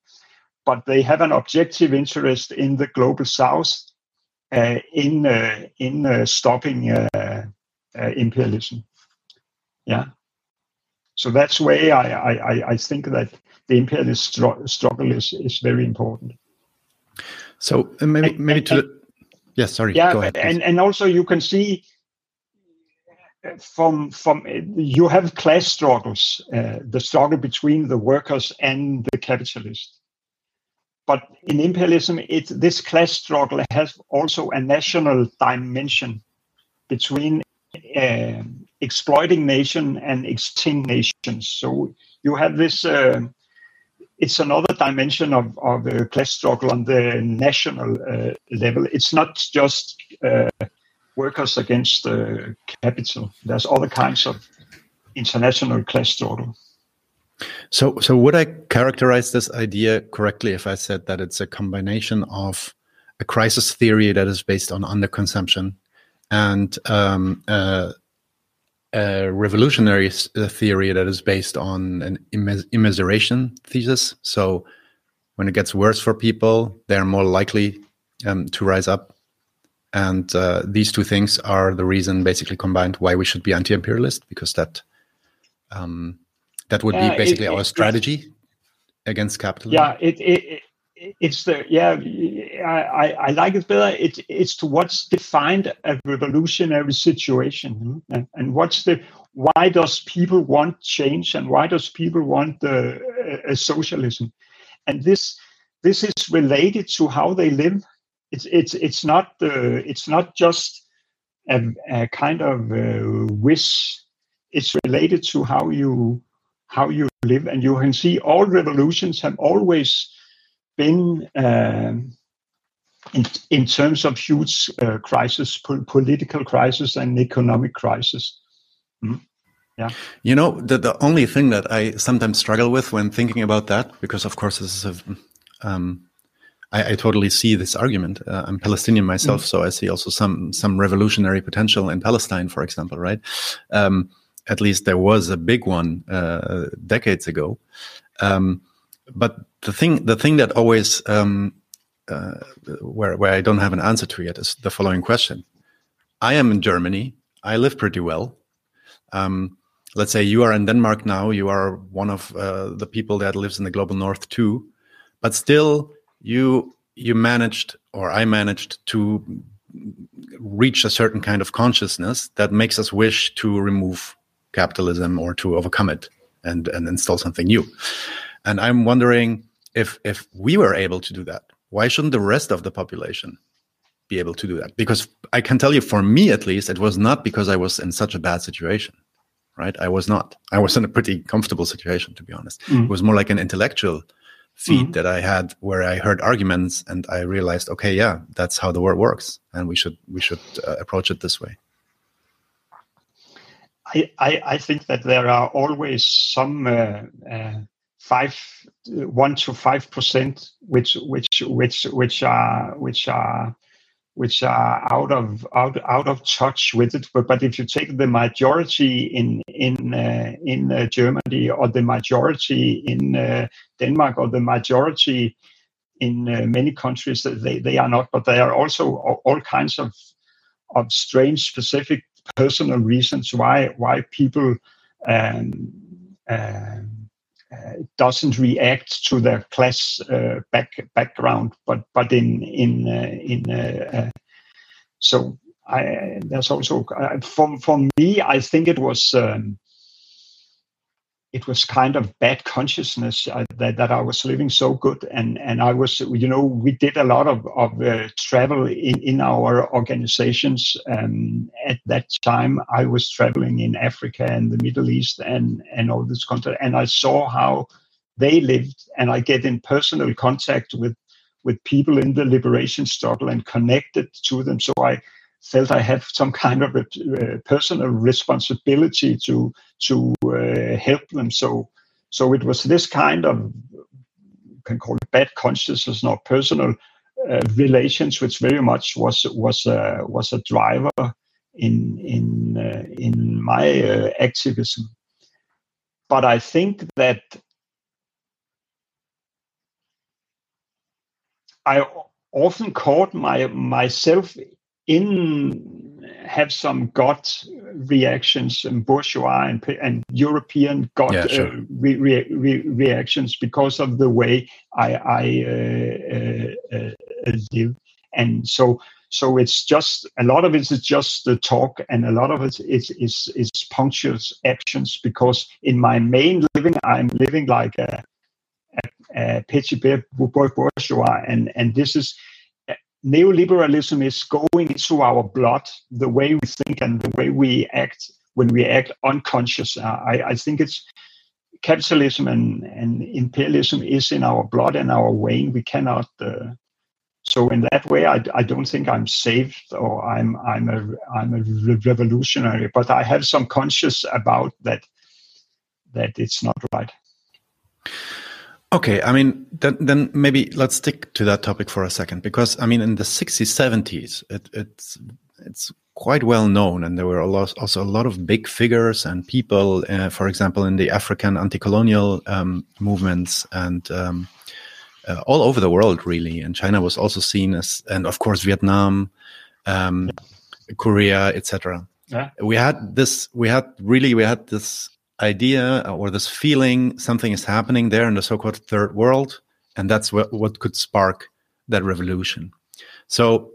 but 0.64 0.84
they 0.86 1.02
have 1.02 1.20
an 1.20 1.32
objective 1.32 1.94
interest 1.94 2.52
in 2.52 2.76
the 2.76 2.86
global 2.88 3.24
south 3.24 3.72
uh, 4.52 4.78
in 4.92 5.26
uh, 5.26 5.66
in 5.78 6.06
uh, 6.06 6.26
stopping 6.26 7.08
imperialism. 7.94 8.84
Yeah. 9.86 10.06
So 11.16 11.30
that's 11.30 11.60
why 11.60 11.90
I, 11.90 12.32
I, 12.32 12.70
I 12.70 12.76
think 12.76 13.06
that 13.06 13.32
the 13.68 13.78
imperialist 13.78 14.24
str- 14.24 14.66
struggle 14.66 15.12
is, 15.12 15.32
is 15.32 15.60
very 15.60 15.84
important. 15.84 16.32
So 17.58 17.90
maybe 18.00 18.30
and, 18.30 18.38
maybe 18.40 18.62
to 18.62 18.74
and, 18.74 18.82
the, 18.82 19.00
yes, 19.54 19.72
sorry. 19.72 19.94
Yeah, 19.94 20.30
and 20.34 20.62
and 20.62 20.80
also 20.80 21.04
you 21.04 21.24
can 21.24 21.40
see 21.40 21.84
from 23.58 24.10
from 24.10 24.44
you 24.76 25.08
have 25.08 25.34
class 25.34 25.66
struggles, 25.66 26.40
uh, 26.52 26.78
the 26.88 27.00
struggle 27.00 27.38
between 27.38 27.88
the 27.88 27.98
workers 27.98 28.52
and 28.60 29.06
the 29.12 29.18
capitalists. 29.18 30.00
But 31.06 31.22
in 31.44 31.60
imperialism, 31.60 32.18
it 32.28 32.48
this 32.48 32.80
class 32.80 33.12
struggle 33.12 33.62
has 33.70 33.98
also 34.08 34.50
a 34.50 34.60
national 34.60 35.28
dimension 35.38 36.22
between 36.88 37.42
uh, 37.96 38.42
exploiting 38.80 39.46
nation 39.46 39.98
and 39.98 40.26
extinct 40.26 40.88
nations. 40.88 41.48
So 41.48 41.94
you 42.22 42.34
have 42.36 42.56
this. 42.56 42.84
Uh, 42.84 43.20
it's 44.18 44.38
another 44.38 44.72
dimension 44.74 45.34
of, 45.34 45.58
of 45.58 45.84
the 45.84 46.06
class 46.06 46.30
struggle 46.30 46.70
on 46.70 46.84
the 46.84 47.20
national 47.20 47.98
uh, 48.08 48.34
level. 48.52 48.86
It's 48.92 49.12
not 49.12 49.34
just 49.52 50.00
uh, 50.24 50.48
workers 51.16 51.56
against 51.56 52.04
the 52.04 52.56
capital. 52.82 53.32
There's 53.44 53.66
other 53.66 53.88
kinds 53.88 54.26
of 54.26 54.46
international 55.14 55.84
class 55.84 56.10
struggle. 56.10 56.56
So, 57.70 57.98
so 58.00 58.16
would 58.16 58.34
I 58.34 58.44
characterize 58.70 59.32
this 59.32 59.50
idea 59.52 60.00
correctly 60.00 60.52
if 60.52 60.66
I 60.66 60.74
said 60.74 61.06
that 61.06 61.20
it's 61.20 61.40
a 61.40 61.46
combination 61.46 62.24
of 62.24 62.74
a 63.20 63.24
crisis 63.24 63.74
theory 63.74 64.12
that 64.12 64.26
is 64.26 64.42
based 64.42 64.70
on 64.72 64.82
underconsumption 64.82 65.74
and 66.30 66.78
um, 66.86 67.42
uh, 67.48 67.92
a 68.92 69.30
revolutionary 69.32 70.10
theory 70.10 70.92
that 70.92 71.06
is 71.06 71.20
based 71.20 71.56
on 71.56 72.02
an 72.02 72.18
immiseration 72.32 73.56
thesis? 73.64 74.14
So, 74.22 74.64
when 75.36 75.48
it 75.48 75.54
gets 75.54 75.74
worse 75.74 76.00
for 76.00 76.14
people, 76.14 76.80
they're 76.86 77.04
more 77.04 77.24
likely 77.24 77.80
um, 78.24 78.46
to 78.46 78.64
rise 78.64 78.86
up 78.86 79.13
and 79.94 80.34
uh, 80.34 80.62
these 80.66 80.90
two 80.92 81.04
things 81.04 81.38
are 81.38 81.72
the 81.72 81.84
reason, 81.84 82.24
basically 82.24 82.56
combined, 82.56 82.96
why 82.96 83.14
we 83.14 83.24
should 83.24 83.44
be 83.44 83.54
anti-imperialist, 83.54 84.28
because 84.28 84.52
that 84.54 84.82
um, 85.70 86.18
that 86.68 86.82
would 86.82 86.94
be 86.94 87.08
basically 87.16 87.46
it, 87.46 87.52
it, 87.52 87.54
our 87.54 87.64
strategy 87.64 88.32
against 89.06 89.38
capitalism. 89.38 89.72
Yeah, 89.72 89.96
it, 90.00 90.20
it, 90.20 90.62
it's 91.20 91.44
the 91.44 91.64
yeah. 91.68 91.92
I, 92.66 93.12
I 93.12 93.30
like 93.30 93.54
it 93.54 93.68
better. 93.68 93.96
It, 93.96 94.18
it's 94.28 94.56
to 94.56 94.66
what's 94.66 95.06
defined 95.06 95.72
a 95.84 96.00
revolutionary 96.04 96.92
situation, 96.92 97.74
hmm? 97.74 97.98
and, 98.10 98.26
and 98.34 98.52
what's 98.52 98.82
the 98.82 99.00
why 99.32 99.68
does 99.68 100.00
people 100.00 100.42
want 100.42 100.80
change, 100.80 101.36
and 101.36 101.48
why 101.48 101.68
does 101.68 101.88
people 101.88 102.22
want 102.22 102.58
the 102.60 103.00
uh, 103.48 103.54
socialism, 103.54 104.32
and 104.88 105.04
this 105.04 105.38
this 105.84 106.02
is 106.02 106.30
related 106.30 106.88
to 106.96 107.06
how 107.06 107.32
they 107.32 107.50
live 107.50 107.84
it's 108.34 108.46
it's 108.46 108.74
it's 108.74 109.04
not 109.04 109.26
uh, 109.42 109.78
it's 109.90 110.08
not 110.08 110.34
just 110.34 110.82
a, 111.48 111.60
a 111.90 112.08
kind 112.08 112.40
of 112.42 112.72
uh, 112.72 113.32
wish. 113.34 114.00
It's 114.50 114.74
related 114.84 115.22
to 115.30 115.44
how 115.44 115.70
you 115.70 116.22
how 116.66 116.88
you 116.90 117.08
live, 117.24 117.46
and 117.46 117.62
you 117.62 117.78
can 117.78 117.92
see 117.92 118.18
all 118.18 118.44
revolutions 118.46 119.20
have 119.20 119.36
always 119.38 120.10
been 120.76 121.28
um, 121.36 122.16
in 123.12 123.24
in 123.50 123.66
terms 123.66 124.04
of 124.04 124.18
huge 124.18 124.70
uh, 124.82 124.98
crisis, 124.98 125.58
po- 125.58 125.84
political 125.86 126.44
crisis, 126.44 126.96
and 126.96 127.18
economic 127.18 127.72
crisis. 127.74 128.40
Mm. 129.04 129.20
Yeah. 129.78 129.90
You 130.22 130.36
know, 130.36 130.60
the, 130.60 130.78
the 130.78 130.96
only 131.02 131.26
thing 131.26 131.50
that 131.50 131.70
I 131.70 131.96
sometimes 131.96 132.38
struggle 132.38 132.70
with 132.70 132.92
when 132.92 133.10
thinking 133.10 133.42
about 133.42 133.66
that, 133.66 133.90
because 134.00 134.24
of 134.24 134.36
course 134.36 134.58
this 134.58 134.84
is 134.84 134.84
a 134.84 134.94
um, 135.68 136.06
I, 136.74 136.90
I 136.90 136.94
totally 136.96 137.30
see 137.30 137.54
this 137.54 137.76
argument. 137.76 138.20
Uh, 138.26 138.44
I'm 138.46 138.58
Palestinian 138.58 139.06
myself, 139.06 139.42
mm. 139.42 139.46
so 139.46 139.62
I 139.62 139.70
see 139.70 139.88
also 139.88 140.10
some 140.10 140.52
some 140.52 140.78
revolutionary 140.78 141.40
potential 141.40 141.88
in 141.88 142.00
Palestine, 142.00 142.48
for 142.48 142.62
example. 142.62 142.98
Right? 142.98 143.20
Um, 143.70 144.10
at 144.46 144.60
least 144.60 144.84
there 144.84 144.98
was 144.98 145.30
a 145.30 145.36
big 145.36 145.66
one 145.66 146.04
uh, 146.10 146.66
decades 146.86 147.26
ago. 147.26 147.58
Um, 148.20 148.60
but 149.14 149.36
the 149.62 149.72
thing 149.72 150.04
the 150.04 150.16
thing 150.16 150.36
that 150.38 150.52
always 150.52 151.00
um, 151.06 151.54
uh, 152.08 152.34
where 152.80 153.16
where 153.16 153.32
I 153.32 153.40
don't 153.40 153.58
have 153.58 153.72
an 153.72 153.80
answer 153.80 154.06
to 154.06 154.22
yet 154.22 154.38
is 154.38 154.56
the 154.56 154.70
following 154.70 155.00
question. 155.02 155.44
I 156.20 156.34
am 156.34 156.50
in 156.50 156.60
Germany. 156.60 157.14
I 157.42 157.56
live 157.56 157.78
pretty 157.78 158.00
well. 158.00 158.36
Um, 159.12 159.58
let's 159.94 160.10
say 160.10 160.22
you 160.22 160.42
are 160.42 160.52
in 160.52 160.66
Denmark 160.66 161.06
now. 161.06 161.30
You 161.30 161.48
are 161.48 161.76
one 161.92 162.10
of 162.10 162.34
uh, 162.34 162.70
the 162.70 162.86
people 162.86 163.18
that 163.18 163.36
lives 163.36 163.58
in 163.58 163.64
the 163.64 163.70
global 163.70 163.94
north 163.94 164.28
too, 164.28 164.66
but 165.20 165.34
still 165.34 165.92
you 166.24 166.74
you 166.96 167.14
managed 167.14 167.76
or 167.92 168.10
I 168.10 168.24
managed 168.24 168.84
to 168.86 169.22
reach 170.38 170.84
a 170.84 170.90
certain 170.90 171.20
kind 171.20 171.42
of 171.42 171.52
consciousness 171.52 172.30
that 172.36 172.52
makes 172.52 172.78
us 172.78 172.92
wish 172.92 173.34
to 173.36 173.60
remove 173.60 174.16
capitalism 174.52 175.18
or 175.18 175.34
to 175.34 175.56
overcome 175.56 175.90
it 175.90 176.08
and 176.42 176.68
and 176.68 176.88
install 176.88 177.18
something 177.18 177.46
new. 177.46 177.64
And 178.44 178.60
I'm 178.60 178.84
wondering 178.84 179.44
if 179.74 179.98
if 180.04 180.26
we 180.34 180.56
were 180.56 180.74
able 180.74 181.00
to 181.00 181.12
do 181.12 181.24
that, 181.24 181.42
why 181.70 181.88
shouldn't 181.88 182.12
the 182.12 182.20
rest 182.20 182.50
of 182.50 182.62
the 182.62 182.70
population 182.70 183.36
be 184.08 184.18
able 184.18 184.34
to 184.34 184.46
do 184.46 184.56
that? 184.60 184.76
Because 184.76 185.06
I 185.32 185.40
can 185.42 185.58
tell 185.58 185.74
you, 185.74 185.82
for 185.82 186.02
me 186.02 186.30
at 186.30 186.46
least, 186.46 186.70
it 186.70 186.78
was 186.78 186.96
not 186.96 187.22
because 187.22 187.48
I 187.48 187.56
was 187.56 187.78
in 187.78 187.92
such 187.92 188.14
a 188.14 188.18
bad 188.18 188.42
situation. 188.42 188.94
Right? 189.56 189.76
I 189.78 189.88
was 189.88 190.08
not. 190.08 190.34
I 190.50 190.58
was 190.58 190.76
in 190.76 190.84
a 190.84 190.88
pretty 190.88 191.20
comfortable 191.20 191.64
situation, 191.64 192.14
to 192.14 192.24
be 192.24 192.32
honest. 192.32 192.60
Mm. 192.62 192.84
It 192.84 192.90
was 192.90 193.02
more 193.04 193.14
like 193.14 193.30
an 193.30 193.38
intellectual 193.38 194.02
feed 194.54 194.82
mm-hmm. 194.82 194.92
that 194.92 195.06
I 195.06 195.20
had 195.20 195.54
where 195.60 195.82
I 195.82 195.96
heard 195.96 196.20
arguments 196.20 196.84
and 196.86 197.06
I 197.08 197.20
realized, 197.20 197.68
okay, 197.68 197.94
yeah, 197.94 198.20
that's 198.34 198.58
how 198.58 198.72
the 198.72 198.80
world 198.80 198.98
works, 198.98 199.38
and 199.52 199.68
we 199.68 199.76
should 199.76 199.96
we 200.10 200.20
should 200.20 200.40
uh, 200.66 200.76
approach 200.80 201.10
it 201.10 201.20
this 201.20 201.40
way. 201.40 201.56
I, 203.86 204.10
I, 204.18 204.42
I 204.44 204.58
think 204.58 204.86
that 204.86 205.02
there 205.04 205.28
are 205.28 205.48
always 205.48 206.06
some 206.06 206.66
uh, 206.66 207.02
uh, 207.30 207.60
five 207.98 208.38
one 208.86 209.34
to 209.34 209.52
five 209.54 209.90
percent 209.90 210.50
which 210.60 210.96
which 211.02 211.42
which 211.46 211.84
which 211.84 212.22
are 212.22 212.74
which 212.78 213.08
are 213.08 213.54
which 214.14 214.42
are 214.42 214.86
out 214.92 215.10
of 215.10 215.46
out 215.54 215.76
out 215.88 216.08
of 216.08 216.24
touch 216.24 216.72
with 216.74 216.94
it. 216.94 217.08
But 217.12 217.26
but 217.26 217.42
if 217.42 217.58
you 217.58 217.66
take 217.66 217.96
the 217.96 218.06
majority 218.06 219.04
in 219.04 219.42
in 219.48 219.94
uh, 219.94 220.32
in 220.44 220.72
uh, 220.72 220.86
Germany 220.86 221.50
or 221.50 221.68
the 221.68 221.82
majority 221.82 222.84
in 222.86 223.16
uh, 223.16 223.48
Denmark 223.78 224.18
or 224.18 224.28
the 224.28 224.40
majority 224.40 225.36
in 226.00 226.28
uh, 226.28 226.46
many 226.46 226.72
countries, 226.72 227.22
they 227.22 227.58
they 227.58 227.78
are 227.78 227.88
not. 227.88 228.08
But 228.12 228.24
there 228.24 228.42
are 228.42 228.54
also 228.54 228.96
all 229.24 229.40
kinds 229.40 229.78
of 229.78 229.92
of 230.74 230.92
strange, 230.92 231.48
specific 231.48 232.04
personal 232.36 232.78
reasons 232.78 233.34
why 233.34 233.74
why 233.76 234.02
people. 234.10 234.56
Um, 235.06 235.72
um 236.30 236.93
doesn't 237.96 238.38
react 238.38 239.04
to 239.06 239.20
their 239.20 239.44
class 239.50 240.00
uh, 240.10 240.40
back, 240.52 240.70
background, 240.94 241.54
but 241.66 241.84
but 241.94 242.12
in 242.12 242.42
in 242.42 242.88
uh, 242.88 243.10
in 243.22 244.12
so 244.98 245.38
I, 245.66 246.20
there's 246.24 246.50
also 246.50 246.84
for 247.22 247.58
for 247.58 247.88
me 247.98 248.20
I 248.20 248.40
think 248.40 248.68
it 248.68 248.78
was 248.78 249.14
um, 249.14 249.58
it 251.34 251.48
was 251.48 251.64
kind 251.64 251.96
of 251.96 252.16
bad 252.20 252.44
consciousness 252.44 253.26
uh, 253.26 253.44
that, 253.56 253.76
that 253.76 253.90
I 253.90 254.00
was 254.00 254.24
living 254.24 254.48
so 254.48 254.74
good. 254.74 255.04
And 255.10 255.36
and 255.40 255.60
I 255.60 255.72
was 255.72 255.98
you 255.98 256.28
know 256.28 256.44
we 256.44 256.70
did 256.70 256.96
a 256.96 257.02
lot 257.02 257.26
of 257.26 257.44
of 257.56 257.82
uh, 257.82 258.08
travel 258.16 258.66
in 258.66 259.02
in 259.02 259.20
our 259.20 259.68
organizations 259.74 260.76
um, 260.90 261.50
at 261.66 261.80
that 261.86 262.06
time. 262.22 262.60
I 262.72 262.84
was 262.86 263.10
traveling 263.10 263.58
in 263.58 263.74
Africa 263.74 264.24
and 264.30 264.52
the 264.52 264.62
Middle 264.62 264.88
East 264.88 265.18
and 265.18 265.60
and 265.72 265.90
all 265.90 266.04
this 266.04 266.24
content 266.24 266.56
and 266.60 266.76
I 266.76 266.84
saw 266.84 267.28
how 267.28 267.66
they 268.16 268.40
lived. 268.40 268.88
And 268.96 269.10
I 269.10 269.18
get 269.18 269.44
in 269.44 269.60
personal 269.60 270.14
contact 270.14 270.72
with 270.72 270.94
with 271.42 271.62
people 271.64 271.98
in 271.98 272.14
the 272.14 272.24
liberation 272.24 272.86
struggle 272.86 273.28
and 273.28 273.44
connected 273.44 274.06
to 274.28 274.44
them. 274.44 274.60
So 274.60 274.72
I 274.78 275.02
felt 275.44 275.70
I 275.70 275.80
have 275.80 276.04
some 276.04 276.32
kind 276.32 276.62
of 276.62 276.74
a, 276.74 276.80
uh, 276.80 277.38
personal 277.44 277.88
responsibility 277.88 279.16
to 279.26 279.52
to 279.88 280.14
uh, 280.24 280.76
help 280.76 281.08
them. 281.10 281.30
So 281.30 281.68
so 282.10 282.32
it 282.32 282.44
was 282.44 282.62
this 282.62 282.86
kind 282.86 283.24
of 283.26 283.52
can 284.64 284.78
call 284.78 284.96
it 284.96 285.10
bad 285.10 285.34
consciousness, 285.34 286.02
not 286.02 286.24
personal 286.24 286.74
uh, 287.30 287.40
relations, 287.54 288.20
which 288.20 288.38
very 288.38 288.62
much 288.62 288.96
was 288.96 289.24
was 289.34 289.66
a 289.66 290.00
was 290.06 290.32
a 290.32 290.42
driver 290.42 291.14
in 291.54 291.98
in 291.98 292.56
uh, 292.56 292.84
in 292.98 293.42
my 293.42 293.82
uh, 293.82 294.10
activism. 294.18 294.88
But 296.08 296.24
I 296.24 296.38
think 296.38 296.84
that 296.96 297.22
I 301.66 301.86
often 302.32 302.72
caught 302.72 303.14
my 303.14 303.46
myself 303.46 304.36
in 304.86 305.94
have 306.26 306.52
some 306.52 306.88
gut 306.88 307.44
reactions 307.74 308.64
and 308.64 308.84
bourgeois 308.84 309.46
and, 309.46 309.62
and 309.80 310.02
European 310.10 310.90
gut 310.94 311.12
yeah, 311.12 311.26
sure. 311.26 311.48
uh, 311.48 311.60
re, 311.78 311.96
re, 311.96 312.26
re, 312.30 312.60
reactions 312.68 313.36
because 313.36 313.80
of 313.80 313.98
the 313.98 314.08
way 314.08 314.48
I, 314.74 314.94
I 314.94 315.44
uh, 315.46 316.76
uh, 316.76 316.90
uh, 317.26 317.32
live, 317.52 317.76
and 318.14 318.46
so 318.48 318.80
so 319.10 319.38
it's 319.38 319.64
just 319.64 320.08
a 320.18 320.24
lot 320.24 320.44
of 320.44 320.54
it 320.54 320.70
is 320.70 320.80
just 320.80 321.24
the 321.24 321.36
talk, 321.36 321.80
and 321.88 322.04
a 322.04 322.10
lot 322.10 322.30
of 322.30 322.42
it 322.42 322.58
is 322.60 322.90
is 322.90 323.32
is 323.36 323.50
punctuous 323.70 324.32
actions. 324.44 324.98
Because 325.02 325.46
in 325.62 325.78
my 325.78 325.98
main 325.98 326.46
living, 326.54 326.74
I'm 326.84 327.08
living 327.08 327.46
like 327.46 327.74
a, 327.78 328.02
a, 328.82 329.38
a 329.38 329.44
petit 329.48 329.76
bourgeois, 330.18 331.22
and 331.28 331.52
and 331.54 331.74
this 331.74 331.94
is 331.94 332.14
neoliberalism 333.04 334.04
is 334.04 334.22
going 334.24 334.70
into 334.70 335.02
our 335.02 335.22
blood, 335.22 335.68
the 335.90 336.08
way 336.08 336.34
we 336.34 336.46
think 336.46 336.80
and 336.80 337.00
the 337.00 337.10
way 337.16 337.30
we 337.30 337.66
act 337.72 338.10
when 338.34 338.48
we 338.48 338.64
act 338.64 338.90
unconscious. 339.04 339.76
Uh, 339.76 340.00
I, 340.04 340.30
I 340.30 340.34
think 340.34 340.60
it's 340.60 340.84
capitalism 341.62 342.28
and, 342.28 342.64
and 342.64 343.02
imperialism 343.02 343.82
is 343.82 344.10
in 344.10 344.22
our 344.22 344.44
blood 344.44 344.76
and 344.76 344.90
our 344.90 345.14
vein. 345.14 345.52
We 345.52 345.62
cannot. 345.62 346.08
Uh, 346.20 346.54
so 347.26 347.48
in 347.48 347.66
that 347.72 347.86
way, 347.86 348.04
I, 348.04 348.22
I 348.34 348.42
don't 348.42 348.66
think 348.66 348.86
I'm 348.86 349.06
saved 349.06 349.72
or 349.72 350.04
I'm 350.04 350.36
I'm 350.36 350.68
a 350.68 351.18
I'm 351.18 351.34
a 351.34 351.76
revolutionary, 351.86 352.70
but 352.74 352.90
I 352.90 353.02
have 353.02 353.24
some 353.24 353.46
conscious 353.46 354.04
about 354.12 354.52
that 354.62 354.86
that 355.94 356.18
it's 356.18 356.42
not 356.42 356.56
right. 356.72 356.90
Okay, 358.74 359.00
I 359.02 359.12
mean, 359.12 359.46
then, 359.52 359.76
then 359.78 360.10
maybe 360.12 360.50
let's 360.50 360.74
stick 360.74 361.14
to 361.14 361.24
that 361.26 361.44
topic 361.44 361.70
for 361.70 361.84
a 361.84 361.90
second, 361.90 362.22
because 362.22 362.58
I 362.60 362.66
mean, 362.66 362.80
in 362.80 362.96
the 362.96 363.04
60s, 363.04 363.46
70s, 363.46 364.24
it, 364.30 364.50
it's 364.52 364.98
it's 365.46 365.72
quite 365.94 366.24
well 366.24 366.48
known, 366.48 366.82
and 366.82 366.98
there 366.98 367.06
were 367.06 367.20
a 367.20 367.26
lot, 367.26 367.56
also 367.58 367.80
a 367.80 367.84
lot 367.84 368.04
of 368.04 368.26
big 368.26 368.48
figures 368.48 369.06
and 369.06 369.26
people, 369.28 369.84
uh, 369.88 370.08
for 370.10 370.26
example, 370.26 370.64
in 370.64 370.74
the 370.74 370.90
African 370.90 371.36
anti-colonial 371.36 372.20
um, 372.26 372.66
movements 372.80 373.46
and 373.52 373.88
um, 373.92 374.26
uh, 375.06 375.22
all 375.28 375.42
over 375.42 375.60
the 375.60 375.70
world, 375.70 376.04
really. 376.04 376.40
And 376.40 376.56
China 376.56 376.80
was 376.80 376.98
also 376.98 377.20
seen 377.20 377.54
as, 377.54 377.80
and 377.88 378.06
of 378.06 378.18
course, 378.18 378.42
Vietnam, 378.42 379.08
um, 379.66 380.10
Korea, 380.78 381.28
etc. 381.28 381.86
Yeah. 382.08 382.30
We 382.40 382.56
had 382.56 382.96
this. 382.96 383.28
We 383.32 383.48
had 383.48 383.66
really. 383.78 384.14
We 384.14 384.24
had 384.24 384.48
this 384.48 384.90
idea 385.24 385.82
or 385.88 386.10
this 386.10 386.28
feeling 386.28 386.98
something 386.98 387.32
is 387.32 387.44
happening 387.44 387.88
there 387.88 388.06
in 388.06 388.14
the 388.14 388.22
so-called 388.22 388.58
third 388.68 388.94
world 388.94 389.40
and 389.76 389.90
that's 389.90 390.12
what, 390.12 390.32
what 390.32 390.58
could 390.58 390.76
spark 390.76 391.28
that 391.68 391.82
revolution. 391.82 392.52
So 393.08 393.50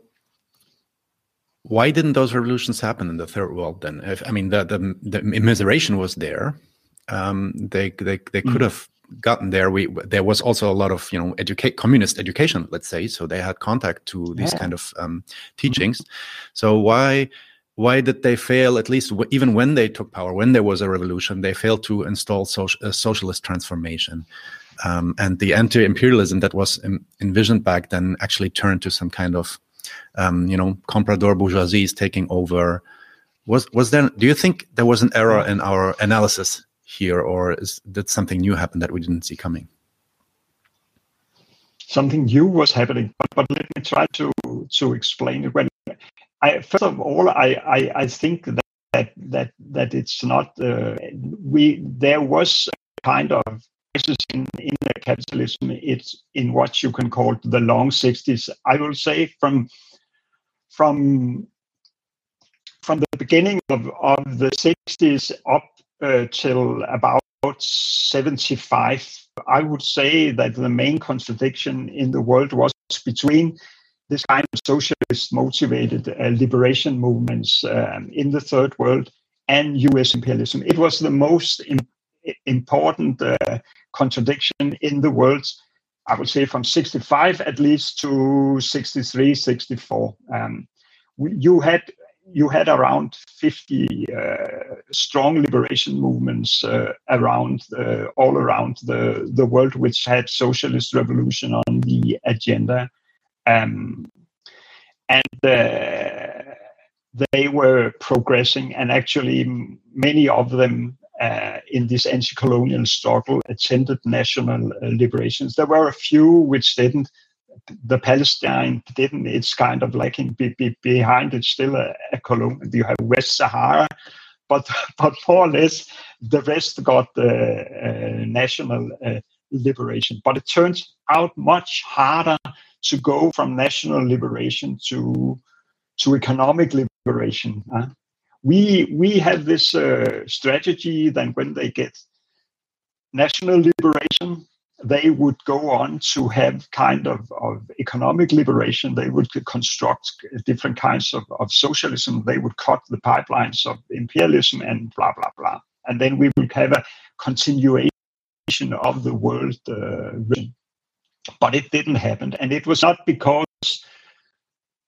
why 1.63 1.91
didn't 1.91 2.13
those 2.13 2.33
revolutions 2.33 2.79
happen 2.79 3.09
in 3.09 3.17
the 3.17 3.27
third 3.27 3.55
world 3.55 3.81
then? 3.81 4.01
If, 4.03 4.23
i 4.27 4.31
mean 4.31 4.49
the, 4.49 4.63
the, 4.63 4.79
the 5.01 5.19
immiseration 5.21 5.97
was 5.97 6.15
there. 6.15 6.55
Um, 7.09 7.53
they 7.55 7.89
they, 7.91 8.19
they 8.31 8.41
could 8.41 8.61
mm. 8.61 8.69
have 8.69 8.87
gotten 9.19 9.49
there. 9.49 9.71
We 9.71 9.87
there 10.05 10.23
was 10.23 10.41
also 10.41 10.71
a 10.71 10.73
lot 10.73 10.91
of 10.91 11.11
you 11.11 11.19
know 11.19 11.33
educate 11.39 11.75
communist 11.77 12.19
education 12.19 12.67
let's 12.69 12.87
say. 12.87 13.07
So 13.07 13.25
they 13.25 13.41
had 13.41 13.59
contact 13.59 14.05
to 14.07 14.35
these 14.35 14.53
yeah. 14.53 14.59
kind 14.59 14.73
of 14.73 14.93
um, 14.97 15.23
teachings. 15.57 16.01
So 16.53 16.77
why 16.77 17.29
why 17.79 18.01
did 18.01 18.23
they 18.23 18.35
fail 18.35 18.77
at 18.77 18.89
least 18.89 19.09
w- 19.11 19.29
even 19.31 19.53
when 19.53 19.75
they 19.75 19.87
took 19.87 20.11
power 20.11 20.33
when 20.33 20.51
there 20.51 20.67
was 20.71 20.81
a 20.81 20.89
revolution 20.89 21.39
they 21.39 21.53
failed 21.53 21.81
to 21.81 22.03
install 22.03 22.41
a 22.81 22.91
socialist 22.91 23.41
transformation. 23.41 24.25
Um, 24.83 25.15
and 25.17 25.39
the 25.39 25.53
anti-imperialism 25.53 26.41
that 26.41 26.53
was 26.53 26.83
Im- 26.83 27.05
envisioned 27.21 27.63
back 27.63 27.89
then 27.89 28.17
actually 28.19 28.49
turned 28.49 28.81
to 28.81 28.91
some 28.91 29.09
kind 29.09 29.33
of 29.33 29.57
um, 30.15 30.47
you 30.49 30.57
know 30.57 30.77
comprador 30.89 31.37
bourgeoisie 31.37 31.85
is 31.85 31.93
taking 31.93 32.27
over. 32.29 32.83
Was 33.45 33.71
was 33.71 33.91
there 33.91 34.09
do 34.09 34.25
you 34.27 34.33
think 34.33 34.67
there 34.75 34.85
was 34.85 35.01
an 35.01 35.11
error 35.15 35.47
in 35.47 35.61
our 35.61 35.95
analysis 36.01 36.65
here 36.83 37.21
or 37.21 37.53
is 37.53 37.79
that 37.85 38.09
something 38.09 38.41
new 38.41 38.55
happened 38.55 38.81
that 38.81 38.91
we 38.91 38.99
didn't 38.99 39.23
see 39.23 39.37
coming? 39.37 39.69
Something 41.77 42.25
new 42.25 42.45
was 42.45 42.73
happening 42.73 43.13
but, 43.17 43.29
but 43.35 43.45
let 43.49 43.67
me 43.73 43.81
try 43.83 44.05
to 44.19 44.31
to 44.79 44.93
explain 44.93 45.45
it. 45.45 45.53
When 45.53 45.69
I, 46.41 46.61
first 46.61 46.83
of 46.83 46.99
all, 46.99 47.29
I, 47.29 47.61
I, 47.65 47.91
I 47.95 48.07
think 48.07 48.45
that, 48.45 48.61
that 48.93 49.11
that 49.17 49.51
that 49.71 49.93
it's 49.93 50.23
not 50.23 50.59
uh, 50.59 50.95
we. 51.43 51.83
There 51.83 52.21
was 52.21 52.69
a 52.73 53.01
kind 53.01 53.31
of 53.31 53.43
crisis 53.93 54.17
in 54.33 54.47
in 54.57 54.75
capitalism. 55.01 55.71
It's 55.71 56.23
in 56.33 56.53
what 56.53 56.81
you 56.81 56.91
can 56.91 57.09
call 57.09 57.35
the 57.43 57.59
long 57.59 57.89
'60s. 57.89 58.49
I 58.65 58.77
will 58.77 58.93
say 58.93 59.33
from 59.39 59.67
from 60.69 61.47
from 62.89 62.99
the 62.99 63.17
beginning 63.17 63.59
of, 63.69 63.87
of 64.01 64.39
the 64.39 64.49
60s 64.49 65.31
up 65.47 65.63
uh, 66.01 66.25
till 66.31 66.81
about 66.83 67.21
75, 67.59 69.27
I 69.47 69.61
would 69.61 69.83
say 69.83 70.31
that 70.31 70.55
the 70.55 70.69
main 70.69 70.97
contradiction 70.97 71.89
in 71.89 72.09
the 72.09 72.21
world 72.21 72.51
was 72.51 72.71
between 73.05 73.57
this 74.09 74.25
kind 74.25 74.45
of 74.53 74.59
socialist 74.65 75.31
motivated 75.31 76.09
uh, 76.09 76.29
liberation 76.33 76.99
movements 76.99 77.63
um, 77.63 78.09
in 78.11 78.31
the 78.31 78.41
third 78.41 78.77
world 78.79 79.11
and 79.47 79.81
US 79.93 80.13
imperialism. 80.13 80.63
It 80.65 80.77
was 80.77 80.99
the 80.99 81.11
most 81.11 81.61
Im- 81.67 81.87
important 82.45 83.21
uh, 83.21 83.59
contradiction 83.93 84.77
in 84.81 85.01
the 85.01 85.11
world, 85.11 85.45
I 86.07 86.15
would 86.15 86.29
say 86.29 86.45
from 86.45 86.63
65 86.63 87.41
at 87.41 87.59
least 87.59 87.99
to 87.99 88.59
63, 88.59 89.35
64. 89.35 90.15
Um, 90.33 90.67
you 91.17 91.59
had 91.59 91.83
you 92.31 92.47
had 92.47 92.69
around 92.69 93.15
50 93.39 94.05
uh, 94.13 94.35
strong 94.91 95.41
liberation 95.41 95.99
movements 95.99 96.63
uh, 96.63 96.93
around 97.09 97.63
uh, 97.75 98.05
all 98.17 98.37
around 98.37 98.77
the, 98.83 99.31
the 99.33 99.47
world 99.47 99.73
which 99.73 100.05
had 100.05 100.29
socialist 100.29 100.93
revolution 100.93 101.55
on 101.55 101.81
the 101.81 102.19
agenda 102.25 102.87
um, 103.49 104.05
and 105.09 105.45
uh, 105.45 106.53
they 107.33 107.47
were 107.47 107.93
progressing, 107.99 108.75
and 108.75 108.91
actually, 108.91 109.43
many 109.93 110.29
of 110.29 110.51
them 110.51 110.97
uh, 111.19 111.57
in 111.71 111.87
this 111.87 112.05
anti 112.05 112.35
colonial 112.35 112.85
struggle 112.85 113.41
attended 113.47 113.97
national 114.05 114.71
uh, 114.71 114.87
liberations. 114.87 115.55
There 115.55 115.65
were 115.65 115.87
a 115.87 115.93
few 115.93 116.29
which 116.31 116.75
didn't. 116.75 117.09
The 117.85 117.99
Palestine 117.99 118.83
didn't. 118.95 119.27
It's 119.27 119.53
kind 119.53 119.83
of 119.83 119.95
lacking 119.95 120.33
be, 120.33 120.55
be, 120.57 120.77
behind. 120.81 121.33
It's 121.33 121.49
still 121.49 121.75
a, 121.75 121.93
a 122.13 122.19
colonial. 122.21 122.61
You 122.71 122.83
have 122.83 122.97
West 123.01 123.35
Sahara, 123.35 123.87
but 124.47 124.69
but 124.97 125.15
more 125.27 125.45
or 125.45 125.49
less 125.49 125.87
the 126.21 126.41
rest 126.43 126.83
got 126.83 127.07
the 127.15 127.31
uh, 127.31 128.25
national 128.25 128.89
uh, 129.05 129.19
liberation. 129.51 130.21
But 130.23 130.37
it 130.37 130.47
turns 130.47 130.95
out 131.09 131.35
much 131.35 131.83
harder 131.85 132.37
to 132.83 132.97
go 132.97 133.31
from 133.31 133.55
national 133.55 134.07
liberation 134.07 134.77
to 134.87 135.39
to 135.97 136.15
economic 136.15 136.73
liberation. 136.73 137.63
Uh, 137.75 137.87
we 138.43 138.89
we 138.93 139.19
have 139.19 139.45
this 139.45 139.75
uh, 139.75 140.21
strategy 140.27 141.09
that 141.09 141.35
when 141.35 141.53
they 141.53 141.69
get 141.69 141.97
national 143.13 143.61
liberation, 143.61 144.47
they 144.83 145.09
would 145.09 145.43
go 145.45 145.69
on 145.71 145.99
to 145.99 146.27
have 146.29 146.69
kind 146.71 147.07
of, 147.07 147.31
of 147.41 147.69
economic 147.79 148.31
liberation. 148.31 148.95
They 148.95 149.09
would 149.09 149.27
construct 149.45 150.11
different 150.45 150.77
kinds 150.77 151.13
of, 151.13 151.23
of 151.39 151.51
socialism. 151.51 152.23
They 152.25 152.37
would 152.37 152.55
cut 152.57 152.81
the 152.89 152.97
pipelines 152.97 153.65
of 153.65 153.77
imperialism 153.89 154.61
and 154.61 154.93
blah, 154.95 155.13
blah, 155.13 155.31
blah. 155.37 155.59
And 155.87 155.99
then 155.99 156.17
we 156.17 156.31
would 156.37 156.53
have 156.53 156.71
a 156.71 156.83
continuation 157.19 157.89
of 158.81 159.03
the 159.03 159.13
world 159.13 159.57
uh, 159.67 160.11
but 161.39 161.55
it 161.55 161.71
didn't 161.71 161.95
happen. 161.95 162.33
And 162.35 162.51
it 162.51 162.67
was 162.67 162.81
not 162.81 163.05
because 163.05 163.45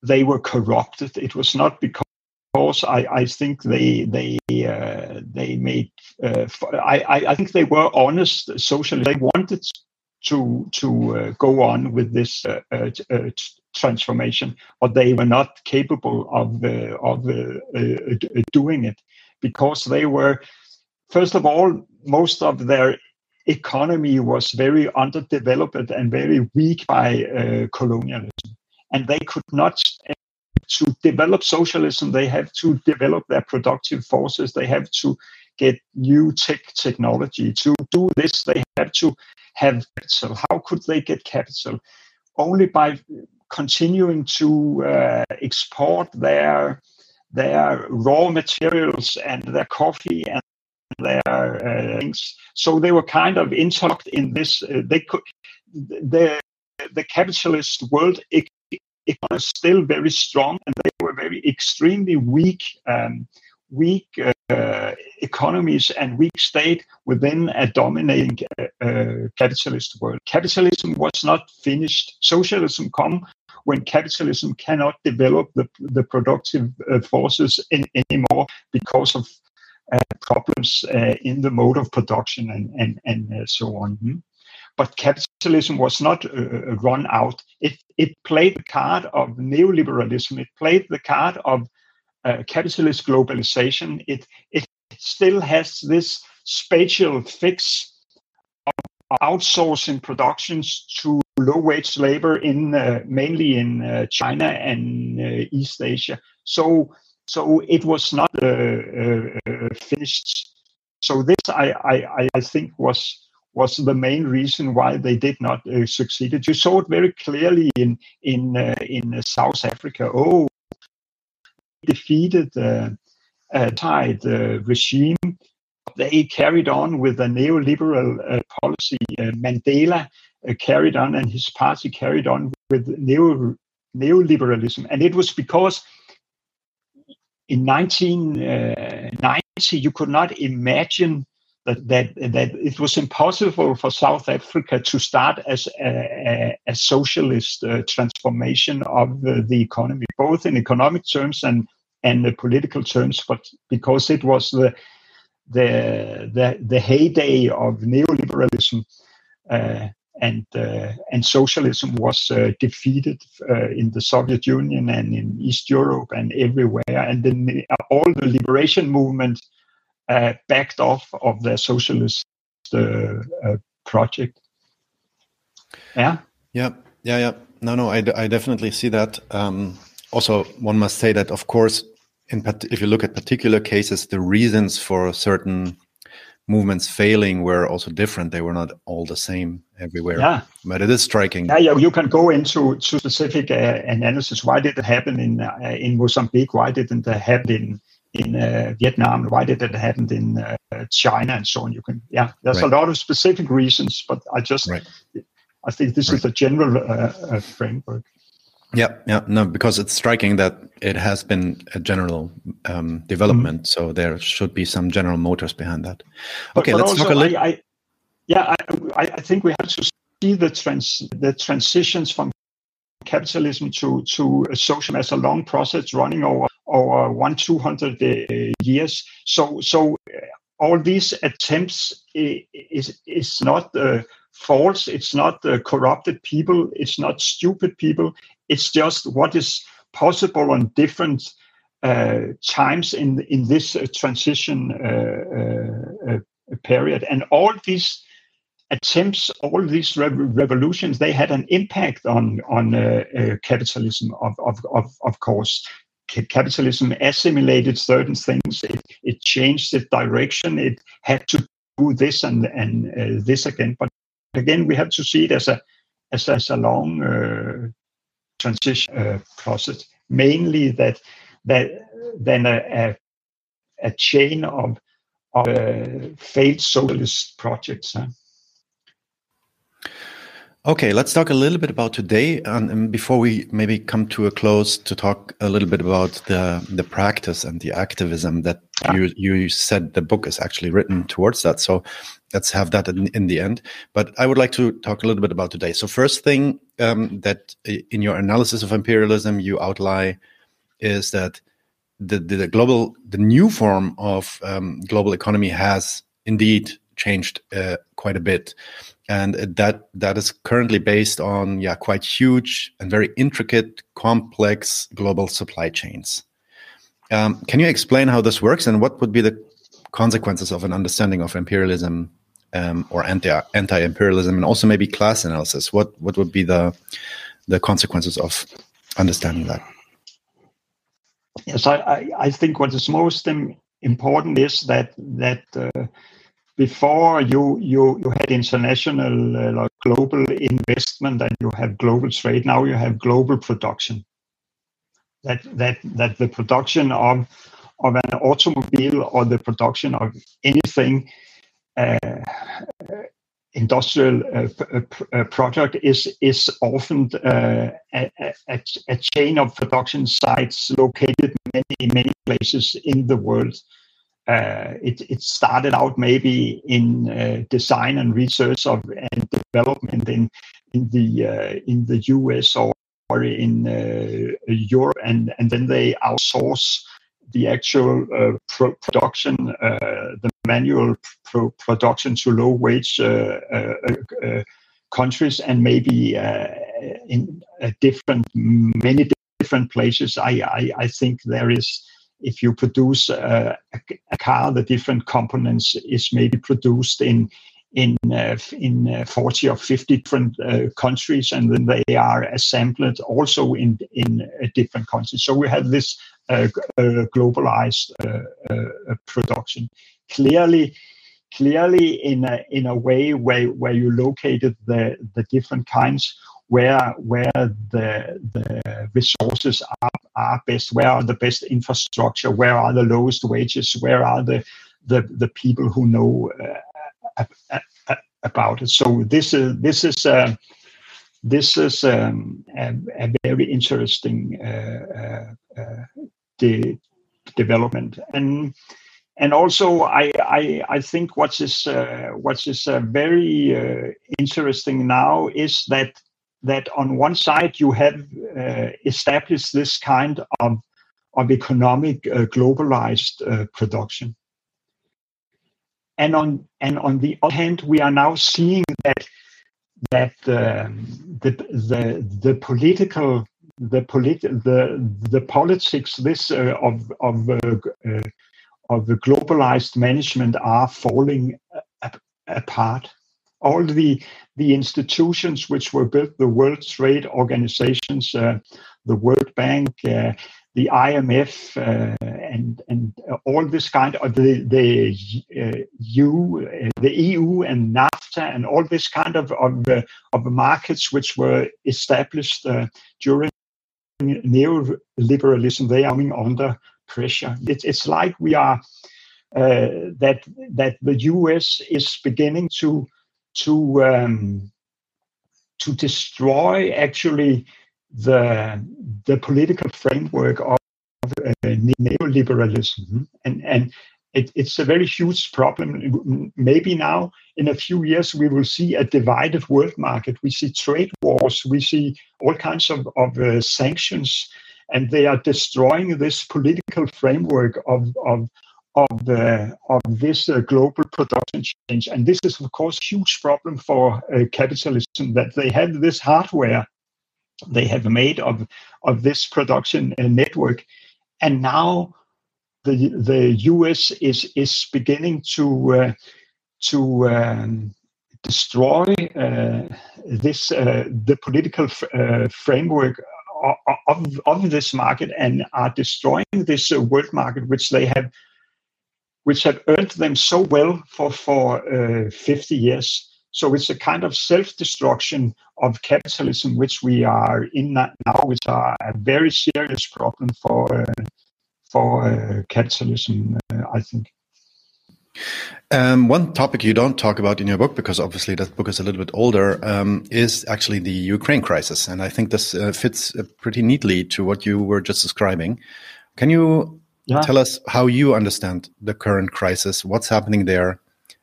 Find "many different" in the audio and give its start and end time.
388.34-389.72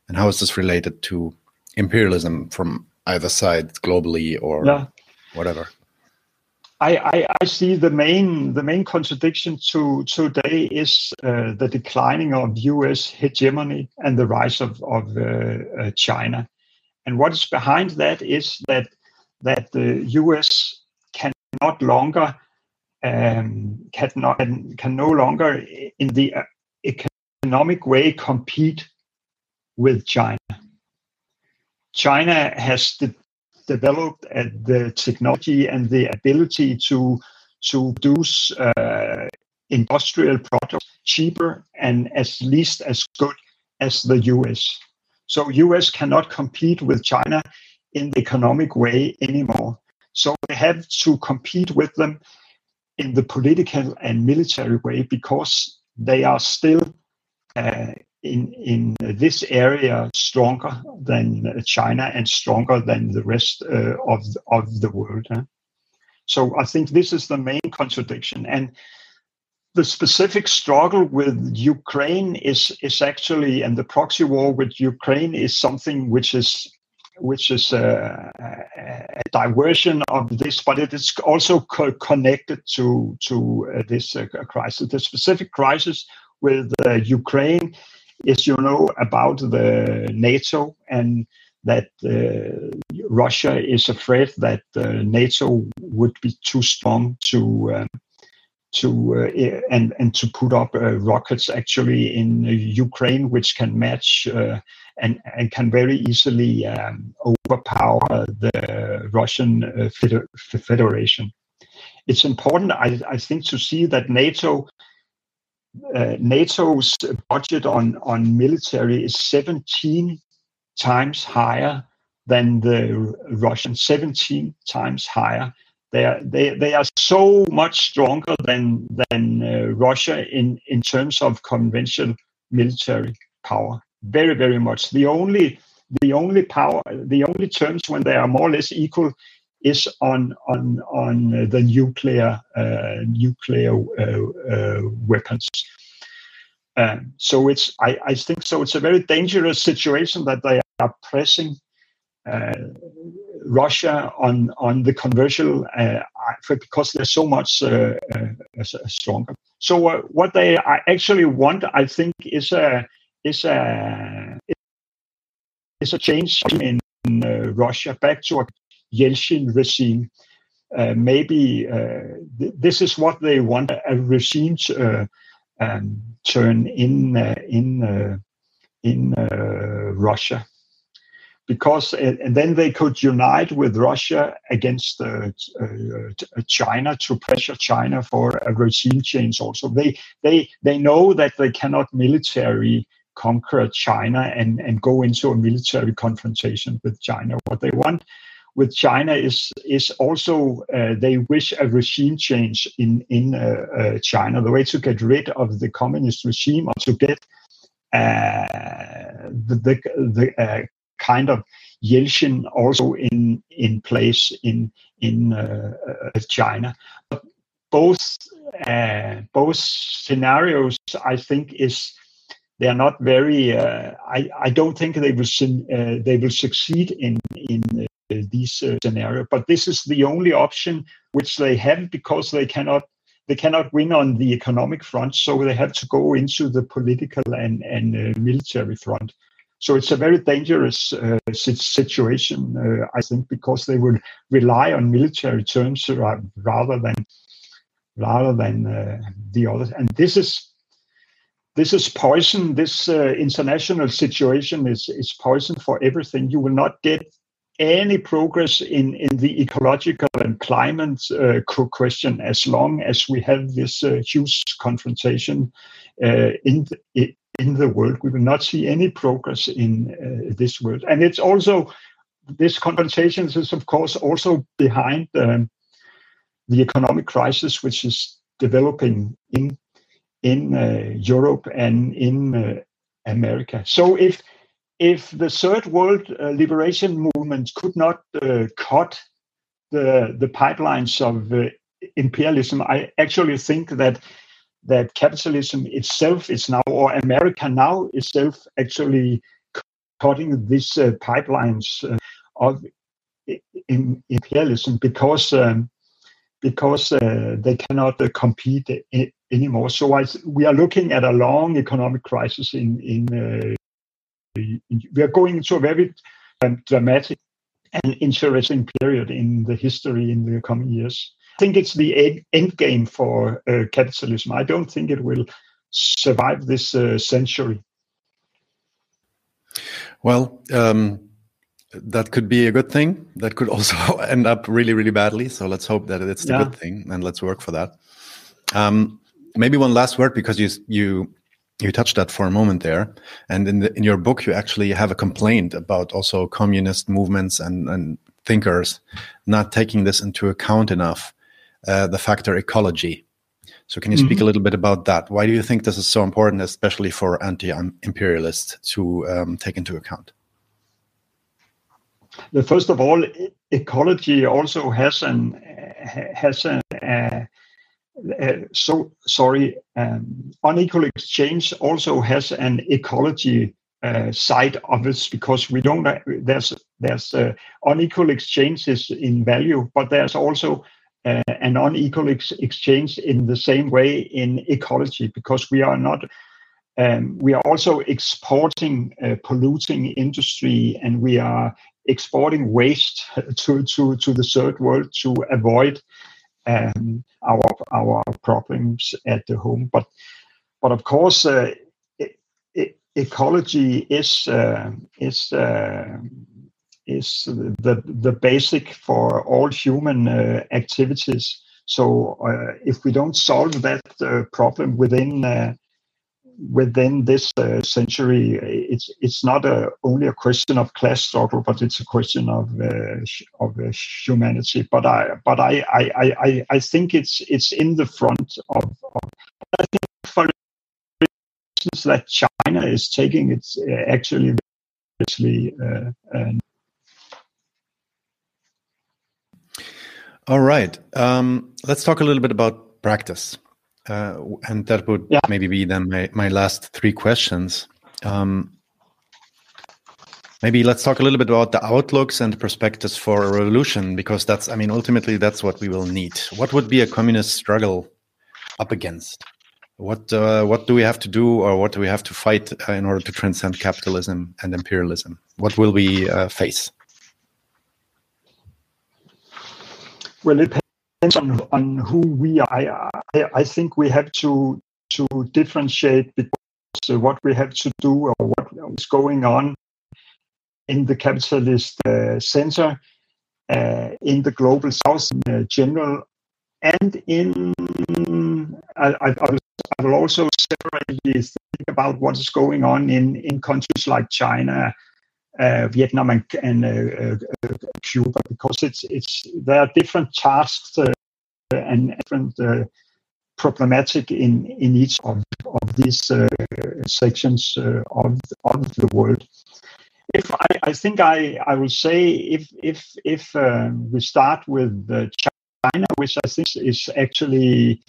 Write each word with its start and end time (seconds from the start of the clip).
And 0.07 0.17
how 0.17 0.27
is 0.27 0.39
this 0.39 0.57
related 0.57 1.03
to 1.03 1.35
imperialism 1.79 2.49
from 2.49 2.85
either 3.07 3.29
side 3.29 3.73
globally 3.75 4.37
or 4.41 4.65
yeah. 4.65 4.85
whatever? 5.33 5.67
I, 6.81 6.97
I, 6.97 7.27
I, 7.41 7.45
see 7.45 7.75
the 7.75 7.89
main 7.89 8.53
the 8.53 8.63
main 8.63 8.85
contradiction 8.85 9.57
to 9.71 10.03
today 10.05 10.69
is 10.71 11.11
uh, 11.23 11.53
the 11.53 11.67
declining 11.67 12.33
of 12.33 12.57
U.S. 12.57 13.09
hegemony 13.09 13.89
and 13.97 14.17
the 14.17 14.27
rise 14.27 14.61
of 14.61 14.81
of 14.83 15.17
uh, 15.17 15.21
uh, 15.21 15.91
China, 15.95 16.47
and 17.05 17.19
what 17.19 17.33
is 17.33 17.45
behind 17.45 17.91
that 17.91 18.21
is 18.21 18.63
that 18.69 18.87
that 19.41 19.73
the 19.73 20.05
U.S. 20.21 20.79
can 21.11 21.33
not 21.61 21.81
longer 21.81 22.33
um, 23.03 23.79
can 23.91 24.11
not 24.15 24.37
can, 24.37 24.95
no 24.95 25.09
longer 25.09 25.65
in 25.99 26.07
the 26.07 26.33
uh, 26.33 26.43
economic 26.85 27.85
way 27.85 28.13
compete 28.13 28.87
with 29.75 30.05
China. 30.05 30.37
China 31.93 32.53
has 32.59 32.95
the 32.99 33.13
developed 33.67 34.25
the 34.65 34.91
technology 34.95 35.67
and 35.67 35.89
the 35.89 36.07
ability 36.07 36.75
to 36.75 37.19
to 37.61 37.93
produce 37.93 38.51
uh, 38.57 39.27
industrial 39.69 40.39
products 40.39 40.85
cheaper 41.03 41.63
and 41.79 42.09
as 42.15 42.41
least 42.41 42.81
as 42.81 43.05
good 43.19 43.35
as 43.79 44.01
the 44.01 44.19
US. 44.33 44.79
So 45.27 45.49
US 45.49 45.91
cannot 45.91 46.29
compete 46.29 46.81
with 46.81 47.03
China 47.03 47.41
in 47.93 48.09
the 48.11 48.19
economic 48.19 48.75
way 48.75 49.15
anymore. 49.21 49.77
So 50.13 50.35
they 50.47 50.55
have 50.55 50.87
to 51.03 51.17
compete 51.17 51.71
with 51.71 51.93
them 51.95 52.19
in 52.97 53.13
the 53.13 53.23
political 53.23 53.95
and 54.01 54.25
military 54.25 54.77
way 54.83 55.03
because 55.03 55.79
they 55.97 56.23
are 56.23 56.39
still 56.39 56.81
uh, 57.55 57.93
in 58.23 58.53
in 58.53 58.95
this 58.99 59.43
area 59.49 60.09
stronger 60.13 60.81
than 61.01 61.63
China 61.65 62.11
and 62.13 62.27
stronger 62.27 62.81
than 62.81 63.11
the 63.11 63.23
rest 63.23 63.63
uh, 63.63 63.95
of 64.07 64.21
of 64.51 64.81
the 64.81 64.89
world. 64.89 65.25
Huh? 65.31 65.43
So 66.25 66.53
I 66.59 66.65
think 66.65 66.89
this 66.89 67.13
is 67.13 67.27
the 67.27 67.37
main 67.37 67.71
contradiction 67.71 68.45
and 68.45 68.71
the 69.75 69.85
specific 69.85 70.47
struggle 70.47 71.05
with 71.05 71.53
Ukraine 71.55 72.35
is 72.35 72.75
is 72.81 73.01
actually 73.01 73.61
and 73.61 73.77
the 73.77 73.83
proxy 73.83 74.23
war 74.23 74.51
with 74.51 74.79
Ukraine 74.79 75.33
is 75.35 75.57
something 75.57 76.09
which 76.09 76.33
is 76.33 76.67
which 77.21 77.51
is 77.51 77.73
a, 77.73 78.31
a 78.77 79.29
diversion 79.31 80.01
of 80.09 80.37
this, 80.37 80.61
but 80.63 80.79
it 80.79 80.93
is 80.93 81.13
also 81.25 81.59
co- 81.61 81.91
connected 81.93 82.61
to 82.75 83.17
to 83.27 83.71
uh, 83.75 83.83
this 83.87 84.15
uh, 84.15 84.25
crisis. 84.47 84.87
The 84.89 84.99
specific 84.99 85.51
crisis 85.51 86.05
with 86.41 86.71
uh, 86.85 86.93
Ukraine 86.93 87.75
is, 88.25 88.47
you 88.47 88.55
know, 88.57 88.89
about 88.99 89.39
the 89.39 90.09
NATO 90.13 90.75
and 90.89 91.25
that 91.63 91.89
uh, 92.05 92.77
Russia 93.09 93.59
is 93.59 93.89
afraid 93.89 94.31
that 94.37 94.63
uh, 94.75 95.03
NATO 95.03 95.65
would 95.81 96.15
be 96.21 96.37
too 96.43 96.61
strong 96.61 97.17
to 97.25 97.73
um, 97.75 97.87
to 98.71 99.15
uh, 99.15 99.61
and 99.69 99.93
and 99.99 100.13
to 100.15 100.27
put 100.27 100.53
up 100.53 100.75
uh, 100.75 100.97
rockets 100.99 101.49
actually 101.49 102.15
in 102.15 102.43
Ukraine, 102.43 103.29
which 103.29 103.55
can 103.55 103.77
match 103.77 104.27
uh, 104.33 104.59
and 105.01 105.19
and 105.37 105.51
can 105.51 105.71
very 105.71 105.97
easily 105.97 106.65
um, 106.65 107.13
overpower 107.25 108.25
the 108.27 109.09
Russian 109.11 109.63
uh, 109.63 109.89
Feder- 109.93 110.29
Federation. 110.37 111.31
It's 112.07 112.25
important, 112.25 112.71
I, 112.71 112.99
I 113.07 113.17
think, 113.17 113.45
to 113.45 113.57
see 113.57 113.85
that 113.87 114.09
NATO. 114.09 114.67
Uh, 115.93 116.15
NATO's 116.19 116.95
budget 117.29 117.65
on, 117.65 117.97
on 118.03 118.37
military 118.37 119.03
is 119.03 119.15
17 119.15 120.19
times 120.79 121.23
higher 121.23 121.83
than 122.27 122.59
the 122.61 123.13
Russian, 123.31 123.75
17 123.75 124.53
times 124.67 125.05
higher 125.05 125.53
they 125.91 126.05
are 126.05 126.19
they, 126.23 126.51
they 126.51 126.73
are 126.73 126.83
so 126.97 127.45
much 127.51 127.89
stronger 127.89 128.35
than 128.43 128.87
than 129.09 129.43
uh, 129.43 129.67
Russia 129.73 130.25
in 130.29 130.59
in 130.67 130.81
terms 130.81 131.21
of 131.21 131.41
conventional 131.43 132.15
military 132.51 133.15
power. 133.43 133.81
Very 134.03 134.35
very 134.35 134.59
much. 134.59 134.91
The 134.91 135.05
only 135.07 135.59
the 136.01 136.13
only 136.13 136.43
power 136.43 136.81
the 136.87 137.23
only 137.23 137.47
terms 137.47 137.81
when 137.87 138.03
they 138.03 138.15
are 138.15 138.27
more 138.27 138.47
or 138.49 138.51
less 138.51 138.71
equal 138.71 139.11
is 139.61 139.87
on 140.01 140.33
on 140.47 140.81
on 140.91 141.49
the 141.49 141.61
nuclear 141.61 142.41
uh, 142.55 142.95
nuclear 143.07 143.73
uh, 143.99 144.51
uh 144.51 144.81
weapons. 145.07 145.47
Um, 146.77 147.13
so 147.17 147.49
it's 147.49 147.75
I, 147.81 147.97
I 148.05 148.15
think 148.15 148.45
so 148.45 148.61
it's 148.61 148.75
a 148.75 148.79
very 148.79 148.99
dangerous 149.03 149.61
situation 149.61 150.25
that 150.25 150.43
they 150.43 150.61
are 150.79 150.95
pressing 151.03 151.57
uh, 152.25 152.53
Russia 153.45 154.13
on 154.17 154.51
on 154.57 154.83
the 154.83 154.93
conventional 154.93 155.65
uh, 155.77 155.99
because 156.47 156.91
they're 156.91 157.05
so 157.05 157.25
much 157.25 157.63
uh, 157.63 157.95
stronger. 158.87 159.33
So 159.59 160.01
what 160.07 160.33
they 160.33 160.57
actually 160.87 161.25
want, 161.25 161.63
I 161.73 161.85
think, 161.85 162.13
is 162.23 162.51
a 162.51 162.87
is 163.23 163.43
a 163.43 164.39
is 165.81 165.93
a 165.93 165.97
change 165.97 166.41
in 166.61 166.79
Russia 167.55 167.97
back 167.99 168.21
to 168.23 168.41
a 168.41 168.45
Yeltsin 168.93 169.53
regime. 169.55 170.09
Uh, 170.75 170.93
maybe 170.95 171.67
uh, 171.67 172.01
th- 172.37 172.53
this 172.57 172.81
is 172.81 172.97
what 172.97 173.19
they 173.21 173.39
want 173.39 173.71
a 173.71 173.95
regime 173.95 174.55
to, 174.55 174.73
uh, 175.01 175.05
um, 175.59 176.01
turn 176.23 176.67
in 176.67 177.17
in 177.47 178.21
in 178.83 179.13
Russia 179.95 180.45
because 181.49 181.93
and 181.93 182.35
then 182.35 182.53
they 182.53 182.71
could 182.71 183.01
unite 183.01 183.51
with 183.51 183.75
Russia 183.75 184.35
against 184.51 185.01
uh, 185.01 185.31
uh, 185.59 186.43
China 186.45 186.95
to 186.97 187.17
pressure 187.17 187.55
China 187.55 188.03
for 188.03 188.37
a 188.45 188.53
regime 188.53 189.01
change. 189.01 189.41
Also, 189.41 189.67
they 189.67 189.97
they 190.21 190.47
they 190.61 190.77
know 190.77 191.11
that 191.11 191.33
they 191.37 191.49
cannot 191.49 191.91
military 191.91 192.87
conquer 193.15 193.67
China 193.67 194.31
and 194.35 194.59
and 194.59 194.79
go 194.79 195.01
into 195.01 195.31
a 195.31 195.35
military 195.35 195.93
confrontation 195.93 196.79
with 196.83 197.01
China. 197.01 197.39
What 197.47 197.61
they 197.61 197.71
want 197.71 198.05
with 198.59 198.75
China 198.75 199.13
is 199.13 199.53
is 199.63 199.89
also 199.91 200.65
uh, 200.73 200.93
they 200.99 201.17
wish 201.17 201.53
a 201.57 201.65
regime 201.67 202.17
change 202.17 202.67
in 202.77 203.05
in 203.09 203.33
uh, 203.33 203.65
uh, 203.79 203.99
China. 204.03 204.41
The 204.41 204.51
way 204.51 204.65
to 204.65 204.79
get 204.79 205.01
rid 205.01 205.29
of 205.29 205.59
the 205.61 205.69
communist 205.69 206.25
regime 206.25 206.67
or 206.67 206.73
to 206.81 206.93
get 207.05 207.19
uh, 207.93 209.29
the 209.47 209.55
the, 209.65 209.75
the 210.17 210.27
uh, 210.37 210.61
kind 210.97 211.29
of 211.29 211.41
Yeltsin 211.81 212.43
also 212.53 212.93
in 212.93 213.41
in 213.49 213.79
place 213.81 214.37
in 214.43 214.71
in 214.99 215.33
China. 216.27 216.75
But 217.09 217.23
both 217.71 218.17
both 219.33 219.55
scenarios, 219.55 220.75
I 221.05 221.15
think, 221.15 221.53
is 221.53 221.93
they 222.59 222.67
are 222.67 222.81
not 222.85 222.99
very. 222.99 223.57
Uh, 223.57 223.93
I 224.17 224.29
I 224.47 224.49
don't 224.49 224.77
think 224.77 224.95
they 224.95 225.13
will 225.13 225.31
uh, 225.77 226.03
they 226.03 226.17
will 226.17 226.35
succeed 226.45 226.91
in 226.91 227.19
in 227.49 227.87
uh, 228.11 228.15
these 228.31 228.63
scenarios. 228.83 229.27
But 229.29 229.47
this 229.47 229.67
is 229.67 229.83
the 229.83 230.03
only 230.03 230.33
option 230.33 230.85
which 231.11 231.37
they 231.37 231.55
have 231.57 231.89
because 231.91 232.31
they 232.31 232.45
cannot 232.45 232.83
they 233.27 233.35
cannot 233.35 233.71
win 233.71 233.91
on 233.91 234.17
the 234.17 234.33
economic 234.33 234.83
front, 234.83 235.13
so 235.13 235.37
they 235.37 235.53
have 235.53 235.73
to 235.73 235.85
go 235.87 236.15
into 236.15 236.49
the 236.49 236.63
political 236.63 237.33
and 237.33 237.63
and 237.63 238.17
military 238.17 238.75
front. 238.75 239.13
So 239.59 239.75
it's 239.75 239.91
a 239.91 239.97
very 239.97 240.17
dangerous 240.17 240.93
uh, 240.93 241.19
situation, 241.33 242.55
uh, 242.57 242.87
I 242.95 243.01
think, 243.01 243.27
because 243.27 243.65
they 243.65 243.77
will 243.77 243.97
rely 244.31 244.71
on 244.71 244.89
military 244.89 245.43
terms 245.43 245.89
rather 245.89 246.79
than 246.79 246.95
rather 247.97 248.33
than 248.33 248.65
uh, 248.65 249.01
the 249.31 249.47
others. 249.47 249.71
And 249.71 249.89
this 249.89 250.15
is 250.15 250.49
this 251.55 251.73
is 251.73 251.89
poison. 251.89 252.55
This 252.55 252.87
uh, 252.87 253.13
international 253.17 253.89
situation 253.89 254.65
is 254.65 254.87
is 254.87 255.13
poison 255.19 255.57
for 255.57 255.83
everything. 255.83 256.31
You 256.31 256.39
will 256.39 256.53
not 256.53 256.81
get 256.81 257.13
any 257.59 257.97
progress 257.97 258.61
in 258.61 258.95
in 258.95 259.17
the 259.17 259.41
ecological 259.41 260.09
and 260.23 260.39
climate 260.39 261.01
uh, 261.11 261.41
question 261.71 262.21
as 262.21 262.47
long 262.47 262.81
as 262.81 263.07
we 263.09 263.21
have 263.21 263.53
this 263.53 263.83
uh, 263.83 264.01
huge 264.05 264.43
confrontation 264.59 265.51
in 265.99 266.65
the, 266.65 267.15
in 267.39 267.53
the 267.55 267.69
world. 267.69 267.97
We 268.03 268.11
will 268.11 268.21
not 268.21 268.43
see 268.43 268.67
any 268.67 268.89
progress 268.89 269.47
in 269.47 269.91
uh, 269.91 270.33
this 270.37 270.61
world. 270.61 270.83
And 270.89 271.03
it's 271.03 271.19
also, 271.19 271.71
this 272.37 272.59
compensation 272.59 273.25
is, 273.27 273.53
of 273.53 273.65
course, 273.65 273.95
also 273.95 274.45
behind 274.57 275.07
um, 275.15 275.49
the 276.47 276.61
economic 276.61 277.05
crisis, 277.05 277.63
which 277.63 277.85
is 277.85 278.17
developing 278.39 279.17
in 279.31 279.57
in 280.21 280.53
uh, 280.53 280.91
Europe 280.97 281.47
and 281.55 281.93
in 281.95 282.35
uh, 282.35 282.55
America. 283.05 283.63
So 283.65 283.95
if 283.95 284.21
if 284.79 285.11
the 285.11 285.29
third 285.29 285.65
world 285.65 286.07
uh, 286.19 286.29
liberation 286.29 287.09
movement 287.13 287.51
could 287.55 287.75
not 287.75 288.01
uh, 288.21 288.45
cut 288.57 288.99
the 289.71 290.15
the 290.17 290.27
pipelines 290.27 291.01
of 291.01 291.31
uh, 291.33 291.49
imperialism, 291.95 292.61
I 292.61 292.89
actually 292.97 293.37
think 293.37 293.71
that 293.71 294.01
that 294.63 294.93
capitalism 294.93 295.67
itself 295.67 296.29
is 296.29 296.49
now, 296.49 296.61
or 296.67 296.93
America 296.93 297.47
now 297.47 297.89
itself, 297.93 298.45
actually 298.57 299.21
cutting 299.99 300.47
these 300.47 300.77
uh, 300.77 300.91
pipelines 301.01 301.83
uh, 301.83 301.97
of 302.37 302.63
in, 303.67 304.01
imperialism 304.09 304.77
because 304.77 305.33
um, 305.33 305.69
because 306.41 306.93
uh, 306.93 307.35
they 307.37 307.57
cannot 307.57 307.99
compete 308.13 308.69
anymore. 309.29 309.69
So 309.69 309.93
I, 309.93 310.05
we 310.25 310.45
are 310.45 310.53
looking 310.53 310.93
at 310.93 311.03
a 311.03 311.11
long 311.11 311.57
economic 311.57 312.03
crisis. 312.03 312.53
In 312.53 312.79
in, 312.79 313.57
we 314.35 314.61
are 315.01 315.07
going 315.07 315.37
into 315.37 315.55
a 315.55 315.59
very 315.59 315.93
dramatic 316.65 317.17
and 317.83 317.95
interesting 317.99 318.67
period 318.79 319.11
in 319.11 319.43
the 319.43 319.55
history 319.55 320.11
in 320.11 320.25
the 320.25 320.41
coming 320.41 320.69
years 320.69 321.13
I 321.39 321.41
think 321.41 321.55
it's 321.55 321.73
the 321.73 322.21
end 322.33 322.57
game 322.57 322.85
for 322.85 323.41
uh, 323.47 323.63
capitalism. 323.71 324.33
I 324.33 324.43
don't 324.43 324.69
think 324.69 324.91
it 324.91 325.01
will 325.01 325.23
survive 325.69 326.45
this 326.45 326.75
uh, 326.75 326.97
century. 326.97 327.63
Well, 330.03 330.41
um, 330.51 330.99
that 331.71 332.11
could 332.11 332.27
be 332.27 332.47
a 332.47 332.51
good 332.51 332.69
thing. 332.69 333.07
That 333.15 333.35
could 333.35 333.47
also 333.47 333.77
end 334.09 334.27
up 334.27 334.49
really, 334.49 334.73
really 334.73 334.91
badly. 334.91 335.29
So 335.29 335.47
let's 335.47 335.65
hope 335.65 335.87
that 335.87 336.01
it's 336.01 336.25
the 336.25 336.33
yeah. 336.33 336.43
good 336.43 336.55
thing, 336.55 336.85
and 336.91 337.05
let's 337.05 337.21
work 337.21 337.39
for 337.39 337.51
that. 337.51 337.77
Um, 338.53 338.99
maybe 339.37 339.55
one 339.55 339.73
last 339.73 339.97
word 339.97 340.13
because 340.13 340.37
you 340.37 340.49
you 340.67 341.13
you 341.61 341.71
touched 341.71 341.95
that 341.95 342.11
for 342.11 342.25
a 342.25 342.31
moment 342.31 342.63
there, 342.63 342.93
and 343.29 343.47
in 343.47 343.59
the, 343.59 343.73
in 343.75 343.83
your 343.83 343.97
book 343.97 344.25
you 344.25 344.33
actually 344.33 344.71
have 344.71 344.91
a 344.91 344.95
complaint 344.95 345.53
about 345.53 345.91
also 345.91 346.27
communist 346.27 346.89
movements 346.89 347.39
and, 347.39 347.69
and 347.69 347.97
thinkers 348.25 348.79
not 349.25 349.51
taking 349.51 349.83
this 349.83 350.01
into 350.01 350.29
account 350.29 350.71
enough, 350.71 351.13
uh, 351.67 351.87
the 351.87 351.97
factor 351.97 352.37
ecology. 352.37 353.05
So 353.67 353.79
can 353.81 353.91
you 353.91 353.97
speak 353.97 354.09
mm 354.09 354.17
-hmm. 354.17 354.21
a 354.21 354.25
little 354.25 354.41
bit 354.41 354.53
about 354.53 354.85
that? 354.85 355.09
Why 355.09 355.27
do 355.27 355.33
you 355.33 355.43
think 355.43 355.63
this 355.63 355.77
is 355.77 355.91
so 355.91 356.03
important, 356.03 356.41
especially 356.41 356.91
for 356.91 357.23
anti-imperialists, 357.23 358.73
to 358.73 358.81
um, 359.07 359.37
take 359.37 359.57
into 359.57 359.75
account? 359.75 360.13
The 362.33 362.43
first 362.43 362.69
of 362.69 362.79
all, 362.79 363.03
ecology 363.51 364.25
also 364.25 364.71
has 364.71 365.03
an 365.03 365.19
has 366.13 366.45
a, 366.45 366.61
uh, 366.73 366.87
uh, 366.93 367.25
so 368.53 368.91
sorry 369.05 369.57
um, 369.75 370.31
unequal 370.43 370.85
exchange 370.85 371.53
also 371.59 372.01
has 372.01 372.31
an 372.31 372.61
ecology 372.69 373.53
uh, 373.83 374.11
side 374.11 374.57
of 374.65 374.85
it 374.85 375.07
because 375.11 375.49
we 375.49 375.61
don't 375.61 375.87
there's 376.05 376.53
there's 376.79 377.13
uh, 377.13 377.33
unequal 377.65 378.09
exchanges 378.09 378.89
in 378.89 379.23
value 379.23 379.69
but 379.73 379.89
there's 379.89 380.15
also 380.15 380.63
uh, 381.05 381.23
an 381.39 381.55
unequal 381.55 382.09
ex- 382.09 382.33
exchange 382.39 382.97
in 382.97 383.25
the 383.25 383.37
same 383.37 383.69
way 383.69 383.99
in 383.99 384.39
ecology 384.47 385.07
because 385.15 385.49
we 385.49 385.61
are 385.61 385.77
not 385.77 386.03
um, 386.77 387.17
we 387.19 387.33
are 387.33 387.41
also 387.41 387.79
exporting 387.81 388.93
uh, 389.03 389.15
polluting 389.23 389.87
industry 389.93 390.79
and 390.81 391.01
we 391.01 391.17
are 391.17 391.53
exporting 391.85 392.51
waste 392.53 393.03
to, 393.35 393.63
to, 393.63 393.97
to 393.97 394.13
the 394.13 394.23
third 394.23 394.59
world 394.59 394.89
to 395.01 395.13
avoid 395.29 395.81
um, 396.45 397.03
our 397.27 397.41
our 397.71 398.03
problems 398.23 398.93
at 399.07 399.25
the 399.27 399.37
home. 399.37 399.69
But 399.71 399.85
but 400.61 400.71
of 400.71 400.83
course, 400.83 401.25
uh, 401.25 401.53
ecology 402.95 403.79
is 403.89 404.27
uh, 404.27 404.71
is 404.99 405.31
uh, 405.31 405.97
is 406.87 407.23
the 407.27 407.81
the 407.85 408.11
basic 408.11 408.73
for 408.73 409.25
all 409.25 409.49
human 409.49 410.07
uh, 410.07 410.43
activities. 410.51 411.41
So 411.65 412.17
uh, 412.27 412.57
if 412.65 412.83
we 412.83 412.91
don't 412.91 413.15
solve 413.15 413.61
that 413.61 413.81
uh, 414.01 414.23
problem 414.33 414.77
within 414.77 415.57
within 416.51 417.05
this 417.05 417.31
uh, 417.37 417.61
century, 417.61 418.39
it's 418.41 418.89
it's 419.01 419.23
not 419.23 419.45
a, 419.45 419.71
only 419.83 420.07
a 420.07 420.13
question 420.13 420.57
of 420.57 420.73
class 420.73 421.01
struggle, 421.01 421.41
but 421.41 421.61
it's 421.61 421.79
a 421.79 421.85
question 421.85 422.29
of 422.29 422.49
uh, 422.61 423.01
of 423.39 423.59
uh, 423.59 423.71
humanity. 424.05 424.67
But 424.69 424.85
I 424.85 425.09
but 425.25 425.39
I, 425.39 425.63
I, 425.71 426.13
I, 426.23 426.45
I 426.49 426.59
think 426.59 426.93
it's 426.93 427.21
it's 427.27 427.51
in 427.51 427.75
the 427.75 427.85
front 427.85 428.37
of. 428.49 428.63
of 428.63 429.09
I 429.59 429.65
think 429.71 429.81
for 430.05 430.29
instance 431.01 431.83
that 431.83 432.07
China 432.07 432.65
is 432.65 432.89
taking 432.89 433.31
it 433.31 433.45
uh, 433.57 433.91
actually 433.91 434.35
seriously. 434.99 435.55
Uh, 435.61 435.91
All 440.27 440.39
right. 440.39 440.77
Um, 440.95 441.53
let's 441.67 441.83
talk 441.83 442.01
a 442.01 442.03
little 442.03 442.21
bit 442.21 442.29
about 442.29 442.83
practice. 442.83 443.39
Uh, 443.89 444.21
and 444.47 444.67
that 444.67 444.87
would 444.87 445.05
yeah. 445.09 445.19
maybe 445.27 445.47
be 445.47 445.65
then 445.65 445.89
my, 445.89 446.09
my 446.13 446.29
last 446.29 446.71
three 446.73 446.93
questions. 446.93 447.67
Um, 448.03 448.55
maybe 450.43 450.63
let's 450.63 450.83
talk 450.83 450.99
a 450.99 451.03
little 451.03 451.17
bit 451.17 451.29
about 451.29 451.51
the 451.51 451.65
outlooks 451.65 452.21
and 452.21 452.39
perspectives 452.39 452.95
for 452.95 453.23
a 453.23 453.31
revolution, 453.31 453.95
because 453.95 454.25
that's, 454.25 454.47
I 454.47 454.55
mean, 454.55 454.69
ultimately 454.69 455.17
that's 455.17 455.43
what 455.43 455.59
we 455.59 455.69
will 455.69 455.87
need. 455.87 456.19
What 456.37 456.53
would 456.53 456.69
be 456.69 456.81
a 456.81 456.87
communist 456.87 457.33
struggle 457.33 457.87
up 458.59 458.71
against? 458.71 459.23
What 459.77 460.11
uh, 460.11 460.43
what 460.43 460.67
do 460.67 460.75
we 460.75 460.81
have 460.81 460.99
to 460.99 461.07
do, 461.07 461.41
or 461.41 461.55
what 461.55 461.71
do 461.71 461.79
we 461.79 461.87
have 461.87 462.03
to 462.03 462.13
fight 462.13 462.51
uh, 462.67 462.73
in 462.73 462.85
order 462.85 462.99
to 462.99 463.11
transcend 463.13 463.61
capitalism 463.61 464.35
and 464.43 464.53
imperialism? 464.53 465.17
What 465.37 465.57
will 465.57 465.71
we 465.71 466.09
uh, 466.09 466.27
face? 466.27 466.69
Well, 470.25 470.41
it 470.41 470.51
depends 471.01 471.15
on, 471.15 471.47
on 471.51 471.77
who 471.77 471.99
we 471.99 472.39
are. 472.39 472.47
I, 472.51 473.25
I, 473.33 473.43
think 473.43 473.77
we 473.77 473.89
have 473.89 474.11
to 474.13 474.61
to 474.91 475.07
differentiate 475.31 476.13
because 476.15 476.99
what 476.99 477.19
we 477.23 477.33
have 477.33 477.53
to 477.53 477.71
do 477.79 478.07
or 478.07 478.15
what 478.19 478.47
is 478.77 478.85
going 478.85 479.23
on 479.23 479.55
in 480.67 480.85
the 480.85 480.95
capitalist 480.95 481.79
uh, 481.85 482.19
center, 482.19 482.79
uh, 483.49 483.89
in 484.01 484.23
the 484.23 484.31
global 484.31 484.71
south 484.71 485.09
in 485.11 485.33
uh, 485.33 485.43
general, 485.49 486.03
and 486.61 487.01
in 487.07 487.53
I, 488.75 488.87
I, 489.01 489.09
I, 489.09 489.81
will, 489.81 489.93
also 489.93 490.27
separately 490.51 491.13
think 491.13 491.67
about 491.67 491.99
what 491.99 492.17
is 492.17 492.29
going 492.29 492.63
on 492.63 492.89
in, 492.89 493.15
in 493.15 493.41
countries 493.41 493.87
like 493.87 494.09
China, 494.09 494.73
Vietnam, 495.39 496.09
and, 496.09 496.23
and 496.43 496.65
uh, 496.65 497.15
uh, 497.43 497.49
Cuba, 497.81 498.19
because 498.27 498.61
it's 498.61 498.83
it's 498.83 499.25
there 499.45 499.61
are 499.61 499.71
different 499.73 500.13
tasks 500.13 500.77
and 501.51 501.95
different 501.97 502.35
problematic 503.39 504.11
in 504.11 504.45
in 504.45 504.75
each 504.75 504.99
of, 505.03 505.23
of 505.45 505.75
these 505.75 506.11
uh, 506.11 506.27
sections 506.85 507.55
uh, 507.57 507.81
of 507.91 508.19
of 508.43 508.75
the 508.75 508.87
world. 508.93 509.25
If 510.13 510.31
I, 510.33 510.47
I 510.63 510.73
think 510.73 510.99
I, 510.99 511.39
I 511.47 511.55
will 511.55 511.69
say 511.69 512.09
if 512.09 512.49
if 512.61 512.83
if 513.05 513.35
uh, 513.35 513.69
we 513.91 514.01
start 514.01 514.47
with 514.47 514.87
China, 514.89 515.85
which 515.95 516.17
I 516.23 516.27
think 516.27 516.47
is 516.55 516.89
actually 516.97 517.81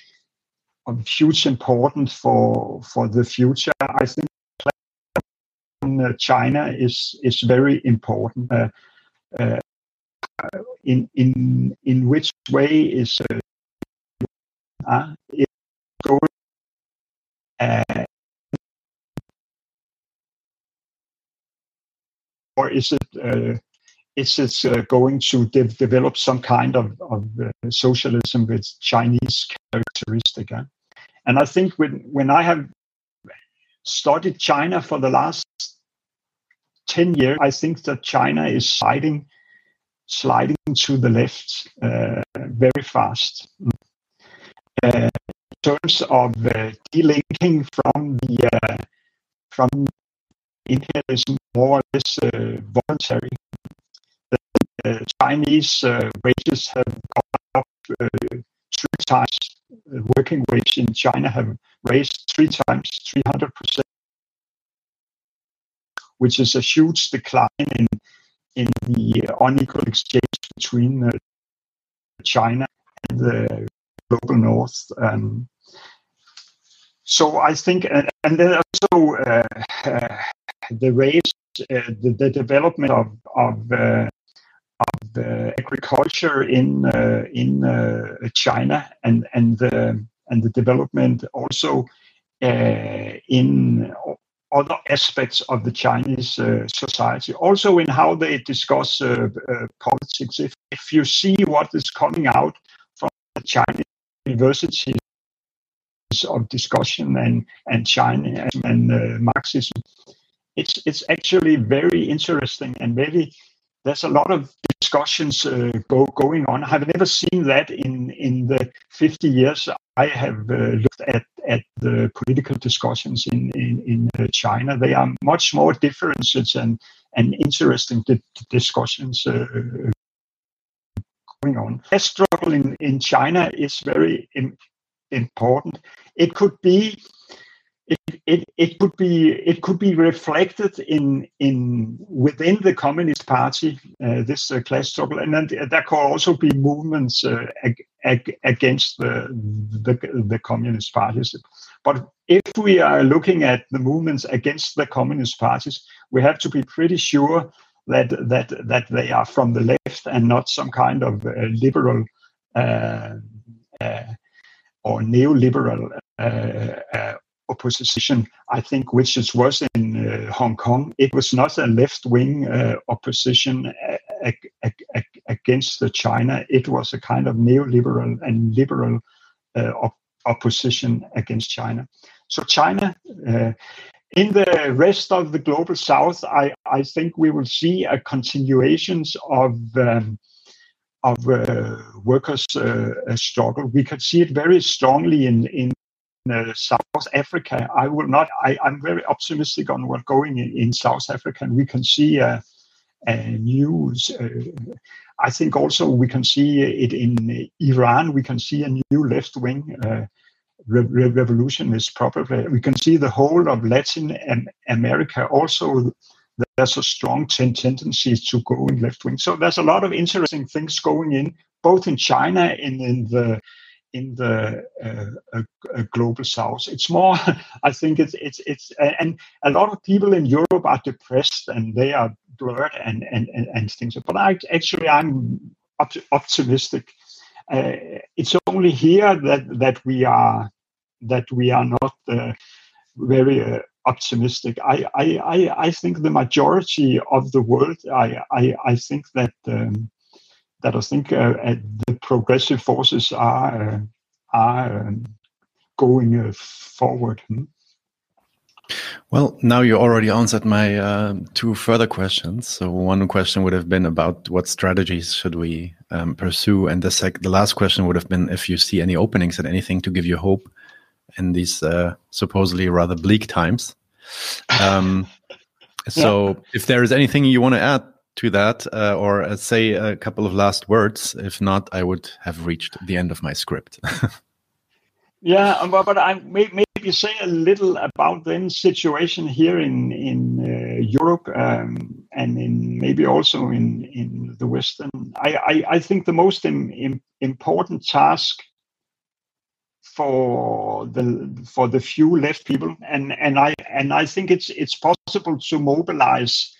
of 0.86 1.06
huge 1.06 1.46
importance 1.46 2.12
for 2.12 2.80
for 2.82 3.08
the 3.08 3.24
future, 3.24 3.72
I 3.80 4.06
think 4.06 4.29
China 6.18 6.72
is 6.76 7.18
is 7.22 7.40
very 7.40 7.80
important. 7.84 8.50
Uh, 8.52 8.68
uh, 9.38 9.58
in 10.84 11.08
in 11.14 11.76
in 11.84 12.08
which 12.08 12.30
way 12.50 12.82
is 12.82 13.20
uh, 13.30 13.38
uh, 14.88 15.14
going 16.06 16.20
uh, 17.60 18.04
or 22.56 22.70
is 22.70 22.92
it 22.92 23.06
uh, 23.22 23.58
is 24.16 24.38
it 24.38 24.54
uh, 24.64 24.82
going 24.82 25.20
to 25.20 25.46
de- 25.46 25.64
develop 25.64 26.16
some 26.16 26.40
kind 26.40 26.76
of, 26.76 27.00
of 27.00 27.28
uh, 27.40 27.50
socialism 27.70 28.46
with 28.46 28.66
Chinese 28.80 29.46
characteristic? 29.72 30.52
Uh? 30.52 30.64
And 31.26 31.38
I 31.38 31.44
think 31.44 31.74
when 31.74 32.00
when 32.12 32.30
I 32.30 32.42
have 32.42 32.68
studied 33.84 34.38
China 34.38 34.82
for 34.82 34.98
the 34.98 35.10
last 35.10 35.46
ten 36.90 37.14
years, 37.14 37.38
I 37.40 37.50
think 37.50 37.82
that 37.84 38.02
China 38.02 38.46
is 38.46 38.68
sliding 38.68 39.26
sliding 40.10 40.56
to 40.74 40.96
the 40.96 41.08
left 41.08 41.68
uh, 41.82 42.22
very 42.34 42.82
fast. 42.82 43.48
Uh, 44.82 45.08
in 45.08 45.58
terms 45.62 46.02
of 46.02 46.34
uh, 46.46 46.72
delinking 46.92 47.66
from 47.72 48.16
the 48.18 48.48
uh, 48.52 48.76
from 49.52 49.68
imperialism 50.66 51.36
more 51.54 51.78
or 51.78 51.82
less 51.92 52.18
voluntary. 52.74 53.28
The 54.84 55.04
Chinese 55.20 55.84
wages 56.24 56.68
have 56.68 56.86
gone 56.86 57.40
up 57.54 57.66
three 57.90 59.04
times. 59.06 59.38
Working 60.16 60.44
wage 60.50 60.78
in 60.78 60.92
China 60.94 61.28
have 61.28 61.56
raised 61.84 62.32
three 62.34 62.48
times, 62.48 62.88
300 63.06 63.54
percent, 63.54 63.89
which 66.20 66.38
is 66.38 66.54
a 66.54 66.60
huge 66.60 67.10
decline 67.10 67.68
in 67.78 67.86
in 68.56 68.68
the 68.86 69.22
unequal 69.40 69.82
exchange 69.86 70.36
between 70.56 71.04
uh, 71.04 71.10
China 72.24 72.66
and 73.08 73.18
the 73.18 73.68
global 74.08 74.36
north. 74.36 74.78
Um, 74.98 75.48
so 77.04 77.38
I 77.38 77.54
think, 77.54 77.86
and, 77.90 78.08
and 78.22 78.38
then 78.38 78.60
also 78.60 79.16
uh, 79.16 79.42
uh, 79.84 80.18
the 80.70 80.92
race, 80.92 81.32
uh, 81.70 81.90
the, 82.02 82.14
the, 82.18 82.30
development 82.30 82.92
of 82.92 83.08
of, 83.34 83.72
uh, 83.72 84.08
of 84.88 85.18
agriculture 85.58 86.42
in 86.42 86.84
uh, 86.84 87.24
in 87.32 87.64
uh, 87.64 88.28
China, 88.34 88.90
and 89.04 89.26
and 89.32 89.58
the 89.58 90.04
and 90.28 90.42
the 90.42 90.50
development 90.50 91.24
also 91.32 91.86
in 92.40 93.94
other 94.52 94.76
aspects 94.88 95.40
of 95.42 95.64
the 95.64 95.72
Chinese 95.72 96.38
uh, 96.38 96.66
society, 96.68 97.32
also 97.34 97.78
in 97.78 97.88
how 97.88 98.14
they 98.14 98.38
discuss 98.38 99.00
uh, 99.00 99.28
uh, 99.48 99.66
politics. 99.78 100.40
If, 100.40 100.54
if 100.70 100.92
you 100.92 101.04
see 101.04 101.36
what 101.46 101.68
is 101.74 101.90
coming 101.90 102.26
out 102.26 102.56
from 102.96 103.10
the 103.34 103.42
Chinese 103.42 103.84
universities 104.26 104.96
of 106.28 106.48
discussion 106.48 107.16
and 107.16 107.46
and 107.68 107.86
China 107.86 108.48
and 108.64 108.92
uh, 108.92 109.18
Marxism. 109.20 109.82
It's 110.56 110.82
it's 110.86 111.04
actually 111.08 111.56
very 111.56 112.02
interesting 112.04 112.76
and 112.80 112.94
very. 112.94 113.32
There's 113.84 114.04
a 114.04 114.08
lot 114.08 114.30
of 114.30 114.52
discussions 114.78 115.46
uh, 115.46 115.72
go, 115.88 116.04
going 116.14 116.44
on. 116.46 116.64
I've 116.64 116.86
never 116.86 117.06
seen 117.06 117.44
that 117.44 117.70
in 117.70 118.10
in 118.10 118.46
the 118.46 118.70
50 118.90 119.28
years 119.28 119.68
I 119.96 120.06
have 120.06 120.50
uh, 120.50 120.76
looked 120.84 121.00
at 121.06 121.24
at 121.50 121.62
the 121.80 122.10
political 122.14 122.56
discussions 122.56 123.26
in 123.32 123.50
in, 123.54 123.82
in 123.92 124.10
uh, 124.18 124.26
China. 124.32 124.78
They 124.78 124.94
are 124.94 125.12
much 125.22 125.52
more 125.54 125.72
differences 125.72 126.54
and 126.54 126.80
and 127.16 127.34
interesting 127.34 128.02
di- 128.06 128.22
discussions 128.48 129.26
uh, 129.26 129.46
going 131.42 131.56
on. 131.56 131.82
The 131.90 131.98
struggle 131.98 132.52
in, 132.52 132.76
in 132.80 133.00
China 133.00 133.50
is 133.52 133.80
very 133.80 134.28
Im- 134.34 134.56
important. 135.10 135.80
It 136.16 136.34
could 136.34 136.56
be 136.62 137.02
it, 137.90 138.22
it, 138.26 138.44
it 138.56 138.78
could 138.78 138.96
be 138.96 139.32
it 139.32 139.62
could 139.62 139.78
be 139.78 139.94
reflected 139.94 140.78
in 140.78 141.26
in 141.40 141.98
within 142.08 142.58
the 142.62 142.72
Communist 142.74 143.26
Party 143.26 143.78
uh, 144.04 144.22
this 144.22 144.50
uh, 144.50 144.60
class 144.60 144.90
struggle, 144.90 145.18
and 145.18 145.34
then 145.34 145.48
there 145.68 145.82
could 145.82 145.96
also 145.96 146.34
be 146.34 146.50
movements 146.54 147.24
uh, 147.24 147.46
ag- 147.64 147.84
ag- 148.04 148.36
against 148.44 148.98
the, 148.98 149.28
the 149.82 149.98
the 150.28 150.38
Communist 150.38 150.94
parties. 150.94 151.34
But 151.82 152.06
if 152.28 152.42
we 152.56 152.78
are 152.78 153.02
looking 153.02 153.42
at 153.42 153.64
the 153.72 153.80
movements 153.80 154.24
against 154.24 154.76
the 154.76 154.86
Communist 154.86 155.40
parties, 155.40 155.84
we 156.12 156.22
have 156.22 156.38
to 156.38 156.48
be 156.48 156.62
pretty 156.62 156.96
sure 156.96 157.52
that 157.88 158.10
that 158.28 158.52
that 158.68 158.86
they 158.90 159.10
are 159.10 159.26
from 159.26 159.52
the 159.52 159.78
left 159.84 160.06
and 160.06 160.28
not 160.28 160.48
some 160.48 160.70
kind 160.70 161.02
of 161.02 161.26
uh, 161.26 161.32
liberal 161.54 162.04
uh, 162.54 163.14
uh, 163.80 164.02
or 164.84 165.00
neoliberal 165.00 165.90
opposition, 167.50 168.26
I 168.50 168.60
think, 168.60 168.92
which 168.92 169.16
it 169.16 169.34
was 169.34 169.62
in 169.74 170.06
uh, 170.06 170.32
Hong 170.32 170.56
Kong. 170.56 170.94
It 170.98 171.12
was 171.14 171.34
not 171.34 171.58
a 171.58 171.66
left 171.66 172.06
wing 172.06 172.48
uh, 172.48 172.76
opposition 172.88 173.72
against 175.26 175.82
China, 175.94 176.44
it 176.48 176.68
was 176.68 176.92
a 176.92 177.00
kind 177.00 177.26
of 177.26 177.36
neoliberal 177.36 178.18
and 178.22 178.54
liberal 178.54 179.00
uh, 179.56 179.72
op- 179.82 179.98
opposition 180.26 181.04
against 181.16 181.50
China. 181.50 181.86
So, 182.28 182.42
China. 182.44 182.94
Uh, 183.26 183.52
in 184.16 184.32
the 184.32 184.74
rest 184.74 185.12
of 185.12 185.30
the 185.30 185.38
global 185.38 185.76
south, 185.76 186.24
I, 186.24 186.52
I 186.66 186.82
think 186.82 187.16
we 187.16 187.30
will 187.30 187.44
see 187.44 187.84
a 187.84 188.00
continuations 188.00 189.16
of 189.30 189.54
um, 189.76 190.18
of 191.02 191.28
uh, 191.28 191.76
workers' 192.04 192.44
uh, 192.56 192.90
struggle. 193.14 193.66
We 193.66 193.84
could 193.84 194.02
see 194.02 194.20
it 194.20 194.30
very 194.30 194.60
strongly 194.60 195.26
in, 195.26 195.46
in 195.46 195.72
uh, 196.28 196.52
South 196.54 196.80
Africa. 197.14 197.68
I 197.76 197.88
will 197.88 198.08
not. 198.08 198.28
I, 198.42 198.58
am 198.64 198.80
very 198.82 199.04
optimistic 199.06 199.70
on 199.70 199.86
what's 199.88 200.04
going 200.04 200.38
in, 200.38 200.56
in 200.56 200.72
South 200.72 201.08
Africa, 201.08 201.44
and 201.44 201.54
we 201.54 201.64
can 201.64 201.82
see 201.82 202.20
uh, 202.20 202.40
uh, 203.06 203.14
news. 203.14 204.10
Uh, 204.18 204.28
I 205.18 205.30
think 205.30 205.56
also 205.56 205.88
we 205.88 206.08
can 206.08 206.24
see 206.24 206.62
it 206.62 206.92
in 206.92 207.48
Iran. 207.60 208.12
We 208.12 208.22
can 208.22 208.38
see 208.38 208.64
a 208.64 208.68
new 208.68 209.08
left 209.08 209.36
wing. 209.36 209.76
Uh, 209.84 210.06
re- 210.66 211.08
revolution 211.08 211.74
is 211.74 211.90
probably 211.90 212.48
we 212.48 212.60
can 212.60 212.76
see 212.76 212.96
the 212.96 213.10
whole 213.10 213.48
of 213.48 213.64
Latin 213.64 214.16
America 214.68 215.26
also 215.26 215.92
there's 216.56 216.76
a 216.76 216.82
strong 216.82 217.26
ten- 217.26 217.54
tendency 217.54 218.16
to 218.16 218.40
go 218.42 218.66
in 218.68 218.80
left 218.80 219.04
wing. 219.04 219.18
So 219.18 219.36
there's 219.36 219.58
a 219.58 219.62
lot 219.62 219.84
of 219.84 219.92
interesting 219.92 220.46
things 220.46 220.78
going 220.80 221.12
in, 221.12 221.34
both 221.62 221.86
in 221.86 221.96
China 221.96 222.56
and 222.62 222.80
in 222.80 223.08
the 223.08 223.40
in 223.92 224.14
the 224.14 224.64
uh, 224.82 225.38
uh, 225.38 225.82
global 225.92 226.24
south. 226.24 226.68
It's 226.68 226.90
more, 226.90 227.16
I 227.62 227.72
think 227.72 227.98
it's 227.98 228.14
it's 228.14 228.40
it's 228.46 228.72
and 228.78 229.18
a 229.44 229.50
lot 229.50 229.72
of 229.72 229.82
people 229.82 230.14
in 230.14 230.26
Europe 230.26 230.64
are 230.64 230.80
depressed 230.84 231.48
and 231.48 231.74
they 231.74 231.92
are 231.92 232.14
blurred 232.38 232.72
and 232.84 233.04
and 233.10 233.28
and, 233.34 233.46
and 233.54 233.70
things. 233.70 233.96
But 234.06 234.16
I 234.16 234.38
actually 234.50 234.88
I'm 234.88 235.40
op- 235.78 236.06
optimistic. 236.12 236.92
Uh, 237.52 237.72
it's 238.16 238.36
only 238.46 238.70
here 238.70 239.16
that 239.16 239.44
that 239.58 239.84
we 239.84 240.04
are 240.04 240.50
that 241.02 241.30
we 241.32 241.50
are 241.50 241.64
not 241.64 241.94
uh, 242.08 242.32
very 242.96 243.42
uh, 243.42 243.58
optimistic. 243.86 244.58
I, 244.64 244.86
I 244.94 245.18
I 245.18 245.54
I 245.66 245.70
think 245.70 246.02
the 246.02 246.10
majority 246.10 247.00
of 247.10 247.32
the 247.32 247.42
world. 247.42 247.78
I 247.92 248.22
I 248.30 248.54
I 248.64 248.76
think 248.76 249.06
that. 249.14 249.34
Um, 249.46 249.90
that 250.62 250.76
I 250.76 250.80
think 250.80 251.12
uh, 251.12 251.34
the 251.86 251.98
progressive 252.02 252.62
forces 252.62 253.12
are 253.12 253.70
uh, 253.70 253.80
are 254.32 254.88
um, 254.88 255.04
going 255.76 256.18
uh, 256.18 256.32
forward. 256.34 257.20
Hmm? 257.28 257.44
Well, 259.10 259.36
now 259.42 259.60
you 259.60 259.76
already 259.76 260.08
answered 260.08 260.44
my 260.44 260.78
uh, 260.78 261.14
two 261.34 261.54
further 261.54 261.88
questions. 261.88 262.46
So 262.46 262.70
one 262.70 263.08
question 263.08 263.42
would 263.42 263.52
have 263.52 263.68
been 263.68 263.84
about 263.84 264.30
what 264.30 264.46
strategies 264.46 265.12
should 265.12 265.34
we 265.34 265.74
um, 265.90 266.14
pursue, 266.14 266.68
and 266.68 266.82
the 266.82 266.90
sec- 266.90 267.20
the 267.22 267.30
last 267.30 267.54
question 267.54 267.86
would 267.86 267.96
have 267.96 268.08
been 268.08 268.28
if 268.28 268.48
you 268.48 268.56
see 268.56 268.80
any 268.80 268.94
openings 268.94 269.38
and 269.38 269.48
anything 269.48 269.80
to 269.80 269.90
give 269.90 270.06
you 270.06 270.16
hope 270.16 270.48
in 271.18 271.32
these 271.32 271.62
uh, 271.62 271.94
supposedly 272.10 272.68
rather 272.68 272.94
bleak 272.94 273.26
times. 273.26 273.74
Um, 274.60 275.08
so, 275.88 276.28
yeah. 276.28 276.34
if 276.54 276.66
there 276.66 276.84
is 276.84 276.92
anything 276.92 277.24
you 277.24 277.40
want 277.40 277.56
to 277.56 277.60
add 277.60 277.82
to 278.16 278.30
that, 278.30 278.66
uh, 278.72 278.96
or 278.96 279.22
uh, 279.22 279.36
say 279.36 279.72
a 279.72 279.96
couple 279.96 280.26
of 280.26 280.34
last 280.34 280.68
words. 280.68 281.14
If 281.18 281.40
not, 281.40 281.68
I 281.72 281.82
would 281.82 282.10
have 282.20 282.46
reached 282.46 282.76
the 282.86 282.96
end 282.96 283.10
of 283.10 283.22
my 283.22 283.32
script. 283.32 283.80
yeah, 285.22 285.52
um, 285.54 285.70
but, 285.70 285.98
I 285.98 286.14
may, 286.14 286.50
maybe 286.52 286.92
say 286.92 287.12
a 287.20 287.26
little 287.26 287.76
about 287.76 288.24
the 288.24 288.50
situation 288.50 289.26
here 289.26 289.58
in 289.60 289.92
in 289.92 290.40
uh, 290.40 290.80
Europe 290.80 291.28
um, 291.34 292.04
and 292.12 292.38
in 292.38 292.78
maybe 292.78 293.06
also 293.06 293.50
in 293.50 293.84
in 293.84 294.36
the 294.38 294.46
Western. 294.46 294.90
I 295.16 295.36
I, 295.36 295.64
I 295.76 295.78
think 295.78 296.04
the 296.04 296.12
most 296.12 296.44
Im, 296.44 296.70
Im, 296.72 297.00
important 297.20 297.86
task 297.86 298.42
for 299.82 300.86
the 300.86 301.46
for 301.46 301.68
the 301.68 301.80
few 301.80 302.20
left 302.20 302.46
people 302.46 302.76
and 302.86 303.12
and 303.18 303.38
I 303.38 303.54
and 303.68 303.92
I 303.92 304.06
think 304.06 304.30
it's 304.30 304.50
it's 304.50 304.76
possible 304.76 305.38
to 305.38 305.58
mobilize 305.58 306.54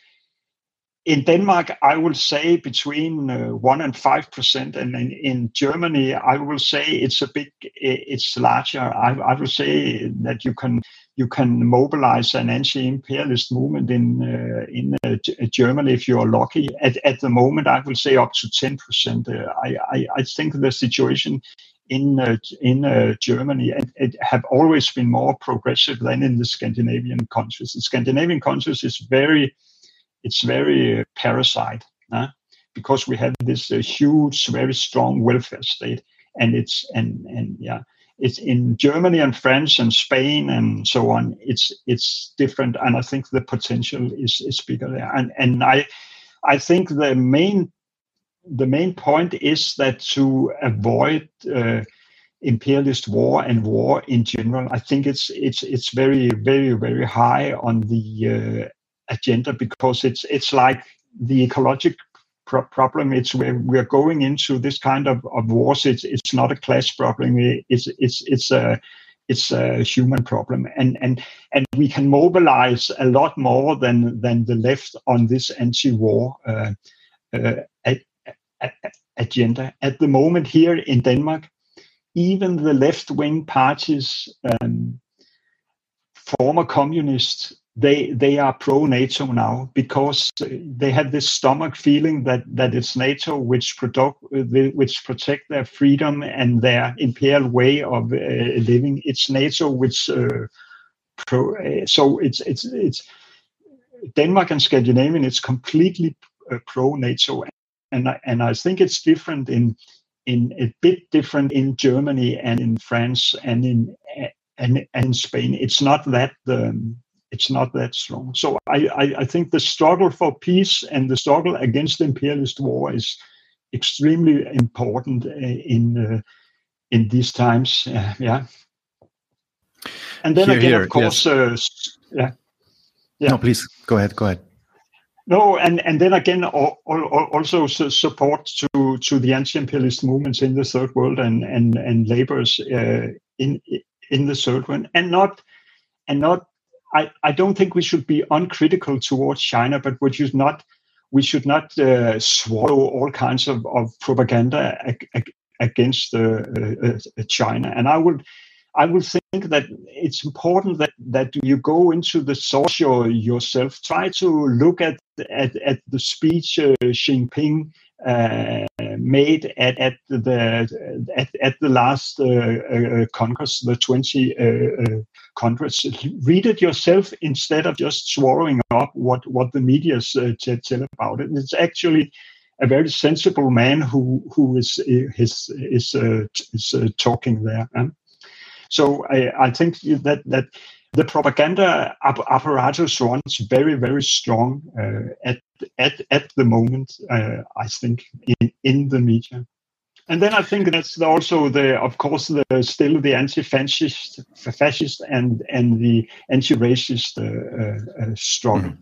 in 1.06 1.24
Denmark, 1.24 1.78
I 1.82 1.96
will 1.96 2.14
say 2.14 2.56
between 2.56 3.30
uh, 3.30 3.48
one 3.48 3.80
and 3.80 3.96
five 3.96 4.30
percent, 4.30 4.76
and 4.76 4.94
in, 4.94 5.10
in, 5.10 5.50
Germany, 5.54 6.14
I 6.14 6.36
will 6.36 6.58
say 6.58 6.84
it's 6.84 7.22
a 7.22 7.28
big, 7.32 7.50
it's 7.62 8.36
larger. 8.36 8.80
I, 8.80 9.12
I, 9.12 9.34
will 9.34 9.46
say 9.46 10.08
that 10.20 10.44
you 10.44 10.52
can 10.52 10.82
you 11.16 11.26
can 11.26 11.64
mobilize 11.64 12.34
an 12.34 12.50
anti-imperialist 12.50 13.50
movement 13.50 13.90
in 13.90 14.22
uh, 14.22 14.66
in 14.70 14.94
uh, 15.02 15.16
Germany 15.50 15.94
if 15.94 16.06
you 16.06 16.20
are 16.20 16.28
lucky. 16.28 16.68
At, 16.82 16.98
at 17.04 17.20
the 17.20 17.30
moment, 17.30 17.66
I 17.66 17.80
will 17.80 17.96
say 17.96 18.16
up 18.16 18.32
to 18.34 18.50
ten 18.50 18.76
percent. 18.76 19.26
Uh, 19.26 19.54
I, 19.64 19.76
I, 19.92 20.06
I 20.18 20.22
think 20.22 20.52
the 20.52 20.70
situation 20.70 21.40
in 21.88 22.20
uh, 22.20 22.36
in 22.60 22.84
uh, 22.84 23.14
Germany 23.20 23.70
it, 23.70 23.88
it, 23.96 24.16
have 24.20 24.44
always 24.50 24.90
been 24.90 25.10
more 25.10 25.34
progressive 25.40 25.98
than 26.00 26.22
in 26.22 26.36
the 26.36 26.44
Scandinavian 26.44 27.26
countries. 27.28 27.72
The 27.72 27.80
Scandinavian 27.80 28.40
countries 28.40 28.84
is 28.84 28.98
very 28.98 29.54
it's 30.22 30.42
very 30.42 31.04
parasite 31.16 31.84
uh, 32.12 32.28
because 32.74 33.06
we 33.06 33.16
have 33.16 33.34
this 33.44 33.70
uh, 33.70 33.78
huge, 33.78 34.46
very 34.46 34.74
strong 34.74 35.22
welfare 35.22 35.62
state, 35.62 36.02
and 36.38 36.54
it's 36.54 36.84
and 36.94 37.24
and 37.26 37.56
yeah, 37.58 37.80
it's 38.18 38.38
in 38.38 38.76
Germany 38.76 39.18
and 39.18 39.36
France 39.36 39.78
and 39.78 39.92
Spain 39.92 40.50
and 40.50 40.86
so 40.86 41.10
on. 41.10 41.36
It's 41.40 41.72
it's 41.86 42.34
different, 42.36 42.76
and 42.80 42.96
I 42.96 43.02
think 43.02 43.30
the 43.30 43.40
potential 43.40 44.10
is 44.12 44.40
is 44.46 44.60
bigger 44.60 44.90
there. 44.90 45.10
And 45.14 45.32
and 45.38 45.64
I 45.64 45.86
I 46.44 46.58
think 46.58 46.88
the 46.88 47.14
main 47.14 47.72
the 48.44 48.66
main 48.66 48.94
point 48.94 49.34
is 49.34 49.74
that 49.76 50.00
to 50.00 50.52
avoid 50.62 51.28
uh, 51.54 51.82
imperialist 52.42 53.08
war 53.08 53.42
and 53.42 53.64
war 53.64 54.02
in 54.08 54.24
general, 54.24 54.68
I 54.70 54.78
think 54.78 55.06
it's 55.06 55.30
it's 55.30 55.62
it's 55.62 55.92
very 55.92 56.30
very 56.30 56.72
very 56.72 57.06
high 57.06 57.52
on 57.52 57.80
the 57.80 58.64
uh, 58.64 58.68
agenda 59.10 59.52
because 59.52 60.04
it's 60.04 60.24
it's 60.24 60.52
like 60.52 60.82
the 61.20 61.46
ecologic 61.46 61.96
pro- 62.46 62.62
problem. 62.62 63.12
It's 63.12 63.34
where 63.34 63.54
we're 63.54 63.84
going 63.84 64.22
into 64.22 64.58
this 64.58 64.78
kind 64.78 65.06
of, 65.06 65.24
of 65.36 65.50
wars. 65.50 65.86
It's 65.86 66.04
it's 66.04 66.34
not 66.34 66.52
a 66.52 66.56
class 66.56 66.90
problem. 66.90 67.36
It's 67.68 67.88
it's 67.98 68.22
it's 68.26 68.50
a 68.50 68.80
it's 69.28 69.52
a 69.52 69.82
human 69.82 70.24
problem, 70.24 70.66
and 70.76 70.98
and 71.00 71.22
and 71.52 71.66
we 71.76 71.88
can 71.88 72.08
mobilize 72.08 72.90
a 72.98 73.04
lot 73.04 73.36
more 73.36 73.76
than 73.76 74.20
than 74.20 74.44
the 74.44 74.56
left 74.56 74.96
on 75.06 75.26
this 75.26 75.50
anti-war 75.50 76.36
uh, 76.46 76.72
uh, 77.32 77.54
agenda. 79.16 79.72
At 79.82 79.98
the 79.98 80.08
moment, 80.08 80.46
here 80.46 80.76
in 80.76 81.00
Denmark, 81.00 81.48
even 82.14 82.56
the 82.56 82.74
left-wing 82.74 83.44
parties, 83.46 84.28
um, 84.60 85.00
former 86.14 86.64
communists, 86.64 87.59
they 87.80 88.12
they 88.12 88.38
are 88.38 88.52
pro 88.52 88.86
NATO 88.86 89.26
now 89.26 89.70
because 89.74 90.30
they 90.40 90.90
have 90.90 91.12
this 91.12 91.30
stomach 91.30 91.76
feeling 91.76 92.24
that 92.24 92.42
that 92.56 92.74
it's 92.74 92.96
NATO 92.96 93.38
which 93.38 93.76
product 93.78 94.18
which 94.30 95.04
protect 95.04 95.48
their 95.48 95.64
freedom 95.64 96.22
and 96.22 96.62
their 96.62 96.94
imperial 96.98 97.48
way 97.48 97.82
of 97.82 98.12
uh, 98.12 98.16
living. 98.70 99.00
It's 99.04 99.30
NATO 99.30 99.70
which 99.70 100.10
uh, 100.10 100.46
pro. 101.26 101.56
Uh, 101.56 101.86
so 101.86 102.18
it's 102.18 102.40
it's 102.42 102.64
it's 102.64 103.02
Denmark 104.16 104.50
and 104.50 104.62
Scandinavian. 104.62 105.24
It's 105.24 105.40
completely 105.40 106.16
uh, 106.52 106.58
pro 106.66 106.96
NATO, 106.96 107.44
and 107.92 108.08
I, 108.08 108.20
and 108.26 108.42
I 108.42 108.54
think 108.54 108.80
it's 108.80 109.02
different 109.02 109.48
in 109.48 109.76
in 110.26 110.52
a 110.60 110.74
bit 110.82 111.10
different 111.10 111.52
in 111.52 111.76
Germany 111.76 112.38
and 112.38 112.60
in 112.60 112.76
France 112.78 113.34
and 113.42 113.64
in 113.64 113.96
and 114.58 114.86
and 114.94 115.16
Spain, 115.16 115.54
it's 115.54 115.80
not 115.82 116.04
that 116.12 116.32
um, 116.48 116.96
it's 117.32 117.50
not 117.50 117.72
that 117.72 117.94
strong. 117.94 118.34
So 118.34 118.58
I, 118.66 118.88
I, 118.88 119.14
I 119.18 119.24
think 119.24 119.50
the 119.50 119.60
struggle 119.60 120.10
for 120.10 120.38
peace 120.38 120.82
and 120.90 121.08
the 121.08 121.16
struggle 121.16 121.56
against 121.56 122.00
imperialist 122.00 122.60
war 122.60 122.92
is 122.92 123.16
extremely 123.72 124.46
important 124.52 125.26
uh, 125.26 125.30
in 125.30 125.96
uh, 125.96 126.20
in 126.90 127.08
these 127.08 127.32
times. 127.32 127.86
Uh, 127.86 128.14
yeah. 128.18 128.46
And 130.24 130.36
then 130.36 130.48
Here, 130.48 130.58
again, 130.58 130.70
here, 130.70 130.82
of 130.82 130.88
course, 130.88 131.26
uh, 131.26 131.56
yeah. 132.12 132.32
Yeah. 133.20 133.30
No, 133.30 133.38
please 133.38 133.66
go 133.86 133.96
ahead. 133.96 134.16
Go 134.16 134.26
ahead. 134.26 134.40
No, 135.26 135.56
and, 135.56 135.80
and 135.86 136.00
then 136.00 136.12
again, 136.12 136.42
al- 136.42 136.78
al- 136.88 137.28
also 137.32 137.66
support 137.66 138.50
to, 138.58 138.98
to 138.98 139.18
the 139.18 139.32
anti-imperialist 139.32 140.02
movements 140.02 140.42
in 140.42 140.54
the 140.54 140.64
third 140.64 140.92
world 140.96 141.20
and 141.20 141.44
and 141.44 141.76
and 141.76 142.08
laborers 142.08 142.58
uh, 142.58 143.06
in 143.38 143.60
in 144.10 144.26
the 144.26 144.34
third 144.34 144.66
world, 144.66 144.88
and 144.94 145.10
not 145.10 145.40
and 146.08 146.20
not. 146.20 146.49
I, 146.94 147.10
I 147.22 147.32
don't 147.32 147.56
think 147.56 147.74
we 147.74 147.82
should 147.82 148.06
be 148.06 148.24
uncritical 148.30 148.98
towards 148.98 149.40
China, 149.40 149.78
but 149.78 149.96
we 150.00 150.12
should 150.12 150.34
not 150.34 150.64
we 151.12 151.22
should 151.22 151.46
not 151.46 151.76
uh, 151.78 152.20
swallow 152.20 152.86
all 152.88 153.10
kinds 153.10 153.48
of, 153.48 153.66
of 153.66 153.90
propaganda 154.00 154.78
ag- 154.86 155.08
ag- 155.14 155.32
against 155.58 156.14
uh, 156.14 156.44
uh, 156.56 156.98
uh, 157.18 157.22
China. 157.28 157.72
And 157.76 157.88
I 157.88 157.96
would 157.96 158.24
I 158.76 158.86
would 158.86 159.04
think 159.04 159.46
that 159.46 159.66
it's 159.88 160.24
important 160.24 160.78
that 160.78 160.92
that 161.10 161.34
you 161.42 161.56
go 161.56 161.90
into 161.90 162.20
the 162.20 162.34
source 162.34 162.78
yourself. 162.80 163.80
Try 163.82 164.08
to 164.18 164.46
look 164.46 164.80
at 164.80 164.98
at, 165.30 165.56
at 165.56 165.80
the 165.88 165.98
speech 165.98 166.58
uh, 166.58 166.74
Xi 166.92 167.26
Jinping 167.26 167.72
uh, 168.06 168.66
made 168.98 169.52
at 169.56 169.78
at 169.78 169.94
the 170.08 171.06
at, 171.16 171.28
at 171.42 171.54
the 171.60 171.68
last 171.68 172.20
uh, 172.20 172.24
uh, 172.24 173.06
Congress, 173.12 173.60
the 173.60 173.76
20 173.76 174.36
uh, 174.38 174.44
uh, 174.44 175.00
Congress. 175.36 175.84
Read 176.22 176.46
it 176.46 176.60
yourself 176.62 177.12
instead 177.20 177.66
of 177.66 177.76
just 177.76 178.08
swallowing 178.12 178.60
up 178.70 178.90
what 178.94 179.26
what 179.26 179.52
the 179.52 179.60
media 179.60 179.96
uh, 179.96 180.32
tell 180.40 180.86
about 180.94 181.20
it. 181.20 181.30
It's 181.32 181.54
actually 181.54 182.12
a 182.62 182.66
very 182.66 182.88
sensible 182.88 183.50
man 183.50 183.80
who 183.80 184.22
who 184.34 184.56
is 184.56 184.78
is 184.86 185.50
is, 185.70 185.94
is 185.94 186.74
talking 186.98 187.42
there. 187.42 187.68
huh? 187.74 187.88
So 188.70 189.04
I, 189.10 189.46
I 189.46 189.50
think 189.50 189.80
that 189.80 190.22
that 190.26 190.44
the 190.92 191.04
propaganda 191.04 191.96
app- 192.02 192.26
apparatus 192.30 193.00
runs 193.00 193.36
very 193.48 193.74
very 193.74 194.02
strong 194.02 194.62
uh, 194.78 195.14
at 195.24 195.38
at 195.78 196.00
at 196.10 196.32
the 196.36 196.44
moment. 196.44 196.92
Uh, 197.08 197.42
I 197.56 197.68
think 197.68 198.04
in 198.40 198.52
in 198.64 198.88
the 198.88 199.00
media. 199.00 199.46
And 200.08 200.20
then 200.20 200.34
I 200.34 200.42
think 200.42 200.72
that's 200.72 201.00
also 201.00 201.48
the, 201.48 201.78
of 201.80 201.98
course, 201.98 202.26
the 202.26 202.62
still 202.62 203.00
the 203.00 203.14
anti-fascist, 203.14 204.18
fascist, 204.36 205.02
and 205.08 205.44
and 205.48 205.78
the 205.80 206.08
anti-racist 206.28 207.16
uh, 207.18 208.02
uh, 208.02 208.14
struggle. 208.16 208.72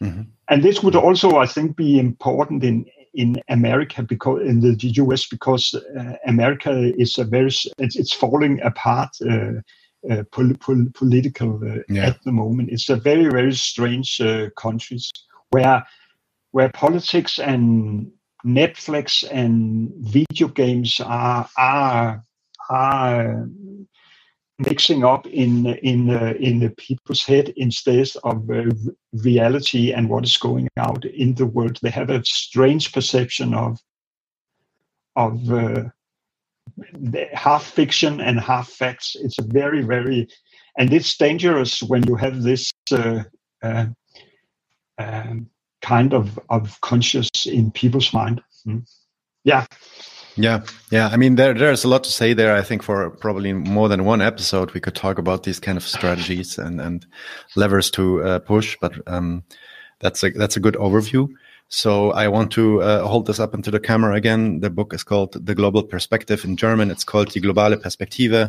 Mhm. 0.00 0.26
And 0.48 0.62
this 0.62 0.82
would 0.82 0.96
also, 0.96 1.36
I 1.36 1.46
think, 1.46 1.76
be 1.76 1.98
important 1.98 2.64
in 2.64 2.86
in 3.12 3.36
America 3.48 4.02
because 4.02 4.42
in 4.42 4.60
the 4.60 4.76
US 5.02 5.28
because 5.28 5.74
uh, 5.74 6.16
America 6.26 6.92
is 6.98 7.18
a 7.18 7.24
very 7.24 7.52
it's, 7.78 7.96
it's 7.96 8.12
falling 8.12 8.60
apart 8.62 9.10
uh, 9.20 9.60
pol- 10.30 10.58
pol- 10.60 10.90
political 10.94 11.60
uh, 11.64 11.82
Yeah. 11.88 12.06
at 12.06 12.22
the 12.24 12.32
moment. 12.32 12.70
It's 12.70 12.88
a 12.90 12.96
very 12.96 13.28
very 13.30 13.54
strange 13.54 14.20
uh, 14.20 14.50
countries 14.56 15.10
where 15.50 15.84
where 16.52 16.70
politics 16.70 17.38
and 17.38 18.10
Netflix 18.44 19.24
and 19.30 19.90
video 19.98 20.48
games 20.48 21.00
are 21.00 21.48
are 21.56 22.22
are 22.70 23.48
mixing 24.58 25.04
up 25.04 25.26
in 25.26 25.66
in 25.82 26.10
uh, 26.10 26.34
in 26.38 26.60
the 26.60 26.70
people's 26.70 27.24
head 27.24 27.52
instead 27.56 28.08
of 28.22 28.48
uh, 28.50 28.64
reality 29.24 29.92
and 29.92 30.08
what 30.08 30.24
is 30.24 30.36
going 30.36 30.68
out 30.76 31.04
in 31.04 31.34
the 31.34 31.46
world. 31.46 31.78
They 31.82 31.90
have 31.90 32.10
a 32.10 32.24
strange 32.24 32.92
perception 32.92 33.54
of 33.54 33.78
of 35.16 35.50
uh, 35.52 35.84
half 37.32 37.64
fiction 37.64 38.20
and 38.20 38.40
half 38.40 38.68
facts. 38.68 39.16
It's 39.20 39.38
a 39.38 39.42
very 39.42 39.82
very 39.82 40.28
and 40.76 40.92
it's 40.92 41.16
dangerous 41.16 41.82
when 41.82 42.06
you 42.06 42.16
have 42.16 42.42
this 42.42 42.70
uh, 42.90 43.22
uh, 43.62 43.86
um, 44.98 45.48
kind 45.82 46.12
of 46.12 46.38
of 46.50 46.80
conscious 46.80 47.28
in 47.46 47.70
people's 47.70 48.12
mind. 48.12 48.42
Mm. 48.66 48.88
Yeah. 49.44 49.66
Yeah, 50.36 50.62
yeah. 50.90 51.10
I 51.12 51.16
mean, 51.16 51.36
there 51.36 51.54
there's 51.54 51.84
a 51.84 51.88
lot 51.88 52.02
to 52.04 52.10
say 52.10 52.32
there. 52.32 52.56
I 52.56 52.62
think 52.62 52.82
for 52.82 53.10
probably 53.10 53.52
more 53.52 53.88
than 53.88 54.04
one 54.04 54.20
episode, 54.20 54.72
we 54.72 54.80
could 54.80 54.96
talk 54.96 55.18
about 55.18 55.44
these 55.44 55.60
kind 55.60 55.78
of 55.78 55.84
strategies 55.84 56.58
and 56.58 56.80
and 56.80 57.06
levers 57.54 57.88
to 57.92 58.22
uh, 58.24 58.38
push. 58.40 58.76
But 58.80 58.94
um, 59.06 59.44
that's 60.00 60.24
a 60.24 60.30
that's 60.30 60.56
a 60.56 60.60
good 60.60 60.74
overview. 60.74 61.28
So 61.74 62.12
I 62.12 62.28
want 62.28 62.52
to 62.52 62.82
uh, 62.82 63.04
hold 63.04 63.26
this 63.26 63.40
up 63.40 63.52
into 63.52 63.72
the 63.72 63.80
camera 63.80 64.14
again. 64.14 64.60
The 64.60 64.70
book 64.70 64.94
is 64.94 65.02
called 65.02 65.44
The 65.44 65.56
Global 65.56 65.82
Perspective 65.82 66.44
in 66.44 66.56
German. 66.56 66.88
It's 66.88 67.02
called 67.02 67.30
Die 67.30 67.40
globale 67.40 67.82
Perspektive. 67.82 68.48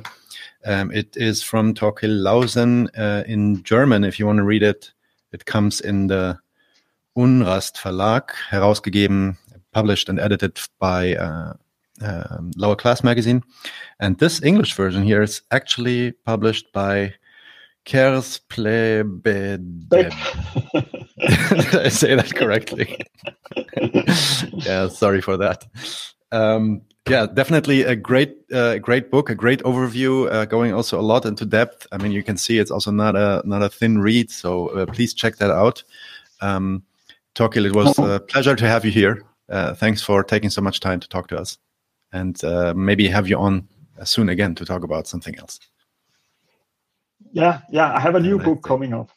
Um, 0.63 0.91
it 0.91 1.17
is 1.17 1.41
from 1.41 1.73
Torkil 1.73 2.21
Lauesen 2.21 2.87
uh, 2.95 3.23
in 3.25 3.63
German. 3.63 4.03
If 4.03 4.19
you 4.19 4.27
want 4.27 4.37
to 4.37 4.43
read 4.43 4.61
it, 4.61 4.91
it 5.31 5.45
comes 5.45 5.81
in 5.81 6.05
the 6.05 6.37
Unrast 7.17 7.77
Verlag, 7.77 8.29
herausgegeben, 8.51 9.37
published 9.71 10.07
and 10.07 10.19
edited 10.19 10.59
by 10.77 11.15
uh, 11.15 11.53
um, 12.01 12.51
Lower 12.55 12.75
Class 12.75 13.03
Magazine. 13.03 13.41
And 13.99 14.19
this 14.19 14.43
English 14.43 14.75
version 14.75 15.01
here 15.01 15.23
is 15.23 15.41
actually 15.49 16.11
published 16.11 16.71
by 16.73 17.15
Kersplebedeb. 17.85 19.21
Did 21.19 21.75
I 21.75 21.89
say 21.89 22.15
that 22.15 22.33
correctly? 22.35 22.99
yeah, 24.65 24.87
sorry 24.89 25.21
for 25.21 25.37
that. 25.37 25.65
Um, 26.31 26.81
yeah, 27.07 27.27
definitely 27.31 27.83
a 27.83 27.95
great, 27.95 28.35
uh, 28.51 28.79
great 28.79 29.11
book, 29.11 29.29
a 29.29 29.35
great 29.35 29.61
overview, 29.61 30.31
uh, 30.31 30.45
going 30.45 30.73
also 30.73 30.99
a 30.99 31.03
lot 31.03 31.25
into 31.25 31.45
depth. 31.45 31.85
I 31.91 31.97
mean, 31.97 32.11
you 32.11 32.23
can 32.23 32.37
see 32.37 32.57
it's 32.57 32.71
also 32.71 32.89
not 32.89 33.15
a 33.15 33.43
not 33.45 33.61
a 33.61 33.69
thin 33.69 33.99
read, 33.99 34.31
so 34.31 34.69
uh, 34.69 34.87
please 34.87 35.13
check 35.13 35.37
that 35.37 35.51
out. 35.51 35.83
Um, 36.41 36.83
Torkil, 37.35 37.65
it 37.65 37.75
was 37.75 37.99
a 37.99 38.19
pleasure 38.19 38.55
to 38.55 38.67
have 38.67 38.83
you 38.83 38.91
here. 38.91 39.23
Uh, 39.47 39.75
thanks 39.75 40.01
for 40.01 40.23
taking 40.23 40.49
so 40.49 40.61
much 40.61 40.79
time 40.79 40.99
to 40.99 41.07
talk 41.07 41.27
to 41.27 41.37
us, 41.37 41.59
and 42.11 42.43
uh, 42.43 42.73
maybe 42.75 43.07
have 43.07 43.29
you 43.29 43.37
on 43.37 43.67
soon 44.03 44.27
again 44.29 44.55
to 44.55 44.65
talk 44.65 44.83
about 44.83 45.07
something 45.07 45.37
else. 45.37 45.59
Yeah, 47.35 47.59
yeah. 47.69 47.93
I 47.93 47.99
have 47.99 48.15
a 48.15 48.19
new 48.21 48.39
book 48.39 48.63
coming 48.63 48.93
up. 48.93 49.09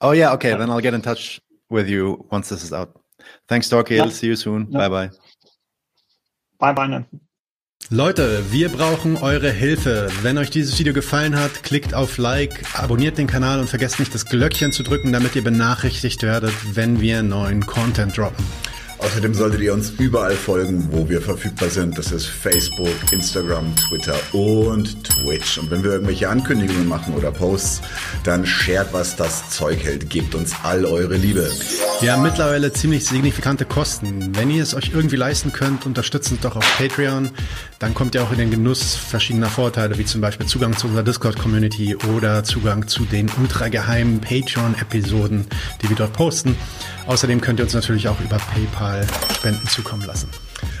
Oh 0.00 0.12
yeah, 0.12 0.32
okay. 0.34 0.56
Then 0.56 0.70
I'll 0.70 0.80
get 0.80 0.94
in 0.94 1.02
touch 1.02 1.40
with 1.68 1.88
you 1.88 2.24
once 2.30 2.48
this 2.50 2.62
is 2.62 2.72
out. 2.72 2.94
Thanks, 3.48 3.68
Torkil. 3.68 3.96
Yeah. 3.96 4.10
See 4.10 4.28
you 4.28 4.36
soon. 4.36 4.68
Yeah. 4.70 4.78
Bye 4.78 4.88
bye. 4.88 5.10
Bye 6.60 6.72
bye 6.72 6.86
now. 6.86 7.04
Leute, 7.90 8.44
wir 8.52 8.68
brauchen 8.68 9.16
eure 9.16 9.50
Hilfe. 9.50 10.08
Wenn 10.22 10.38
euch 10.38 10.50
dieses 10.50 10.78
Video 10.78 10.94
gefallen 10.94 11.36
hat, 11.38 11.64
klickt 11.64 11.94
auf 11.94 12.16
Like, 12.16 12.62
abonniert 12.80 13.18
den 13.18 13.26
Kanal 13.26 13.60
und 13.60 13.68
vergesst 13.68 13.98
nicht 13.98 14.14
das 14.14 14.24
Glöckchen 14.24 14.72
zu 14.72 14.84
drücken, 14.84 15.12
damit 15.12 15.34
ihr 15.36 15.44
benachrichtigt 15.44 16.22
werdet, 16.22 16.54
wenn 16.76 17.00
wir 17.00 17.22
neuen 17.22 17.66
Content 17.66 18.16
droppen. 18.16 18.44
Außerdem 19.04 19.34
solltet 19.34 19.60
ihr 19.60 19.74
uns 19.74 19.90
überall 19.98 20.34
folgen, 20.34 20.88
wo 20.90 21.06
wir 21.06 21.20
verfügbar 21.20 21.68
sind. 21.68 21.98
Das 21.98 22.10
ist 22.10 22.24
Facebook, 22.24 22.88
Instagram, 23.12 23.76
Twitter 23.76 24.16
und 24.32 25.04
Twitch. 25.04 25.58
Und 25.58 25.70
wenn 25.70 25.84
wir 25.84 25.92
irgendwelche 25.92 26.26
Ankündigungen 26.30 26.88
machen 26.88 27.12
oder 27.12 27.30
Posts, 27.30 27.82
dann 28.24 28.46
shared, 28.46 28.88
was 28.92 29.14
das 29.14 29.50
Zeug 29.50 29.84
hält. 29.84 30.08
Gebt 30.08 30.34
uns 30.34 30.54
all 30.62 30.86
eure 30.86 31.16
Liebe. 31.16 31.50
Wir 32.00 32.14
haben 32.14 32.22
mittlerweile 32.22 32.72
ziemlich 32.72 33.04
signifikante 33.04 33.66
Kosten. 33.66 34.34
Wenn 34.36 34.50
ihr 34.50 34.62
es 34.62 34.74
euch 34.74 34.92
irgendwie 34.94 35.16
leisten 35.16 35.52
könnt, 35.52 35.84
unterstützt 35.84 36.32
uns 36.32 36.40
doch 36.40 36.56
auf 36.56 36.78
Patreon. 36.78 37.28
Dann 37.84 37.92
kommt 37.92 38.14
ihr 38.14 38.22
auch 38.22 38.32
in 38.32 38.38
den 38.38 38.50
Genuss 38.50 38.96
verschiedener 38.96 39.50
Vorteile, 39.50 39.98
wie 39.98 40.06
zum 40.06 40.22
Beispiel 40.22 40.46
Zugang 40.46 40.74
zu 40.74 40.86
unserer 40.86 41.02
Discord-Community 41.02 41.94
oder 42.16 42.42
Zugang 42.42 42.88
zu 42.88 43.04
den 43.04 43.30
ultrageheimen 43.38 44.22
Patreon-Episoden, 44.22 45.46
die 45.82 45.90
wir 45.90 45.96
dort 45.96 46.14
posten. 46.14 46.56
Außerdem 47.06 47.42
könnt 47.42 47.60
ihr 47.60 47.64
uns 47.64 47.74
natürlich 47.74 48.08
auch 48.08 48.18
über 48.22 48.38
PayPal 48.38 49.06
Spenden 49.34 49.68
zukommen 49.68 50.06
lassen. 50.06 50.30